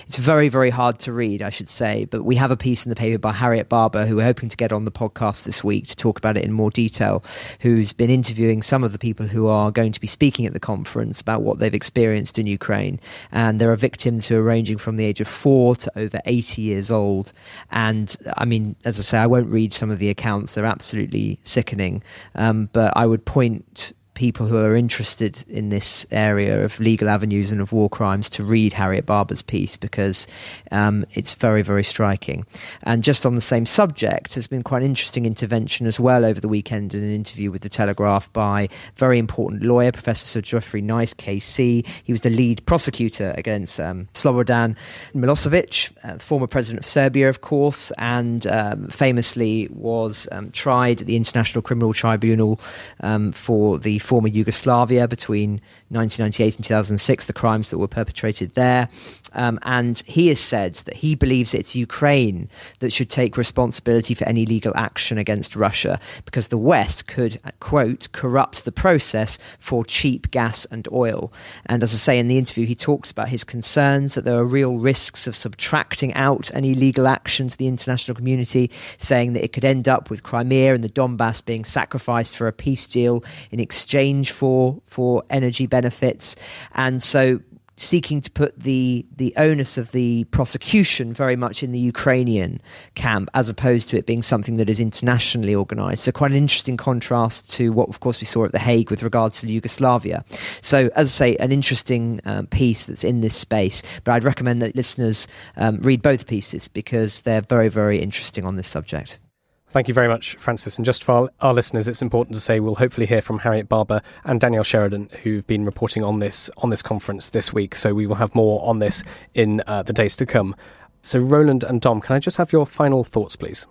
it's 0.06 0.16
very 0.16 0.48
very 0.48 0.70
hard 0.70 0.98
to 1.00 1.12
read, 1.12 1.42
I 1.42 1.50
should 1.50 1.68
say. 1.68 2.06
But 2.06 2.24
we 2.24 2.36
have 2.36 2.50
a 2.50 2.56
piece 2.56 2.84
in 2.84 2.90
the 2.90 2.96
paper 2.96 3.18
by 3.18 3.32
Harriet 3.32 3.68
Barber, 3.68 4.04
who 4.06 4.16
we're 4.16 4.24
hoping 4.24 4.48
to 4.48 4.56
get 4.56 4.72
on 4.72 4.84
the 4.84 4.90
podcast 4.90 5.44
this 5.44 5.62
week 5.62 5.86
to 5.88 5.96
talk 5.96 6.18
about 6.18 6.36
it 6.36 6.44
in 6.44 6.52
more 6.52 6.70
detail. 6.70 7.22
Who's 7.60 7.92
been 7.92 8.10
interviewing 8.10 8.62
some 8.62 8.82
of 8.82 8.92
the 8.92 8.98
people 8.98 9.26
who 9.26 9.46
are 9.46 9.70
going 9.70 9.92
to 9.92 10.00
be 10.00 10.06
speaking 10.06 10.46
at 10.46 10.52
the 10.52 10.60
conference 10.60 11.20
about 11.20 11.42
what 11.42 11.58
they've 11.58 11.74
experienced 11.74 12.38
in 12.38 12.46
Ukraine, 12.46 12.98
and 13.30 13.60
there 13.60 13.70
are 13.70 13.76
victims 13.76 14.26
who 14.26 14.36
are 14.36 14.42
ranging 14.42 14.76
from 14.76 14.96
the 14.96 15.04
age 15.04 15.20
of 15.20 15.28
four 15.28 15.76
to 15.76 15.98
over 15.98 16.20
eighty 16.24 16.62
years 16.62 16.90
old. 16.90 17.32
And 17.70 18.16
I 18.36 18.44
mean, 18.44 18.76
as 18.84 18.98
I 18.98 19.02
say, 19.02 19.18
I 19.18 19.26
won't 19.26 19.52
read 19.52 19.72
some 19.72 19.90
of 19.90 19.98
the 19.98 20.10
accounts; 20.10 20.54
they're 20.54 20.64
absolutely 20.64 21.38
sickening. 21.42 22.02
Um, 22.34 22.70
but 22.72 22.92
I 22.96 23.06
would 23.06 23.24
point 23.24 23.92
people 24.16 24.46
who 24.46 24.56
are 24.56 24.74
interested 24.74 25.44
in 25.46 25.68
this 25.68 26.06
area 26.10 26.64
of 26.64 26.80
legal 26.80 27.08
avenues 27.08 27.52
and 27.52 27.60
of 27.60 27.70
war 27.70 27.88
crimes 27.88 28.28
to 28.30 28.44
read 28.44 28.72
Harriet 28.72 29.06
Barber's 29.06 29.42
piece 29.42 29.76
because 29.76 30.26
um, 30.72 31.04
it's 31.12 31.34
very, 31.34 31.62
very 31.62 31.84
striking. 31.84 32.44
And 32.82 33.04
just 33.04 33.24
on 33.24 33.36
the 33.36 33.40
same 33.40 33.66
subject, 33.66 34.34
there's 34.34 34.46
been 34.48 34.62
quite 34.62 34.82
an 34.82 34.88
interesting 34.88 35.26
intervention 35.26 35.86
as 35.86 36.00
well 36.00 36.24
over 36.24 36.40
the 36.40 36.48
weekend 36.48 36.94
in 36.94 37.02
an 37.02 37.14
interview 37.14 37.50
with 37.50 37.60
The 37.60 37.68
Telegraph 37.68 38.32
by 38.32 38.68
very 38.96 39.18
important 39.18 39.62
lawyer, 39.62 39.92
Professor 39.92 40.26
Sir 40.26 40.40
Geoffrey 40.40 40.80
Nice, 40.80 41.14
KC. 41.14 41.86
He 42.02 42.12
was 42.12 42.22
the 42.22 42.30
lead 42.30 42.64
prosecutor 42.66 43.34
against 43.36 43.78
um, 43.78 44.08
Slobodan 44.14 44.76
Milosevic, 45.14 45.92
uh, 46.04 46.18
former 46.18 46.46
president 46.46 46.84
of 46.84 46.90
Serbia, 46.90 47.28
of 47.28 47.42
course, 47.42 47.92
and 47.98 48.46
um, 48.46 48.88
famously 48.88 49.68
was 49.70 50.26
um, 50.32 50.50
tried 50.50 51.02
at 51.02 51.06
the 51.06 51.16
International 51.16 51.60
Criminal 51.60 51.92
Tribunal 51.92 52.58
um, 53.00 53.32
for 53.32 53.78
the 53.78 53.98
former 54.06 54.28
Yugoslavia 54.28 55.08
between 55.08 55.60
1998 55.88 56.56
and 56.56 56.64
2006, 56.64 57.24
the 57.24 57.32
crimes 57.32 57.70
that 57.70 57.78
were 57.78 57.88
perpetrated 57.88 58.54
there. 58.54 58.88
Um, 59.36 59.58
and 59.62 60.02
he 60.06 60.28
has 60.28 60.40
said 60.40 60.74
that 60.86 60.96
he 60.96 61.14
believes 61.14 61.54
it's 61.54 61.76
Ukraine 61.76 62.48
that 62.80 62.92
should 62.92 63.10
take 63.10 63.36
responsibility 63.36 64.14
for 64.14 64.24
any 64.24 64.46
legal 64.46 64.72
action 64.76 65.18
against 65.18 65.54
Russia 65.54 66.00
because 66.24 66.48
the 66.48 66.58
West 66.58 67.06
could, 67.06 67.38
quote, 67.60 68.08
corrupt 68.12 68.64
the 68.64 68.72
process 68.72 69.38
for 69.60 69.84
cheap 69.84 70.30
gas 70.30 70.64
and 70.66 70.88
oil. 70.90 71.32
And 71.66 71.82
as 71.82 71.94
I 71.94 71.98
say 71.98 72.18
in 72.18 72.28
the 72.28 72.38
interview, 72.38 72.66
he 72.66 72.74
talks 72.74 73.10
about 73.10 73.28
his 73.28 73.44
concerns 73.44 74.14
that 74.14 74.24
there 74.24 74.36
are 74.36 74.44
real 74.44 74.78
risks 74.78 75.26
of 75.26 75.36
subtracting 75.36 76.14
out 76.14 76.52
any 76.54 76.74
legal 76.74 77.06
action 77.06 77.48
to 77.48 77.56
the 77.56 77.66
international 77.66 78.16
community, 78.16 78.70
saying 78.98 79.34
that 79.34 79.44
it 79.44 79.52
could 79.52 79.64
end 79.64 79.86
up 79.86 80.10
with 80.10 80.22
Crimea 80.22 80.74
and 80.74 80.82
the 80.82 80.88
Donbass 80.88 81.44
being 81.44 81.64
sacrificed 81.64 82.36
for 82.36 82.48
a 82.48 82.52
peace 82.52 82.86
deal 82.86 83.22
in 83.50 83.60
exchange 83.60 84.30
for, 84.32 84.80
for 84.84 85.22
energy 85.28 85.66
benefits. 85.66 86.36
And 86.74 87.02
so 87.02 87.40
seeking 87.76 88.20
to 88.22 88.30
put 88.30 88.58
the 88.58 89.04
the 89.16 89.34
onus 89.36 89.76
of 89.76 89.92
the 89.92 90.24
prosecution 90.24 91.12
very 91.12 91.36
much 91.36 91.62
in 91.62 91.72
the 91.72 91.78
Ukrainian 91.78 92.60
camp, 92.94 93.28
as 93.34 93.48
opposed 93.48 93.88
to 93.90 93.98
it 93.98 94.06
being 94.06 94.22
something 94.22 94.56
that 94.56 94.70
is 94.70 94.80
internationally 94.80 95.54
organised. 95.54 96.04
So 96.04 96.12
quite 96.12 96.30
an 96.30 96.36
interesting 96.36 96.76
contrast 96.76 97.52
to 97.52 97.72
what, 97.72 97.88
of 97.88 98.00
course, 98.00 98.20
we 98.20 98.26
saw 98.26 98.44
at 98.44 98.52
the 98.52 98.58
Hague 98.58 98.90
with 98.90 99.02
regards 99.02 99.40
to 99.40 99.48
Yugoslavia. 99.48 100.24
So, 100.60 100.90
as 100.94 101.08
I 101.08 101.12
say, 101.12 101.36
an 101.36 101.52
interesting 101.52 102.20
um, 102.24 102.46
piece 102.46 102.86
that's 102.86 103.04
in 103.04 103.20
this 103.20 103.34
space. 103.34 103.82
But 104.04 104.12
I'd 104.12 104.24
recommend 104.24 104.62
that 104.62 104.74
listeners 104.74 105.28
um, 105.56 105.78
read 105.78 106.02
both 106.02 106.26
pieces 106.26 106.68
because 106.68 107.22
they're 107.22 107.42
very, 107.42 107.68
very 107.68 108.00
interesting 108.00 108.44
on 108.44 108.56
this 108.56 108.68
subject. 108.68 109.18
Thank 109.76 109.88
you 109.88 109.92
very 109.92 110.08
much, 110.08 110.36
Francis. 110.36 110.78
And 110.78 110.86
just 110.86 111.04
for 111.04 111.28
our, 111.42 111.52
listeners, 111.52 111.86
it's 111.86 112.00
important 112.00 112.32
to 112.32 112.40
say 112.40 112.60
we'll 112.60 112.76
hopefully 112.76 113.06
hear 113.06 113.20
from 113.20 113.40
Harriet 113.40 113.68
Barber 113.68 114.00
and 114.24 114.40
Danielle 114.40 114.64
Sheridan, 114.64 115.10
who've 115.22 115.46
been 115.46 115.66
reporting 115.66 116.02
on 116.02 116.18
this 116.18 116.48
on 116.56 116.70
this 116.70 116.80
conference 116.80 117.28
this 117.28 117.52
week. 117.52 117.76
So 117.76 117.92
we 117.92 118.06
will 118.06 118.14
have 118.14 118.34
more 118.34 118.66
on 118.66 118.78
this 118.78 119.04
in 119.34 119.62
uh, 119.66 119.82
the 119.82 119.92
days 119.92 120.16
to 120.16 120.24
come. 120.24 120.56
So 121.02 121.18
Roland 121.18 121.62
and 121.62 121.82
Dom, 121.82 122.00
can 122.00 122.16
I 122.16 122.20
just 122.20 122.38
have 122.38 122.52
your 122.52 122.64
final 122.64 123.04
thoughts, 123.04 123.36
please? 123.36 123.66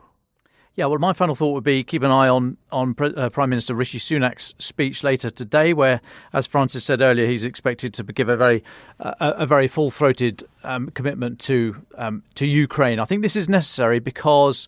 Yeah, 0.75 0.85
well, 0.85 0.99
my 0.99 1.11
final 1.11 1.33
thought 1.33 1.53
would 1.53 1.63
be 1.63 1.83
keep 1.83 2.03
an 2.03 2.11
eye 2.11 2.27
on 2.27 2.57
on 2.71 2.93
uh, 2.99 3.31
Prime 3.31 3.49
Minister 3.49 3.73
Rishi 3.73 3.97
Sunak's 3.97 4.53
speech 4.59 5.03
later 5.03 5.31
today, 5.31 5.73
where, 5.73 6.01
as 6.33 6.45
Francis 6.45 6.83
said 6.83 7.01
earlier, 7.01 7.25
he's 7.25 7.45
expected 7.45 7.95
to 7.95 8.03
give 8.03 8.29
a 8.29 8.37
very 8.37 8.63
uh, 8.99 9.15
a 9.19 9.47
very 9.47 9.67
full 9.67 9.89
throated 9.89 10.43
um, 10.65 10.91
commitment 10.91 11.39
to 11.39 11.83
um, 11.95 12.21
to 12.35 12.45
Ukraine. 12.45 12.99
I 12.99 13.05
think 13.05 13.23
this 13.23 13.35
is 13.35 13.49
necessary 13.49 13.97
because 13.97 14.67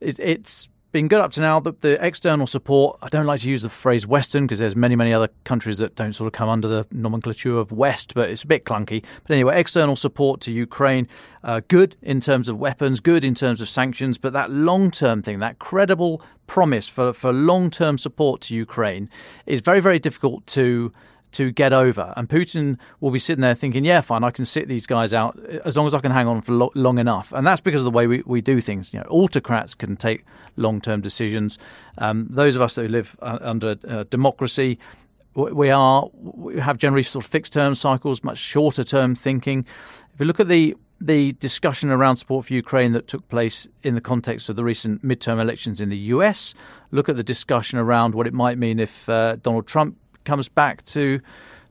it, 0.00 0.18
it's 0.20 0.66
been 0.92 1.08
good 1.08 1.20
up 1.20 1.32
to 1.32 1.40
now. 1.40 1.60
The, 1.60 1.72
the, 1.80 2.04
external 2.04 2.46
support, 2.46 2.98
I 3.02 3.08
don't 3.08 3.26
like 3.26 3.40
to 3.40 3.50
use 3.50 3.62
the 3.62 3.68
phrase 3.68 4.06
Western 4.06 4.44
because 4.44 4.58
there's 4.58 4.76
many, 4.76 4.96
many 4.96 5.12
other 5.12 5.28
countries 5.44 5.78
that 5.78 5.94
don't 5.96 6.12
sort 6.12 6.26
of 6.26 6.32
come 6.32 6.48
under 6.48 6.68
the 6.68 6.86
nomenclature 6.90 7.58
of 7.58 7.72
West, 7.72 8.14
but 8.14 8.30
it's 8.30 8.42
a 8.42 8.46
bit 8.46 8.64
clunky. 8.64 9.04
But 9.22 9.34
anyway, 9.34 9.60
external 9.60 9.96
support 9.96 10.40
to 10.42 10.52
Ukraine, 10.52 11.06
uh, 11.44 11.60
good 11.68 11.96
in 12.02 12.20
terms 12.20 12.48
of 12.48 12.58
weapons, 12.58 13.00
good 13.00 13.24
in 13.24 13.34
terms 13.34 13.60
of 13.60 13.68
sanctions, 13.68 14.18
but 14.18 14.32
that 14.32 14.50
long 14.50 14.90
term 14.90 15.22
thing, 15.22 15.40
that 15.40 15.58
credible 15.58 16.22
promise 16.46 16.88
for, 16.88 17.12
for 17.12 17.32
long 17.32 17.70
term 17.70 17.98
support 17.98 18.40
to 18.42 18.54
Ukraine 18.54 19.10
is 19.46 19.60
very, 19.60 19.80
very 19.80 19.98
difficult 19.98 20.46
to 20.46 20.92
to 21.32 21.50
get 21.50 21.72
over. 21.72 22.12
And 22.16 22.28
Putin 22.28 22.78
will 23.00 23.10
be 23.10 23.18
sitting 23.18 23.42
there 23.42 23.54
thinking, 23.54 23.84
yeah, 23.84 24.00
fine, 24.00 24.24
I 24.24 24.30
can 24.30 24.44
sit 24.44 24.68
these 24.68 24.86
guys 24.86 25.12
out 25.12 25.38
as 25.64 25.76
long 25.76 25.86
as 25.86 25.94
I 25.94 26.00
can 26.00 26.10
hang 26.10 26.26
on 26.26 26.40
for 26.40 26.52
lo- 26.52 26.72
long 26.74 26.98
enough. 26.98 27.32
And 27.32 27.46
that's 27.46 27.60
because 27.60 27.82
of 27.82 27.84
the 27.84 27.90
way 27.90 28.06
we, 28.06 28.22
we 28.26 28.40
do 28.40 28.60
things. 28.60 28.92
You 28.92 29.00
know, 29.00 29.06
autocrats 29.08 29.74
can 29.74 29.96
take 29.96 30.24
long 30.56 30.80
term 30.80 31.00
decisions. 31.00 31.58
Um, 31.98 32.26
those 32.30 32.56
of 32.56 32.62
us 32.62 32.76
who 32.76 32.88
live 32.88 33.16
uh, 33.20 33.38
under 33.40 33.76
uh, 33.86 34.04
democracy, 34.04 34.78
we 35.34 35.70
are 35.70 36.08
we 36.14 36.58
have 36.58 36.78
generally 36.78 37.04
sort 37.04 37.24
of 37.24 37.30
fixed 37.30 37.52
term 37.52 37.74
cycles, 37.74 38.24
much 38.24 38.38
shorter 38.38 38.82
term 38.82 39.14
thinking. 39.14 39.64
If 40.14 40.20
you 40.20 40.26
look 40.26 40.40
at 40.40 40.48
the 40.48 40.76
the 41.00 41.32
discussion 41.34 41.90
around 41.90 42.16
support 42.16 42.46
for 42.46 42.54
Ukraine 42.54 42.92
that 42.92 43.06
took 43.06 43.28
place 43.28 43.68
in 43.82 43.94
the 43.94 44.00
context 44.00 44.48
of 44.48 44.56
the 44.56 44.64
recent 44.64 45.04
midterm 45.04 45.40
elections 45.40 45.80
in 45.80 45.90
the 45.90 45.96
US. 45.96 46.54
Look 46.90 47.08
at 47.08 47.16
the 47.16 47.22
discussion 47.22 47.78
around 47.78 48.14
what 48.14 48.26
it 48.26 48.34
might 48.34 48.58
mean 48.58 48.80
if 48.80 49.08
uh, 49.08 49.36
Donald 49.36 49.66
Trump 49.68 49.96
comes 50.28 50.48
back 50.48 50.84
to 50.94 51.20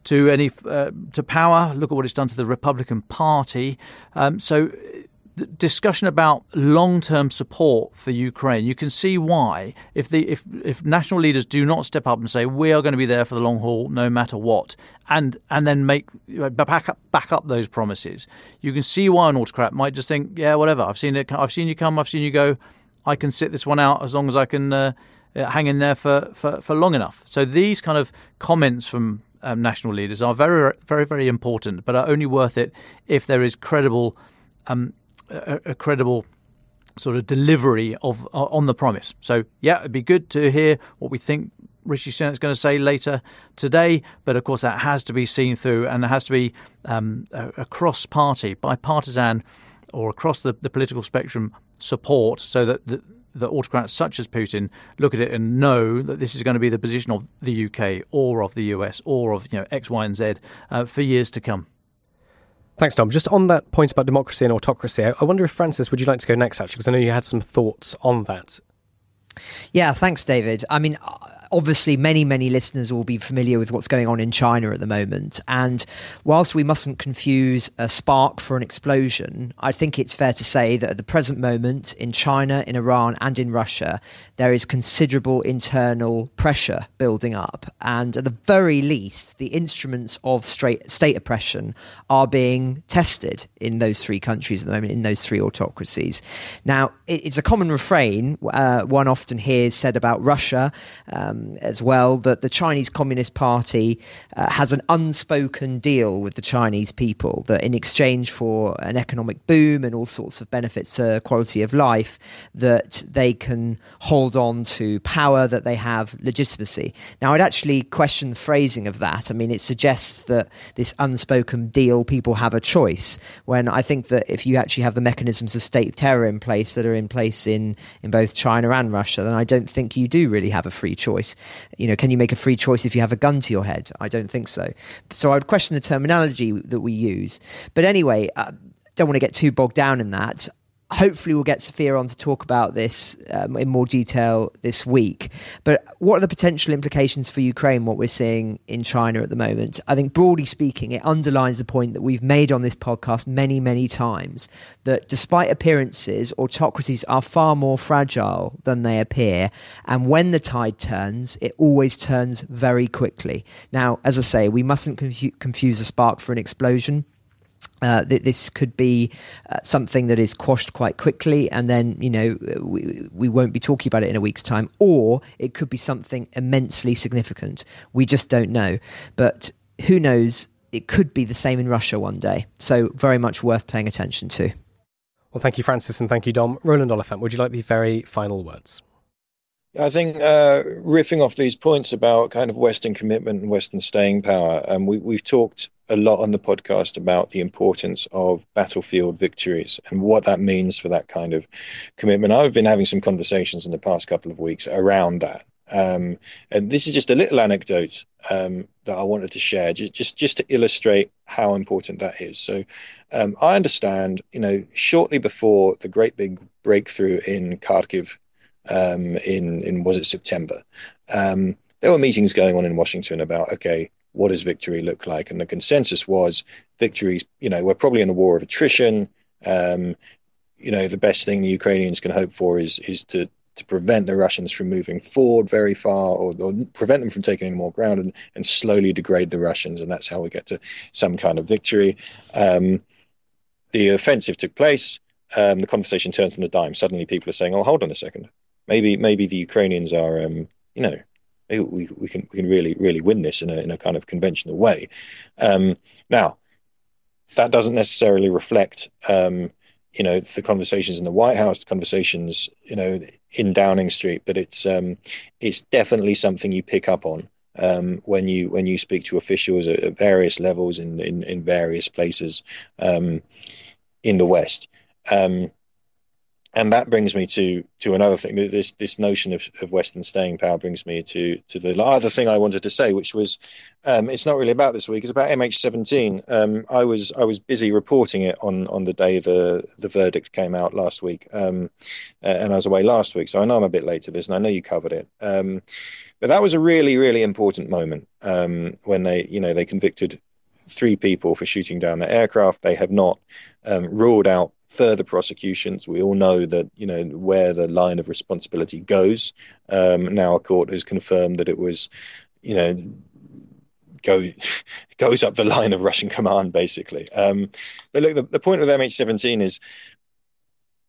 to 0.10 0.30
any 0.30 0.50
uh, 0.66 0.92
to 1.14 1.22
power. 1.24 1.74
Look 1.76 1.92
at 1.92 1.96
what 1.96 2.06
it's 2.06 2.20
done 2.20 2.30
to 2.30 2.36
the 2.36 2.50
Republican 2.58 3.02
Party. 3.04 3.78
Um, 4.16 4.40
so. 4.40 4.70
discussion 5.70 6.08
about 6.08 6.44
long-term 6.56 7.30
support 7.30 7.96
for 7.96 8.12
Ukraine. 8.32 8.66
You 8.66 8.74
can 8.82 8.90
see 8.90 9.16
why, 9.20 9.74
if 9.94 10.06
the 10.10 10.22
if 10.34 10.40
if 10.64 10.78
national 10.84 11.20
leaders 11.26 11.46
do 11.46 11.62
not 11.74 11.86
step 11.86 12.06
up 12.12 12.18
and 12.20 12.28
say 12.36 12.42
we 12.48 12.74
are 12.74 12.82
going 12.82 12.96
to 12.98 13.04
be 13.06 13.10
there 13.16 13.26
for 13.30 13.36
the 13.36 13.42
long 13.48 13.60
haul, 13.66 13.84
no 14.04 14.10
matter 14.10 14.38
what, 14.50 14.76
and 15.16 15.38
and 15.54 15.68
then 15.68 15.86
make 15.86 16.06
back 16.72 16.90
up 16.90 16.98
back 17.12 17.30
up 17.36 17.44
those 17.48 17.68
promises, 17.78 18.28
you 18.62 18.74
can 18.74 18.84
see 18.84 19.10
why 19.10 19.30
an 19.30 19.38
autocrat 19.38 19.74
might 19.74 19.94
just 19.94 20.08
think, 20.08 20.24
yeah, 20.40 20.56
whatever. 20.62 20.82
I've 20.90 20.98
seen 20.98 21.16
it. 21.16 21.32
I've 21.32 21.54
seen 21.58 21.68
you 21.68 21.76
come. 21.76 22.00
I've 22.00 22.10
seen 22.10 22.24
you 22.24 22.32
go. 22.32 22.58
I 23.06 23.16
can 23.16 23.32
sit 23.32 23.52
this 23.52 23.66
one 23.68 23.80
out 23.88 23.98
as 24.02 24.12
long 24.16 24.28
as 24.28 24.36
I 24.36 24.46
can. 24.54 24.74
Uh, 24.74 24.78
uh, 24.78 24.92
hang 25.36 25.68
in 25.68 25.80
there 25.80 25.96
for, 25.96 26.32
for, 26.34 26.62
for 26.62 26.76
long 26.76 26.96
enough. 26.96 27.22
So 27.26 27.46
these 27.46 27.82
kind 27.82 27.98
of 27.98 28.12
comments 28.40 28.88
from 28.88 29.22
um, 29.44 29.62
national 29.62 29.94
leaders 29.94 30.22
are 30.22 30.34
very, 30.34 30.74
very, 30.86 31.06
very 31.06 31.28
important, 31.28 31.86
but 31.86 31.96
are 31.96 32.08
only 32.08 32.26
worth 32.26 32.58
it 32.58 32.74
if 33.08 33.28
there 33.28 33.44
is 33.44 33.56
credible, 33.56 34.18
um, 34.68 34.94
a, 35.30 35.60
a 35.66 35.76
credible 35.76 36.26
sort 36.98 37.16
of 37.16 37.28
delivery 37.28 37.96
of 38.02 38.28
uh, 38.34 38.46
on 38.46 38.66
the 38.66 38.74
promise. 38.74 39.14
So 39.20 39.44
yeah, 39.62 39.80
it'd 39.80 39.92
be 39.92 40.02
good 40.02 40.30
to 40.32 40.52
hear 40.52 40.80
what 41.00 41.12
we 41.12 41.20
think 41.20 41.52
Rishi 41.86 42.12
Sunak's 42.12 42.40
going 42.40 42.54
to 42.54 42.60
say 42.60 42.80
later 42.80 43.22
today, 43.56 44.02
but 44.26 44.36
of 44.36 44.44
course 44.44 44.62
that 44.62 44.80
has 44.80 45.04
to 45.06 45.14
be 45.14 45.26
seen 45.26 45.56
through 45.56 45.88
and 45.88 46.04
it 46.04 46.08
has 46.08 46.26
to 46.26 46.32
be 46.32 46.54
um, 46.86 47.26
cross-party, 47.70 48.56
bipartisan, 48.56 49.44
or 49.94 50.10
across 50.10 50.42
the, 50.42 50.54
the 50.62 50.70
political 50.70 51.02
spectrum 51.02 51.54
support, 51.80 52.40
so 52.42 52.66
that 52.66 52.86
the, 52.88 53.02
that 53.40 53.50
autocrats 53.50 53.94
such 53.94 54.20
as 54.20 54.28
Putin 54.28 54.70
look 55.00 55.14
at 55.14 55.20
it 55.20 55.32
and 55.32 55.60
know 55.60 56.02
that 56.02 56.20
this 56.20 56.36
is 56.36 56.44
going 56.44 56.56
to 56.56 56.60
be 56.60 56.70
the 56.70 56.80
position 56.80 57.12
of 57.12 57.28
the 57.42 57.66
UK 57.66 58.06
or 58.12 58.44
of 58.44 58.54
the 58.56 58.66
US 58.66 59.02
or 59.06 59.34
of 59.34 59.48
you 59.52 59.60
know 59.60 59.66
X, 59.72 59.90
Y, 59.90 60.06
and 60.06 60.16
Z 60.16 60.36
uh, 60.70 60.86
for 60.86 61.02
years 61.02 61.32
to 61.32 61.42
come. 61.42 61.68
Thanks, 62.78 62.94
Dom. 62.94 63.10
Just 63.10 63.28
on 63.30 63.48
that 63.48 63.72
point 63.72 63.92
about 63.92 64.06
democracy 64.06 64.46
and 64.46 64.54
autocracy, 64.54 65.04
I 65.04 65.26
wonder 65.26 65.44
if 65.44 65.52
Francis, 65.52 65.90
would 65.90 66.00
you 66.00 66.06
like 66.06 66.20
to 66.20 66.28
go 66.28 66.36
next? 66.36 66.62
Actually, 66.62 66.76
because 66.76 66.88
I 66.88 66.92
know 66.92 67.00
you 67.00 67.12
had 67.12 67.26
some 67.26 67.42
thoughts 67.42 67.96
on 68.02 68.26
that. 68.26 68.60
Yeah, 69.72 69.94
thanks, 69.94 70.24
David. 70.24 70.64
I 70.70 70.78
mean, 70.80 70.98
obviously 71.52 71.98
many 71.98 72.24
many 72.24 72.50
listeners 72.50 72.92
will 72.92 73.04
be 73.04 73.18
familiar 73.18 73.60
with 73.60 73.72
what's 73.72 73.88
going 73.88 74.08
on 74.08 74.20
in 74.20 74.32
China 74.32 74.72
at 74.72 74.80
the 74.80 74.88
moment. 74.88 75.40
And 75.48 75.86
whilst 76.24 76.56
we 76.56 76.64
mustn't 76.64 77.00
confuse 77.00 77.70
a 77.78 77.90
spark 77.90 78.40
for 78.40 78.58
an 78.58 78.64
explosion 78.64 79.54
i 79.60 79.72
think 79.72 80.00
it's 80.00 80.14
fair 80.14 80.34
to 80.34 80.44
say 80.44 80.78
that 80.78 80.90
at 80.92 80.98
the 80.98 81.04
present 81.04 81.40
moment 81.40 81.94
in 81.94 82.12
China 82.12 82.64
in 82.68 82.76
Iran 82.76 83.16
and 83.22 83.38
in 83.40 83.52
Russia 83.52 84.00
there 84.38 84.54
is 84.54 84.66
considerable 84.66 85.42
internal 85.42 86.28
pressure 86.36 86.88
building 86.98 87.34
up. 87.34 87.66
And 87.82 88.16
at 88.18 88.24
the 88.24 88.36
very 88.46 88.82
least 88.82 89.38
the 89.38 89.48
instruments 89.48 90.20
of 90.24 90.46
straight 90.46 90.90
state 90.90 91.16
oppression 91.16 91.76
are 92.10 92.28
being 92.28 92.84
tested 92.88 93.48
in 93.60 93.80
those 93.80 94.04
three 94.04 94.20
countries 94.20 94.64
at 94.64 94.68
the 94.68 94.74
moment 94.74 94.92
in 94.92 95.04
those 95.04 95.22
three 95.22 95.42
autocracies. 95.42 96.22
Now 96.66 96.92
it's 97.08 97.38
a 97.38 97.42
common 97.42 97.72
refrain 97.72 98.38
uh, 98.52 98.84
one 98.84 99.08
often 99.08 99.38
hears 99.38 99.74
said 99.74 99.96
about 99.96 100.24
Russia 100.24 100.72
um, 101.12 101.37
um, 101.38 101.58
as 101.58 101.82
well 101.82 102.18
that 102.18 102.42
the 102.42 102.50
Chinese 102.50 102.90
Communist 102.90 103.34
Party 103.34 104.00
uh, 104.36 104.50
has 104.50 104.74
an 104.74 104.82
unspoken 104.90 105.80
deal 105.80 106.22
with 106.22 106.36
the 106.36 106.42
Chinese 106.42 106.92
people 106.92 107.44
that 107.48 107.64
in 107.64 107.74
exchange 107.74 108.32
for 108.32 108.76
an 108.80 108.98
economic 108.98 109.46
boom 109.48 109.84
and 109.84 109.94
all 109.94 110.06
sorts 110.06 110.42
of 110.42 110.50
benefits 110.50 110.96
to 110.96 111.22
quality 111.24 111.62
of 111.62 111.74
life, 111.74 112.20
that 112.54 113.04
they 113.08 113.34
can 113.34 113.78
hold 114.00 114.36
on 114.36 114.64
to 114.64 115.00
power, 115.02 115.48
that 115.48 115.64
they 115.64 115.76
have 115.76 116.16
legitimacy. 116.22 116.94
Now, 117.22 117.34
I'd 117.34 117.42
actually 117.42 117.84
question 117.84 118.32
the 118.32 118.36
phrasing 118.36 118.88
of 118.88 119.00
that. 119.00 119.32
I 119.32 119.34
mean, 119.34 119.52
it 119.52 119.62
suggests 119.62 120.24
that 120.24 120.50
this 120.76 120.94
unspoken 121.00 121.70
deal, 121.70 122.04
people 122.04 122.36
have 122.36 122.54
a 122.54 122.62
choice. 122.62 123.20
When 123.46 123.68
I 123.68 123.82
think 123.82 124.08
that 124.08 124.24
if 124.30 124.46
you 124.46 124.58
actually 124.58 124.84
have 124.84 124.96
the 124.96 125.02
mechanisms 125.02 125.56
of 125.56 125.62
state 125.62 125.96
terror 125.96 126.26
in 126.26 126.40
place 126.40 126.76
that 126.76 126.86
are 126.86 126.94
in 126.94 127.08
place 127.08 127.48
in, 127.48 127.76
in 128.04 128.12
both 128.12 128.34
China 128.34 128.72
and 128.72 128.92
Russia, 128.92 129.24
then 129.24 129.34
I 129.34 129.44
don't 129.44 129.70
think 129.70 129.98
you 129.98 130.08
do 130.08 130.30
really 130.30 130.50
have 130.50 130.66
a 130.66 130.72
free 130.72 130.96
choice 130.96 131.27
choice. 131.28 131.70
You 131.78 131.88
know, 131.88 131.96
can 131.96 132.12
you 132.12 132.18
make 132.18 132.32
a 132.32 132.36
free 132.36 132.56
choice 132.56 132.86
if 132.86 132.96
you 132.96 133.02
have 133.02 133.12
a 133.12 133.16
gun 133.16 133.40
to 133.42 133.54
your 133.54 133.66
head? 133.66 133.92
I 134.00 134.08
don't 134.08 134.30
think 134.30 134.48
so. 134.48 134.74
So 135.12 135.32
I 135.32 135.36
would 135.36 135.48
question 135.48 135.74
the 135.74 135.82
terminology 135.82 136.52
that 136.52 136.82
we 136.82 136.92
use. 136.92 137.40
But 137.74 137.86
anyway, 137.86 138.30
uh, 138.36 138.52
don't 138.96 139.08
want 139.08 139.16
to 139.16 139.20
get 139.20 139.34
too 139.34 139.52
bogged 139.52 139.76
down 139.76 140.02
in 140.02 140.12
that 140.12 140.50
hopefully 140.92 141.36
we'll 141.36 141.44
get 141.44 141.62
Sophia 141.62 141.96
on 141.96 142.08
to 142.08 142.16
talk 142.16 142.44
about 142.44 142.74
this 142.74 143.18
um, 143.32 143.58
in 143.58 143.68
more 143.68 143.86
detail 143.86 144.54
this 144.62 144.86
week. 144.86 145.32
But 145.64 145.84
what 146.00 146.18
are 146.18 146.22
the 146.22 146.28
potential 146.28 146.74
implications 146.74 147.30
for 147.30 147.42
Ukraine, 147.42 147.86
what 147.86 147.98
we're 147.98 148.08
seeing 148.08 148.60
in 148.68 148.84
China 148.84 149.22
at 149.22 149.30
the 149.30 149.36
moment? 149.36 149.80
I 149.88 149.96
think, 149.96 150.14
broadly 150.14 150.46
speaking, 150.46 150.94
it 150.94 151.06
underlines 151.06 151.58
the 151.58 151.66
point 151.66 151.94
that 151.94 152.02
we've 152.02 152.24
made 152.24 152.52
on 152.52 152.62
this 152.62 152.76
podcast 152.76 153.28
many, 153.28 153.60
many 153.60 153.88
times 153.88 154.48
that 154.86 155.10
despite 155.10 155.52
appearances, 155.52 156.34
autocracies 156.38 157.04
are 157.06 157.22
far 157.22 157.56
more 157.56 157.78
fragile 157.78 158.58
than 158.64 158.84
they 158.84 159.00
appear. 159.00 159.52
And 159.86 160.08
when 160.08 160.32
the 160.32 160.40
tide 160.40 160.78
turns, 160.78 161.38
it 161.42 161.54
always 161.58 161.98
turns 161.98 162.42
very 162.42 162.88
quickly. 162.88 163.44
Now, 163.74 164.00
as 164.06 164.18
I 164.18 164.22
say, 164.22 164.48
we 164.48 164.64
mustn't 164.64 164.98
confuse 165.40 165.82
a 165.82 165.86
spark 165.86 166.22
for 166.22 166.32
an 166.32 166.38
explosion. 166.38 167.06
Uh, 167.82 168.04
th- 168.04 168.24
this 168.24 168.50
could 168.50 168.76
be 168.76 169.12
uh, 169.50 169.58
something 169.64 170.08
that 170.08 170.20
is 170.20 170.34
quashed 170.34 170.74
quite 170.74 170.98
quickly, 170.98 171.50
and 171.52 171.70
then 171.70 171.96
you 172.00 172.10
know 172.10 172.38
we, 172.62 173.08
we 173.14 173.30
won't 173.30 173.54
be 173.54 173.60
talking 173.60 173.90
about 173.90 174.04
it 174.04 174.10
in 174.10 174.16
a 174.16 174.22
week's 174.22 174.44
time, 174.44 174.70
or 174.80 175.22
it 175.40 175.54
could 175.54 175.70
be 175.70 175.78
something 175.78 176.28
immensely 176.34 176.96
significant. 176.96 177.64
We 177.94 178.06
just 178.06 178.30
don't 178.30 178.50
know, 178.50 178.80
but 179.16 179.52
who 179.86 180.00
knows? 180.00 180.48
It 180.72 180.88
could 180.88 181.14
be 181.14 181.24
the 181.24 181.34
same 181.34 181.60
in 181.60 181.68
Russia 181.70 181.98
one 181.98 182.20
day. 182.20 182.46
So 182.60 182.90
very 182.94 183.18
much 183.18 183.42
worth 183.42 183.68
paying 183.68 183.88
attention 183.88 184.28
to. 184.30 184.52
Well, 185.32 185.42
thank 185.42 185.58
you, 185.58 185.64
Francis, 185.64 186.00
and 186.00 186.10
thank 186.10 186.26
you, 186.26 186.34
Dom. 186.34 186.60
Roland 186.64 186.92
Oliphant, 186.92 187.22
would 187.22 187.32
you 187.32 187.40
like 187.40 187.52
the 187.52 187.62
very 187.62 188.02
final 188.02 188.44
words? 188.44 188.82
I 189.80 189.90
think 189.90 190.16
uh, 190.18 190.64
riffing 190.82 191.22
off 191.22 191.36
these 191.36 191.56
points 191.56 191.94
about 191.94 192.32
kind 192.32 192.50
of 192.50 192.58
Western 192.58 192.94
commitment 192.94 193.42
and 193.42 193.50
Western 193.50 193.80
staying 193.80 194.24
power, 194.24 194.64
um, 194.68 194.86
we, 194.86 194.98
we've 194.98 195.24
talked 195.24 195.70
a 195.90 195.96
lot 195.96 196.22
on 196.22 196.32
the 196.32 196.40
podcast 196.40 196.98
about 196.98 197.32
the 197.32 197.40
importance 197.40 198.08
of 198.12 198.46
battlefield 198.54 199.18
victories 199.18 199.80
and 199.90 200.02
what 200.02 200.26
that 200.26 200.40
means 200.40 200.78
for 200.78 200.90
that 200.90 201.08
kind 201.08 201.34
of 201.34 201.48
commitment. 201.96 202.34
I've 202.34 202.54
been 202.54 202.66
having 202.66 202.86
some 202.86 203.02
conversations 203.02 203.66
in 203.66 203.72
the 203.72 203.78
past 203.78 204.08
couple 204.08 204.32
of 204.32 204.40
weeks 204.40 204.68
around 204.68 205.22
that. 205.22 205.46
Um, 205.72 206.18
and 206.52 206.72
this 206.72 206.88
is 206.88 206.94
just 206.94 207.10
a 207.10 207.16
little 207.16 207.40
anecdote 207.40 208.06
um, 208.30 208.68
that 208.86 208.98
I 208.98 209.04
wanted 209.04 209.32
to 209.32 209.40
share, 209.40 209.74
just, 209.74 209.94
just 209.94 210.18
just 210.18 210.38
to 210.38 210.46
illustrate 210.48 211.12
how 211.26 211.56
important 211.56 212.00
that 212.00 212.22
is. 212.22 212.40
So, 212.40 212.64
um, 213.12 213.36
I 213.42 213.56
understand, 213.56 214.22
you 214.32 214.40
know, 214.40 214.64
shortly 214.74 215.18
before 215.18 215.76
the 215.82 215.90
great 215.90 216.16
big 216.16 216.40
breakthrough 216.64 217.20
in 217.28 217.58
Kharkiv 217.58 218.18
um, 218.70 219.18
in 219.18 219.62
in 219.64 219.84
was 219.84 219.98
it 219.98 220.06
September? 220.06 220.62
Um, 221.14 221.58
there 221.82 221.92
were 221.92 222.00
meetings 222.00 222.34
going 222.34 222.56
on 222.56 222.66
in 222.66 222.76
Washington 222.76 223.22
about 223.22 223.52
okay, 223.54 223.92
what 224.18 224.30
does 224.30 224.42
victory 224.42 224.82
look 224.82 225.08
like? 225.08 225.32
And 225.32 225.40
the 225.40 225.46
consensus 225.46 226.08
was 226.08 226.44
victories. 226.80 227.26
You 227.40 227.50
know, 227.50 227.64
we're 227.64 227.76
probably 227.76 228.02
in 228.02 228.10
a 228.10 228.14
war 228.14 228.38
of 228.38 228.44
attrition. 228.44 229.10
Um, 229.46 229.96
you 230.58 230.72
know, 230.72 230.88
the 230.88 230.98
best 230.98 231.26
thing 231.26 231.42
the 231.42 231.48
Ukrainians 231.48 232.00
can 232.00 232.12
hope 232.12 232.34
for 232.34 232.60
is 232.60 232.80
is 232.80 233.06
to 233.06 233.30
to 233.56 233.66
prevent 233.66 234.06
the 234.06 234.16
Russians 234.16 234.52
from 234.52 234.70
moving 234.70 235.00
forward 235.00 235.50
very 235.50 235.74
far 235.74 236.16
or, 236.16 236.36
or, 236.40 236.54
prevent 236.74 237.02
them 237.02 237.10
from 237.10 237.24
taking 237.24 237.48
any 237.48 237.56
more 237.56 237.72
ground 237.72 238.00
and, 238.00 238.14
and 238.36 238.46
slowly 238.46 238.94
degrade 238.94 239.32
the 239.32 239.40
Russians. 239.40 239.82
And 239.82 239.90
that's 239.90 240.08
how 240.08 240.22
we 240.22 240.30
get 240.30 240.46
to 240.48 240.60
some 240.92 241.18
kind 241.18 241.40
of 241.40 241.46
victory. 241.46 241.98
Um, 242.36 242.84
the 243.72 243.90
offensive 243.90 244.38
took 244.38 244.54
place. 244.54 245.00
Um, 245.36 245.60
the 245.62 245.66
conversation 245.66 246.12
turns 246.12 246.38
on 246.38 246.44
a 246.44 246.48
dime. 246.48 246.76
Suddenly 246.76 247.08
people 247.08 247.32
are 247.32 247.34
saying, 247.34 247.56
oh, 247.56 247.64
hold 247.64 247.82
on 247.82 247.90
a 247.90 247.96
second 247.96 248.30
maybe 248.68 248.98
maybe 248.98 249.26
the 249.26 249.38
Ukrainians 249.38 249.94
are 249.94 250.22
um, 250.22 250.48
you 250.76 250.82
know 250.82 250.96
we, 251.50 251.88
we 251.98 252.08
can 252.08 252.28
we 252.32 252.38
can 252.38 252.50
really 252.50 252.76
really 252.80 253.02
win 253.02 253.22
this 253.22 253.42
in 253.42 253.50
a 253.50 253.58
in 253.62 253.72
a 253.72 253.78
kind 253.78 253.96
of 253.96 254.08
conventional 254.08 254.58
way. 254.58 254.88
Um, 255.40 255.78
now 256.10 256.38
that 257.36 257.52
doesn't 257.52 257.76
necessarily 257.76 258.30
reflect 258.30 258.90
um, 259.10 259.52
you 259.94 260.04
know 260.04 260.20
the 260.20 260.42
conversations 260.42 260.98
in 260.98 261.06
the 261.06 261.12
White 261.12 261.38
House, 261.38 261.60
the 261.60 261.66
conversations 261.66 262.50
you 262.64 262.76
know 262.76 263.00
in 263.32 263.54
Downing 263.54 263.90
Street, 263.90 264.24
but 264.26 264.38
it's 264.38 264.66
um, 264.66 264.98
it's 265.40 265.62
definitely 265.62 266.16
something 266.16 266.52
you 266.52 266.64
pick 266.64 266.88
up 266.90 267.06
on. 267.06 267.28
Um, 267.60 268.02
when 268.06 268.28
you 268.28 268.50
when 268.50 268.68
you 268.68 268.78
speak 268.78 269.04
to 269.06 269.18
officials 269.18 269.66
at, 269.66 269.80
at 269.80 269.98
various 269.98 270.40
levels 270.40 270.78
in, 270.78 271.00
in, 271.00 271.24
in 271.24 271.44
various 271.44 271.88
places 271.88 272.44
um, 272.78 273.22
in 274.04 274.20
the 274.20 274.28
West. 274.28 274.68
Um, 275.10 275.50
and 276.54 276.72
that 276.72 276.90
brings 276.90 277.14
me 277.16 277.28
to 277.28 277.64
to 277.80 277.94
another 277.94 278.18
thing. 278.18 278.36
This 278.36 278.72
this 278.74 279.00
notion 279.00 279.34
of, 279.34 279.50
of 279.62 279.72
Western 279.72 280.04
staying 280.04 280.38
power 280.38 280.58
brings 280.58 280.86
me 280.86 281.04
to 281.04 281.38
to 281.50 281.60
the 281.60 281.82
other 281.82 282.10
thing 282.10 282.28
I 282.28 282.38
wanted 282.38 282.64
to 282.64 282.70
say, 282.70 282.94
which 282.94 283.14
was 283.14 283.38
um, 283.86 284.10
it's 284.10 284.26
not 284.26 284.38
really 284.38 284.52
about 284.52 284.74
this 284.74 284.90
week. 284.90 285.04
It's 285.04 285.12
about 285.12 285.30
MH17. 285.30 286.24
Um, 286.32 286.66
I 286.70 286.84
was 286.84 287.12
I 287.14 287.24
was 287.24 287.40
busy 287.40 287.72
reporting 287.72 288.22
it 288.22 288.36
on 288.42 288.68
on 288.68 288.86
the 288.86 288.94
day 288.94 289.20
the 289.20 289.64
the 289.80 289.90
verdict 289.90 290.32
came 290.32 290.56
out 290.56 290.74
last 290.74 291.04
week, 291.04 291.28
um, 291.34 291.70
and 292.22 292.54
I 292.54 292.56
was 292.56 292.66
away 292.66 292.84
last 292.84 293.16
week, 293.16 293.28
so 293.28 293.42
I 293.42 293.46
know 293.46 293.58
I'm 293.58 293.64
a 293.64 293.70
bit 293.70 293.84
late 293.84 294.04
to 294.04 294.12
this, 294.12 294.28
and 294.28 294.36
I 294.36 294.40
know 294.40 294.50
you 294.50 294.62
covered 294.62 294.94
it. 294.94 295.08
Um, 295.22 295.62
but 296.20 296.28
that 296.30 296.42
was 296.42 296.54
a 296.54 296.60
really 296.60 296.98
really 296.98 297.24
important 297.24 297.70
moment 297.70 298.08
um, 298.22 298.74
when 298.86 299.04
they 299.04 299.26
you 299.30 299.40
know 299.40 299.54
they 299.54 299.66
convicted 299.66 300.20
three 300.52 300.96
people 300.96 301.36
for 301.36 301.46
shooting 301.46 301.80
down 301.80 302.00
the 302.00 302.12
aircraft. 302.12 302.62
They 302.62 302.76
have 302.76 302.92
not 302.92 303.20
um, 303.66 303.86
ruled 303.86 304.28
out 304.28 304.52
further 304.70 305.04
prosecutions. 305.04 305.88
We 305.88 306.02
all 306.02 306.14
know 306.14 306.46
that 306.46 306.70
you 306.76 306.86
know 306.86 307.04
where 307.06 307.54
the 307.54 307.68
line 307.68 308.00
of 308.00 308.10
responsibility 308.10 308.82
goes. 308.82 309.34
Um, 309.70 310.14
now 310.14 310.36
a 310.36 310.40
court 310.40 310.72
has 310.72 310.84
confirmed 310.84 311.40
that 311.40 311.50
it 311.50 311.58
was, 311.58 311.90
you 312.42 312.56
know, 312.56 312.94
go 314.04 314.32
goes 314.98 315.24
up 315.24 315.36
the 315.36 315.44
line 315.44 315.74
of 315.74 315.84
Russian 315.84 316.10
command 316.10 316.54
basically. 316.54 317.12
Um, 317.12 317.50
but 317.94 318.04
look, 318.04 318.16
the, 318.16 318.24
the 318.24 318.40
point 318.40 318.62
of 318.62 318.68
MH17 318.68 319.42
is. 319.42 319.60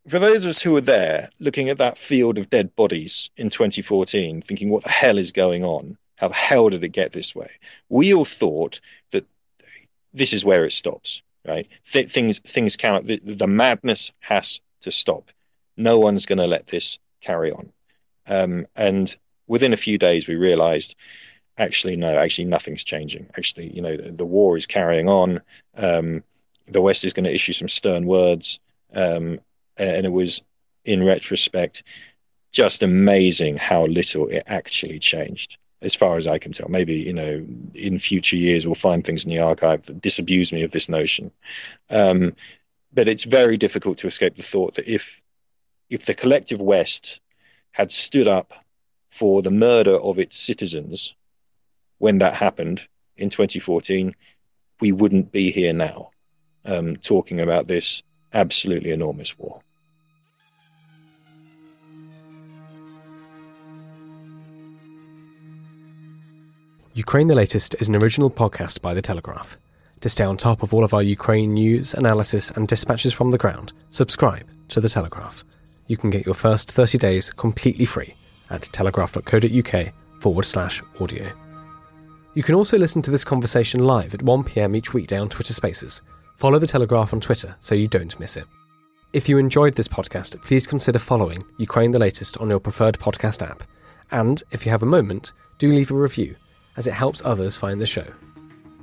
For 0.08 0.18
those 0.18 0.42
of 0.42 0.48
us 0.48 0.62
who 0.62 0.72
were 0.72 0.80
there, 0.80 1.28
looking 1.38 1.68
at 1.68 1.76
that 1.78 1.98
field 1.98 2.38
of 2.38 2.48
dead 2.48 2.74
bodies 2.76 3.28
in 3.36 3.50
2014, 3.50 4.40
thinking, 4.40 4.70
what 4.70 4.82
the 4.82 4.88
hell 4.88 5.18
is 5.18 5.32
going 5.32 5.64
on? 5.64 5.98
How 6.16 6.28
the 6.28 6.34
hell 6.34 6.70
did 6.70 6.82
it 6.82 6.88
get 6.92 7.12
this 7.12 7.34
way? 7.34 7.50
We 7.90 8.14
all 8.14 8.24
thought 8.24 8.80
that 9.10 9.26
this 10.14 10.32
is 10.32 10.46
where 10.46 10.64
it 10.64 10.72
stops 10.72 11.20
right? 11.46 11.68
Th- 11.92 12.10
things 12.10 12.38
things 12.40 12.76
cannot. 12.76 13.06
The, 13.06 13.18
the, 13.22 13.46
madness 13.46 14.12
has 14.20 14.60
to 14.82 14.90
stop. 14.90 15.30
No 15.76 15.98
one's 15.98 16.26
going 16.26 16.38
to 16.38 16.46
let 16.46 16.66
this 16.66 16.98
carry 17.20 17.52
on. 17.52 17.72
Um, 18.26 18.66
and 18.76 19.14
within 19.46 19.72
a 19.72 19.78
few 19.78 19.98
days, 19.98 20.26
we 20.26 20.36
realised, 20.36 20.94
actually, 21.56 21.96
no, 21.96 22.16
actually, 22.16 22.46
nothing's 22.46 22.84
changing. 22.84 23.28
Actually, 23.36 23.68
you 23.68 23.80
know, 23.80 23.96
the, 23.96 24.12
the 24.12 24.26
war 24.26 24.56
is 24.56 24.66
carrying 24.66 25.08
on. 25.08 25.40
Um, 25.76 26.22
the 26.66 26.82
West 26.82 27.04
is 27.04 27.12
going 27.12 27.24
to 27.24 27.34
issue 27.34 27.52
some 27.52 27.68
stern 27.68 28.06
words, 28.06 28.60
um, 28.94 29.40
and 29.78 30.04
it 30.04 30.12
was, 30.12 30.42
in 30.84 31.04
retrospect, 31.04 31.82
just 32.52 32.82
amazing 32.82 33.56
how 33.56 33.86
little 33.86 34.26
it 34.28 34.42
actually 34.46 34.98
changed 34.98 35.58
as 35.82 35.94
far 35.94 36.16
as 36.16 36.26
I 36.26 36.38
can 36.38 36.52
tell. 36.52 36.68
Maybe 36.68 36.94
you 36.94 37.12
know, 37.12 37.44
in 37.74 37.98
future 37.98 38.36
years 38.36 38.66
we'll 38.66 38.74
find 38.74 39.04
things 39.04 39.24
in 39.24 39.30
the 39.30 39.40
archive 39.40 39.86
that 39.86 40.00
disabuse 40.00 40.52
me 40.52 40.62
of 40.62 40.72
this 40.72 40.88
notion. 40.88 41.30
Um, 41.90 42.34
but 42.92 43.08
it's 43.08 43.24
very 43.24 43.56
difficult 43.56 43.98
to 43.98 44.06
escape 44.06 44.36
the 44.36 44.42
thought 44.42 44.74
that 44.74 44.88
if 44.88 45.22
if 45.90 46.06
the 46.06 46.14
collective 46.14 46.60
West 46.60 47.20
had 47.72 47.90
stood 47.90 48.26
up 48.26 48.52
for 49.10 49.42
the 49.42 49.50
murder 49.50 49.94
of 49.94 50.18
its 50.18 50.36
citizens 50.36 51.14
when 51.98 52.18
that 52.18 52.34
happened 52.34 52.86
in 53.16 53.30
2014, 53.30 54.14
we 54.80 54.92
wouldn't 54.92 55.32
be 55.32 55.50
here 55.50 55.72
now 55.72 56.10
um, 56.64 56.96
talking 56.96 57.40
about 57.40 57.66
this 57.66 58.02
absolutely 58.32 58.90
enormous 58.90 59.36
war. 59.38 59.60
Ukraine 66.98 67.28
the 67.28 67.36
Latest 67.36 67.76
is 67.78 67.88
an 67.88 67.94
original 67.94 68.28
podcast 68.28 68.82
by 68.82 68.92
The 68.92 69.00
Telegraph. 69.00 69.56
To 70.00 70.08
stay 70.08 70.24
on 70.24 70.36
top 70.36 70.64
of 70.64 70.74
all 70.74 70.82
of 70.82 70.92
our 70.92 71.02
Ukraine 71.04 71.54
news, 71.54 71.94
analysis, 71.94 72.50
and 72.50 72.66
dispatches 72.66 73.12
from 73.12 73.30
the 73.30 73.38
ground, 73.38 73.72
subscribe 73.90 74.48
to 74.70 74.80
The 74.80 74.88
Telegraph. 74.88 75.44
You 75.86 75.96
can 75.96 76.10
get 76.10 76.26
your 76.26 76.34
first 76.34 76.72
30 76.72 76.98
days 76.98 77.30
completely 77.30 77.84
free 77.84 78.16
at 78.50 78.62
telegraph.co.uk 78.62 79.94
forward 80.20 80.44
slash 80.44 80.82
audio. 81.00 81.30
You 82.34 82.42
can 82.42 82.56
also 82.56 82.76
listen 82.76 83.00
to 83.02 83.12
this 83.12 83.22
conversation 83.22 83.84
live 83.84 84.12
at 84.12 84.24
1pm 84.24 84.76
each 84.76 84.92
weekday 84.92 85.18
on 85.18 85.28
Twitter 85.28 85.54
Spaces. 85.54 86.02
Follow 86.34 86.58
The 86.58 86.66
Telegraph 86.66 87.14
on 87.14 87.20
Twitter 87.20 87.54
so 87.60 87.76
you 87.76 87.86
don't 87.86 88.18
miss 88.18 88.36
it. 88.36 88.46
If 89.12 89.28
you 89.28 89.38
enjoyed 89.38 89.76
this 89.76 89.86
podcast, 89.86 90.42
please 90.42 90.66
consider 90.66 90.98
following 90.98 91.44
Ukraine 91.58 91.92
the 91.92 92.00
Latest 92.00 92.38
on 92.38 92.50
your 92.50 92.58
preferred 92.58 92.98
podcast 92.98 93.48
app. 93.48 93.62
And 94.10 94.42
if 94.50 94.66
you 94.66 94.72
have 94.72 94.82
a 94.82 94.94
moment, 94.96 95.32
do 95.58 95.70
leave 95.70 95.92
a 95.92 95.94
review 95.94 96.34
as 96.78 96.86
it 96.86 96.94
helps 96.94 97.20
others 97.24 97.56
find 97.56 97.80
the 97.80 97.86
show. 97.86 98.06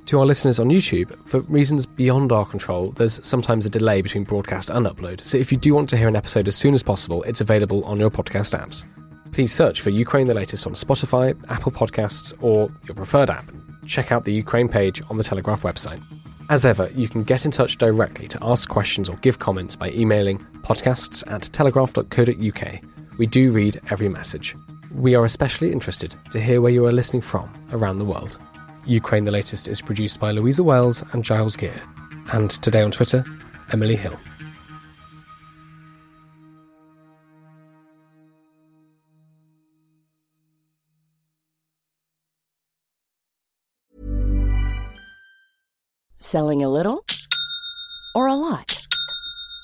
To 0.06 0.20
our 0.20 0.26
listeners 0.26 0.60
on 0.60 0.68
YouTube, 0.68 1.18
for 1.26 1.40
reasons 1.40 1.84
beyond 1.84 2.30
our 2.30 2.46
control, 2.46 2.92
there's 2.92 3.18
sometimes 3.26 3.66
a 3.66 3.70
delay 3.70 4.02
between 4.02 4.22
broadcast 4.22 4.70
and 4.70 4.86
upload, 4.86 5.20
so 5.20 5.36
if 5.36 5.50
you 5.50 5.58
do 5.58 5.74
want 5.74 5.88
to 5.88 5.96
hear 5.96 6.06
an 6.06 6.14
episode 6.14 6.46
as 6.46 6.54
soon 6.54 6.74
as 6.74 6.82
possible, 6.84 7.24
it's 7.24 7.40
available 7.40 7.84
on 7.84 7.98
your 7.98 8.10
podcast 8.10 8.56
apps. 8.56 8.84
Please 9.32 9.52
search 9.52 9.80
for 9.80 9.90
Ukraine 9.90 10.28
the 10.28 10.34
Latest 10.34 10.64
on 10.64 10.74
Spotify, 10.74 11.36
Apple 11.48 11.72
Podcasts, 11.72 12.32
or 12.40 12.70
your 12.84 12.94
preferred 12.94 13.30
app. 13.30 13.50
Check 13.86 14.12
out 14.12 14.24
the 14.24 14.32
Ukraine 14.32 14.68
page 14.68 15.02
on 15.10 15.18
the 15.18 15.24
Telegraph 15.24 15.62
website. 15.62 16.00
As 16.48 16.64
ever, 16.64 16.88
you 16.94 17.08
can 17.08 17.24
get 17.24 17.44
in 17.44 17.50
touch 17.50 17.76
directly 17.76 18.28
to 18.28 18.38
ask 18.42 18.68
questions 18.68 19.08
or 19.08 19.16
give 19.16 19.40
comments 19.40 19.74
by 19.74 19.90
emailing 19.90 20.38
podcasts 20.62 21.24
at 21.26 21.42
telegraph.co.uk. 21.52 22.80
We 23.18 23.26
do 23.26 23.50
read 23.50 23.80
every 23.90 24.08
message. 24.08 24.54
We 24.92 25.14
are 25.14 25.24
especially 25.24 25.72
interested 25.72 26.14
to 26.30 26.40
hear 26.40 26.60
where 26.60 26.72
you 26.72 26.86
are 26.86 26.92
listening 26.92 27.22
from 27.22 27.52
around 27.72 27.98
the 27.98 28.04
world. 28.04 28.38
Ukraine 28.86 29.24
the 29.24 29.32
Latest 29.32 29.68
is 29.68 29.80
produced 29.80 30.20
by 30.20 30.30
Louisa 30.30 30.62
Wells 30.62 31.02
and 31.12 31.24
Giles 31.24 31.56
Gear. 31.56 31.82
And 32.32 32.50
today 32.50 32.82
on 32.82 32.90
Twitter, 32.90 33.24
Emily 33.72 33.96
Hill. 33.96 34.18
Selling 46.20 46.62
a 46.62 46.68
little 46.68 47.04
or 48.14 48.26
a 48.26 48.34
lot? 48.34 48.85